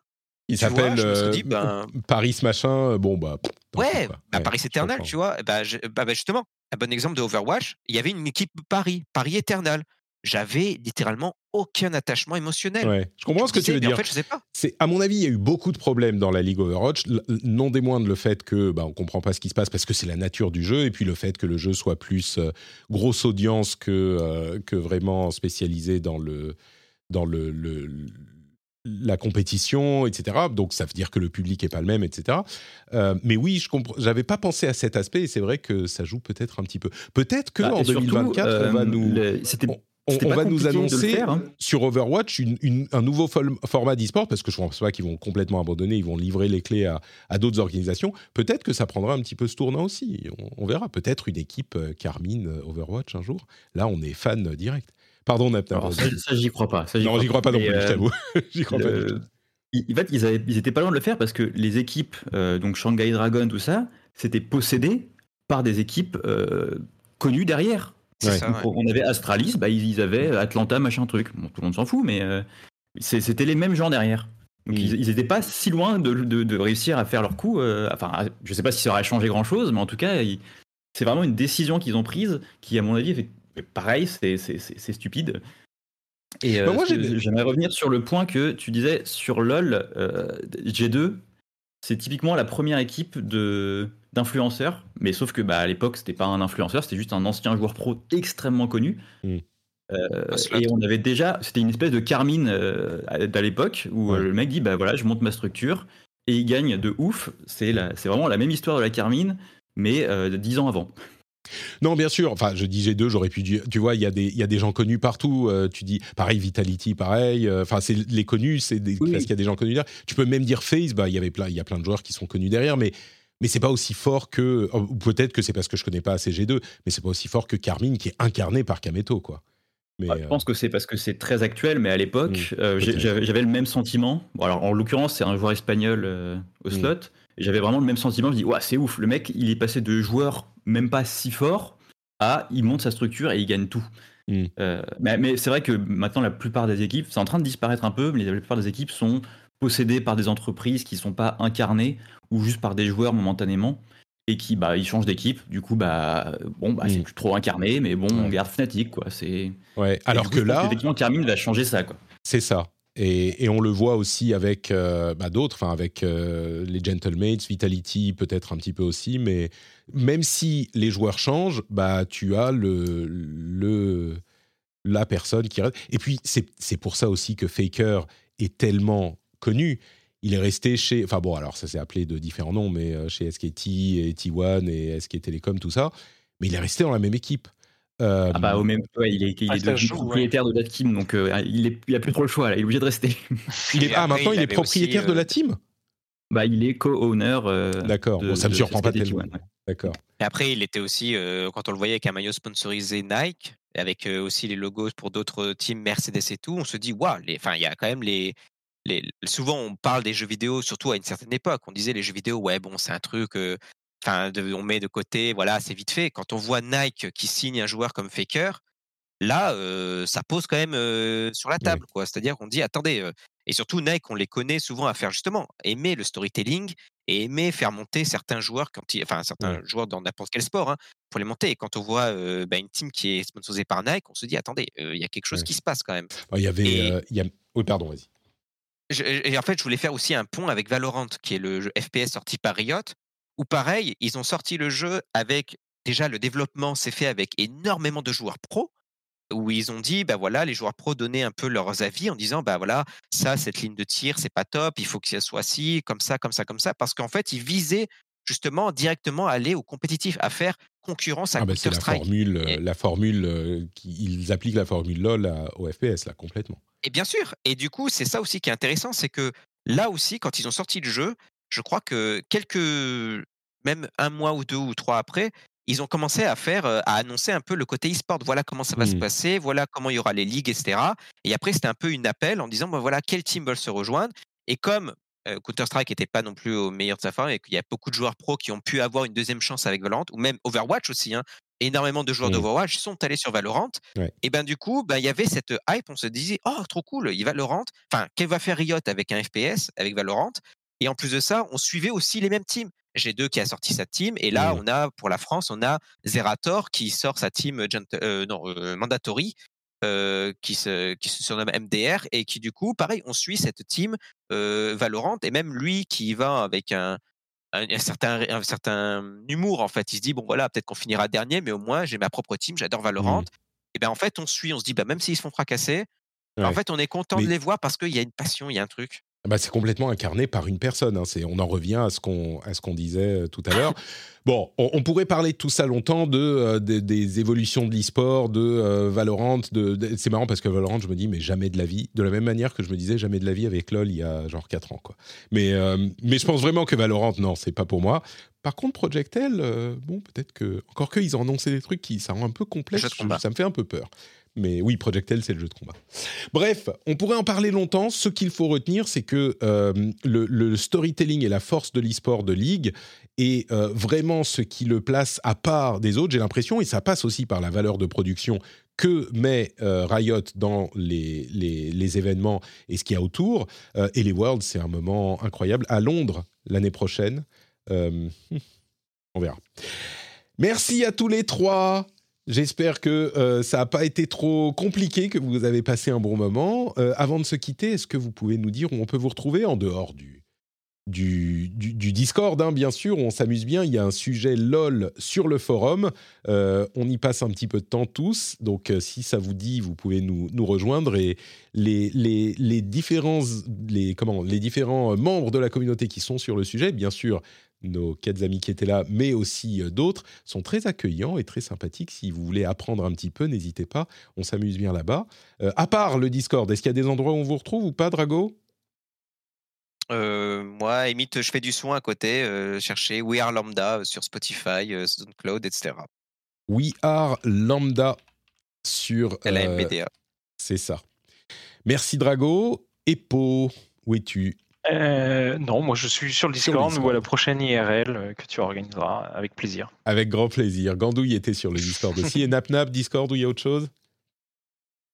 [0.48, 2.68] Il s'appelle euh, ben- Paris machin.
[2.92, 3.38] euh, Bon bah.
[3.42, 7.16] pff, ouais, bah, Paris Eternal, tu vois, bah, je- bah, bah, justement, un bon exemple
[7.16, 9.82] de Overwatch, il y avait une équipe Paris, Paris Eternal.
[10.24, 12.86] j'avais littéralement aucun attachement émotionnel.
[12.88, 13.92] Ouais, je comprends ce que tu veux dire.
[13.92, 14.42] En fait, je sais pas.
[14.52, 17.04] C'est à mon avis, il y a eu beaucoup de problèmes dans la Ligue Overwatch.
[17.44, 19.86] Non des moindres le fait que bah on comprend pas ce qui se passe parce
[19.86, 22.36] que c'est la nature du jeu et puis le fait que le jeu soit plus
[22.38, 22.50] euh,
[22.90, 26.56] grosse audience que euh, que vraiment spécialisé dans le
[27.10, 27.88] dans le, le
[29.02, 30.36] la compétition, etc.
[30.54, 32.38] Donc ça veut dire que le public est pas le même, etc.
[32.94, 33.94] Euh, mais oui, je comprends.
[33.98, 36.78] J'avais pas pensé à cet aspect et c'est vrai que ça joue peut-être un petit
[36.78, 36.90] peu.
[37.14, 39.14] Peut-être que bah, en 2024, on va nous.
[40.06, 41.42] on, va nous annoncer hein.
[41.58, 42.42] sur Overwatch
[42.92, 46.16] un nouveau format d'e-sport parce que je pense pas qu'ils vont complètement abandonner, ils vont
[46.16, 46.86] livrer les clés
[47.28, 48.12] à, d'autres organisations.
[48.34, 50.28] Peut-être que ça prendra un petit peu ce tournant aussi.
[50.56, 50.88] On, verra.
[50.88, 53.46] Peut-être une équipe euh, Carmine euh, Overwatch un jour.
[53.74, 54.92] Là, on est fan direct.
[55.28, 55.80] Pardon, Napta.
[55.92, 56.86] Ça, ça j'y crois pas.
[56.96, 58.10] non, j'y crois pas non plus, je t'avoue.
[58.50, 59.20] j'y crois pas du tout.
[59.92, 62.16] En fait, ils, avaient, ils étaient pas loin de le faire parce que les équipes,
[62.34, 65.08] euh, donc Shanghai Dragon, tout ça, c'était possédé
[65.46, 66.18] par des équipes
[67.18, 67.94] connues derrière.
[68.64, 71.32] On avait Astralis, bah, ils, avaient Atlanta, machin truc.
[71.32, 72.42] tout le monde s'en fout, mais euh,
[73.00, 74.28] c'était les mêmes gens derrière.
[74.66, 77.60] Donc ils n'étaient pas si loin de, réussir à faire leur coup.
[77.60, 80.22] Euh, enfin, je sais pas si ça aurait changé grand chose, mais en tout cas,
[80.92, 83.28] c'est vraiment une décision qu'ils ont prise qui, à mon avis, fait
[83.62, 85.40] pareil, c'est stupide.
[86.42, 89.90] Et bah, euh, j'aimerais revenir sur le point que tu disais sur LoL,
[90.64, 91.14] G2,
[91.80, 96.24] c'est typiquement la première équipe de d'influenceurs, mais sauf que bah, à l'époque, c'était pas
[96.24, 98.98] un influenceur, c'était juste un ancien joueur pro extrêmement connu.
[99.22, 99.38] Hmm.
[99.92, 104.18] Euh, et on avait déjà, c'était une espèce de Carmine euh, à l'époque où euh,
[104.18, 105.86] le mec dit bah voilà, je monte ma structure
[106.26, 107.30] et il gagne de ouf.
[107.46, 109.38] C'est c'est vraiment la même histoire de la Carmine,
[109.76, 110.06] mais
[110.38, 110.88] dix ans avant.
[111.82, 112.32] Non, bien sûr.
[112.32, 113.62] Enfin, je dis G2, j'aurais pu dire.
[113.70, 115.50] Tu vois, il y, a des, y a des gens connus partout.
[115.72, 117.50] tu dis, pareil, Vitality, pareil.
[117.50, 119.92] Enfin, c'est les connus, c'est parce qu'il y a des gens connus derrière.
[120.06, 120.94] Tu peux même dire Face.
[120.94, 122.76] Bah, il y avait plein, il y a plein de joueurs qui sont connus derrière,
[122.76, 122.92] mais
[123.40, 126.12] mais c'est pas aussi fort que ou peut-être que c'est parce que je connais pas
[126.12, 129.42] assez G2 mais c'est pas aussi fort que Carmine qui est incarné par Kameto quoi
[130.00, 132.78] mais, je pense que c'est parce que c'est très actuel, mais à l'époque, mmh, euh,
[132.78, 134.22] j'avais le même sentiment.
[134.36, 136.72] Bon, alors, en l'occurrence, c'est un joueur espagnol euh, au mmh.
[136.72, 136.94] slot,
[137.36, 138.30] j'avais vraiment le même sentiment.
[138.30, 141.30] Je dis, ouais, c'est ouf, le mec, il est passé de joueur même pas si
[141.30, 141.78] fort
[142.20, 143.84] à il monte sa structure et il gagne tout.
[144.28, 144.44] Mmh.
[144.60, 147.44] Euh, mais, mais c'est vrai que maintenant, la plupart des équipes, c'est en train de
[147.44, 149.22] disparaître un peu, mais la plupart des équipes sont
[149.60, 151.98] possédées par des entreprises qui ne sont pas incarnées
[152.30, 153.80] ou juste par des joueurs momentanément
[154.28, 157.02] et qui bah ils changent d'équipe du coup bah bon bah c'est mm.
[157.02, 160.92] plus trop incarné mais bon on garde Fnatic quoi c'est ouais alors que là effectivement
[160.92, 162.64] Carmine va changer ça quoi c'est ça
[163.00, 167.46] et, et, on le voit aussi avec euh, bah, d'autres, enfin avec euh, les Gentlemates,
[167.46, 169.50] Vitality peut-être un petit peu aussi, mais
[169.92, 174.16] même si les joueurs changent, bah tu as le, le
[174.84, 175.76] la personne qui reste.
[175.90, 178.06] Et puis c'est pour ça aussi que Faker
[178.38, 179.80] est tellement connu
[180.22, 181.04] il est resté chez.
[181.04, 184.68] Enfin bon, alors ça s'est appelé de différents noms, mais euh, chez SKT et T1
[184.68, 185.90] et SK Telecom, tout ça.
[186.40, 187.48] Mais il est resté dans la même équipe.
[188.00, 191.42] Euh, ah bah au même, il est, il est propriétaire de la team, donc euh,
[191.44, 193.16] il, est, il a plus trop le choix, là, il est obligé de rester.
[193.74, 195.56] il est, ah maintenant il, est propriétaire de la team?
[196.30, 197.40] Bah il est co-owner.
[197.84, 199.24] D'accord, bon, ça me surprend pas tellement.
[199.66, 199.94] D'accord.
[200.20, 201.14] Et après il était aussi
[201.54, 205.52] quand on le voyait avec un maillot sponsorisé Nike, avec aussi les logos pour d'autres
[205.52, 208.34] teams Mercedes et tout, on se dit waouh, enfin il y a quand même les
[209.24, 211.60] souvent on parle des jeux vidéo, surtout à une certaine époque.
[211.66, 213.32] On disait les jeux vidéo, ouais, bon, c'est un truc,
[214.02, 216.10] enfin, on met de côté, voilà, c'est vite fait.
[216.10, 218.60] Quand on voit Nike qui signe un joueur comme Faker,
[219.20, 219.54] là,
[220.06, 222.06] ça pose quand même sur la table, quoi.
[222.06, 223.10] C'est-à-dire qu'on dit, attendez,
[223.46, 226.72] et surtout Nike, on les connaît souvent à faire justement aimer le storytelling
[227.06, 230.76] et aimer faire monter certains joueurs quand enfin certains joueurs dans n'importe quel sport hein,
[231.08, 231.50] pour les monter.
[231.50, 232.12] Et quand on voit
[232.46, 235.08] bah, une team qui est sponsorisée par Nike, on se dit attendez, il y a
[235.08, 236.08] quelque chose qui se passe quand même.
[236.30, 237.24] Bah, il y avait, il y a...
[237.54, 238.08] oui pardon, vas-y
[238.90, 242.12] et en fait, je voulais faire aussi un pont avec Valorant, qui est le FPS
[242.12, 242.80] sorti par Riot,
[243.36, 248.00] où pareil, ils ont sorti le jeu avec déjà le développement s'est fait avec énormément
[248.00, 248.72] de joueurs pro,
[249.32, 252.16] où ils ont dit, bah voilà, les joueurs pro donnaient un peu leurs avis en
[252.16, 255.20] disant, bah voilà, ça, cette ligne de tir, c'est pas top, il faut que ça
[255.20, 257.88] soit ci, comme ça, comme ça, comme ça, parce qu'en fait, ils visaient
[258.24, 262.36] justement directement à aller au compétitif, à faire concurrence à ah bah C'est la formule,
[262.36, 266.60] euh, la formule euh, ils appliquent la formule LOL au FPS là complètement.
[266.82, 267.34] Et bien sûr.
[267.44, 269.32] Et du coup, c'est ça aussi qui est intéressant, c'est que
[269.66, 271.14] là aussi, quand ils ont sorti le jeu,
[271.48, 273.26] je crois que quelques,
[273.64, 275.30] même un mois ou deux ou trois après,
[275.68, 278.18] ils ont commencé à faire, à annoncer un peu le côté e-sport.
[278.24, 279.00] Voilà comment ça va se mmh.
[279.00, 280.80] passer, voilà comment il y aura les ligues, etc.
[281.24, 283.70] Et après, c'était un peu une appel en disant, bah, voilà, quel team veulent se
[283.70, 284.12] rejoindre.
[284.46, 284.94] Et comme
[285.26, 287.90] Counter-Strike n'était pas non plus au meilleur de sa forme et qu'il y a beaucoup
[287.90, 290.88] de joueurs pros qui ont pu avoir une deuxième chance avec Valorant, ou même Overwatch
[290.88, 291.22] aussi, hein,
[291.60, 292.34] énormément de joueurs mmh.
[292.34, 293.70] d'Overwatch sont allés sur Valorant.
[294.22, 296.82] Et ben du coup, ben, il y avait cette hype, on se disait, oh, trop
[296.82, 297.64] cool, il Valorant.
[297.92, 300.32] Enfin, qu'elle va faire Riot avec un FPS, avec Valorant
[300.80, 302.70] Et en plus de ça, on suivait aussi les mêmes teams.
[302.96, 304.58] G2 qui a sorti sa team, et là, mmh.
[304.58, 307.64] on a, pour la France, on a Zerator qui sort sa team
[308.02, 309.34] euh, non, euh, Mandatory.
[309.82, 313.96] qui, se, qui se surnomme MDR et qui du coup, pareil, on suit cette team
[314.30, 316.98] Valorant et même lui qui va avec un,
[317.52, 319.92] un, certain, un certain humour en fait.
[319.92, 322.36] Il se dit bon voilà, peut-être qu'on finira dernier, mais au moins j'ai ma propre
[322.36, 323.22] team, j'adore Valorant.
[323.22, 323.74] Mmh.
[323.74, 325.84] Et ben en fait, on suit, on se dit bah même s'ils se font fracasser,
[326.44, 328.54] en fait, on est content de les voir parce qu'il y a une passion, il
[328.54, 329.02] y a un truc.
[329.28, 330.96] Ah bah, c'est complètement incarné par une personne.
[330.96, 331.02] Hein.
[331.28, 333.74] on en revient à ce qu'on qu'on disait euh, tout à l'heure.
[334.26, 338.40] Bon, on, pourrait parler de tout ça longtemps, de, euh, des évolutions de l'e-sport, de
[338.40, 339.40] euh, Valorant.
[339.52, 341.88] De, c'est marrant parce que Valorant, je me dis, mais jamais de la vie.
[341.94, 343.96] De la même manière que je me disais jamais de la vie avec LoL il
[343.96, 344.80] y a genre 4 ans.
[344.82, 344.96] Quoi.
[345.32, 345.54] Mais,
[346.02, 348.02] mais je pense vraiment que Valorant, non, c'est pas pour moi.
[348.42, 350.62] Par contre, Project L, bon, peut-être que.
[350.68, 352.86] Encore qu'ils ont annoncé des trucs qui ça rend un peu complexe,
[353.20, 353.90] ça me fait un peu peur.
[354.38, 355.74] Mais oui, Project L, c'est le jeu de combat.
[356.32, 357.90] Bref, on pourrait en parler longtemps.
[357.90, 359.72] Ce qu'il faut retenir, c'est que euh,
[360.04, 362.72] le, storytelling et la force de l'e-sport de League
[363.18, 366.80] est euh, vraiment ce qui le place à part des autres, j'ai l'impression, et ça
[366.80, 368.38] passe aussi par la valeur de production
[368.76, 373.48] que met euh, Riot dans les, les, événements et ce qu'il y a autour.
[373.94, 375.66] et les Worlds, c'est un moment incroyable.
[375.68, 377.24] À Londres, l'année prochaine.
[377.70, 379.36] On verra.
[380.38, 381.86] Merci à tous les trois.
[382.28, 386.14] J'espère que euh, ça n'a pas été trop compliqué, que vous avez passé un bon
[386.14, 386.74] moment.
[386.76, 389.08] Euh, avant de se quitter, est-ce que vous pouvez nous dire où on peut vous
[389.08, 390.22] retrouver en dehors du,
[390.86, 393.64] du, du, Discord, hein, bien sûr, on s'amuse bien.
[393.64, 395.90] Il y a un sujet LOL sur le forum.
[396.28, 398.36] Euh, on y passe un petit peu de temps tous.
[398.40, 400.96] Donc, si ça vous dit, vous pouvez nous, nous rejoindre.
[400.96, 401.16] Et
[401.54, 403.20] les, les, les, différents,
[403.68, 407.22] les, comment, les différents membres de la communauté qui sont sur le sujet, bien sûr,
[407.62, 411.40] nos quatre amis qui étaient là, mais aussi euh, d'autres, sont très accueillants et très
[411.40, 411.90] sympathiques.
[411.90, 413.86] Si vous voulez apprendre un petit peu, n'hésitez pas,
[414.16, 415.06] on s'amuse bien là-bas.
[415.42, 417.64] Euh, à part le Discord, est-ce qu'il y a des endroits où on vous retrouve
[417.64, 418.36] ou pas, Drago?
[419.90, 422.24] Euh, moi, Emite, je fais du son à côté.
[422.60, 425.74] cherchez We Are Lambda sur Spotify, SoundCloud, etc.
[426.48, 427.96] We Are Lambda
[428.66, 429.18] sur.
[429.24, 429.88] LMBDA.
[430.36, 430.82] C'est ça.
[431.64, 432.66] Merci, Drago.
[432.86, 433.50] Epo,
[433.86, 434.36] où es-tu?
[434.70, 438.26] Euh, non, moi je suis sur le Discord, ou à la prochaine IRL euh, que
[438.26, 439.70] tu organiseras avec plaisir.
[439.84, 440.76] Avec grand plaisir.
[440.76, 442.22] Gandouille était sur le Discord aussi.
[442.22, 443.68] Et NapNap, Discord ou il y a autre chose?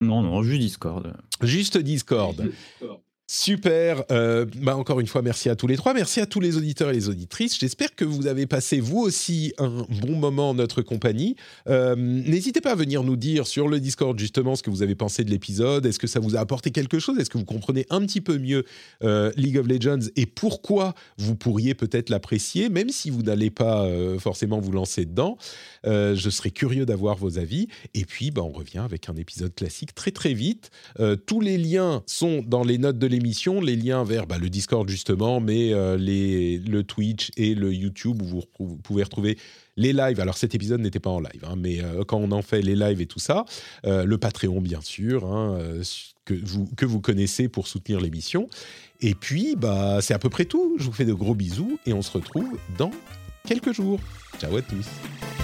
[0.01, 1.14] Non, non, juste Discord.
[1.40, 2.42] Juste Discord.
[2.42, 3.03] Juste Discord.
[3.26, 4.05] Super.
[4.10, 5.94] Euh, bah encore une fois, merci à tous les trois.
[5.94, 7.59] Merci à tous les auditeurs et les auditrices.
[7.59, 11.34] J'espère que vous avez passé, vous aussi, un bon moment en notre compagnie.
[11.66, 14.94] Euh, n'hésitez pas à venir nous dire sur le Discord, justement, ce que vous avez
[14.94, 15.86] pensé de l'épisode.
[15.86, 17.18] Est-ce que ça vous a apporté quelque chose?
[17.18, 18.66] Est-ce que vous comprenez un petit peu mieux
[19.02, 23.88] euh, League of Legends et pourquoi vous pourriez peut-être l'apprécier, même si vous n'allez pas
[24.18, 25.38] forcément vous lancer dedans?
[25.85, 27.69] Je serais curieux d'avoir vos avis.
[27.94, 30.70] Et puis, bah, on revient avec un épisode classique très, très vite.
[31.27, 34.89] tous les liens sont dans les notes de l'émission, les liens vers bah, le Discord
[34.89, 39.39] justement, mais euh, les, le Twitch et le YouTube où vous, pouvez retrouver
[39.77, 40.20] les lives.
[40.20, 42.77] Alors cet épisode n'était pas en live, hein, mais euh, quand on en fait les
[42.77, 43.44] lives et tout ça,
[43.86, 45.59] euh, le Patreon bien sûr, hein,
[46.24, 48.48] que, vous, que vous connaissez pour soutenir l'émission.
[49.01, 50.77] Et puis, bah, c'est à peu près tout.
[50.78, 52.93] Je vous fais de gros bisous et on se retrouve dans
[53.47, 54.01] quelques jours.
[54.40, 55.43] Ciao à tous.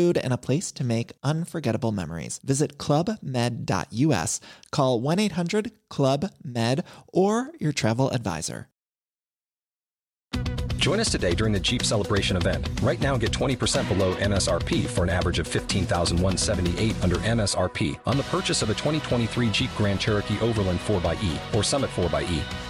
[0.00, 2.40] food, and a place to make unforgettable memories.
[2.42, 4.40] Visit clubmed.us,
[4.70, 8.68] call 1 800 Club Med, or your travel advisor.
[10.76, 12.66] Join us today during the Jeep Celebration event.
[12.82, 18.22] Right now, get 20% below MSRP for an average of 15178 under MSRP on the
[18.24, 22.69] purchase of a 2023 Jeep Grand Cherokee Overland 4xE or Summit 4xE.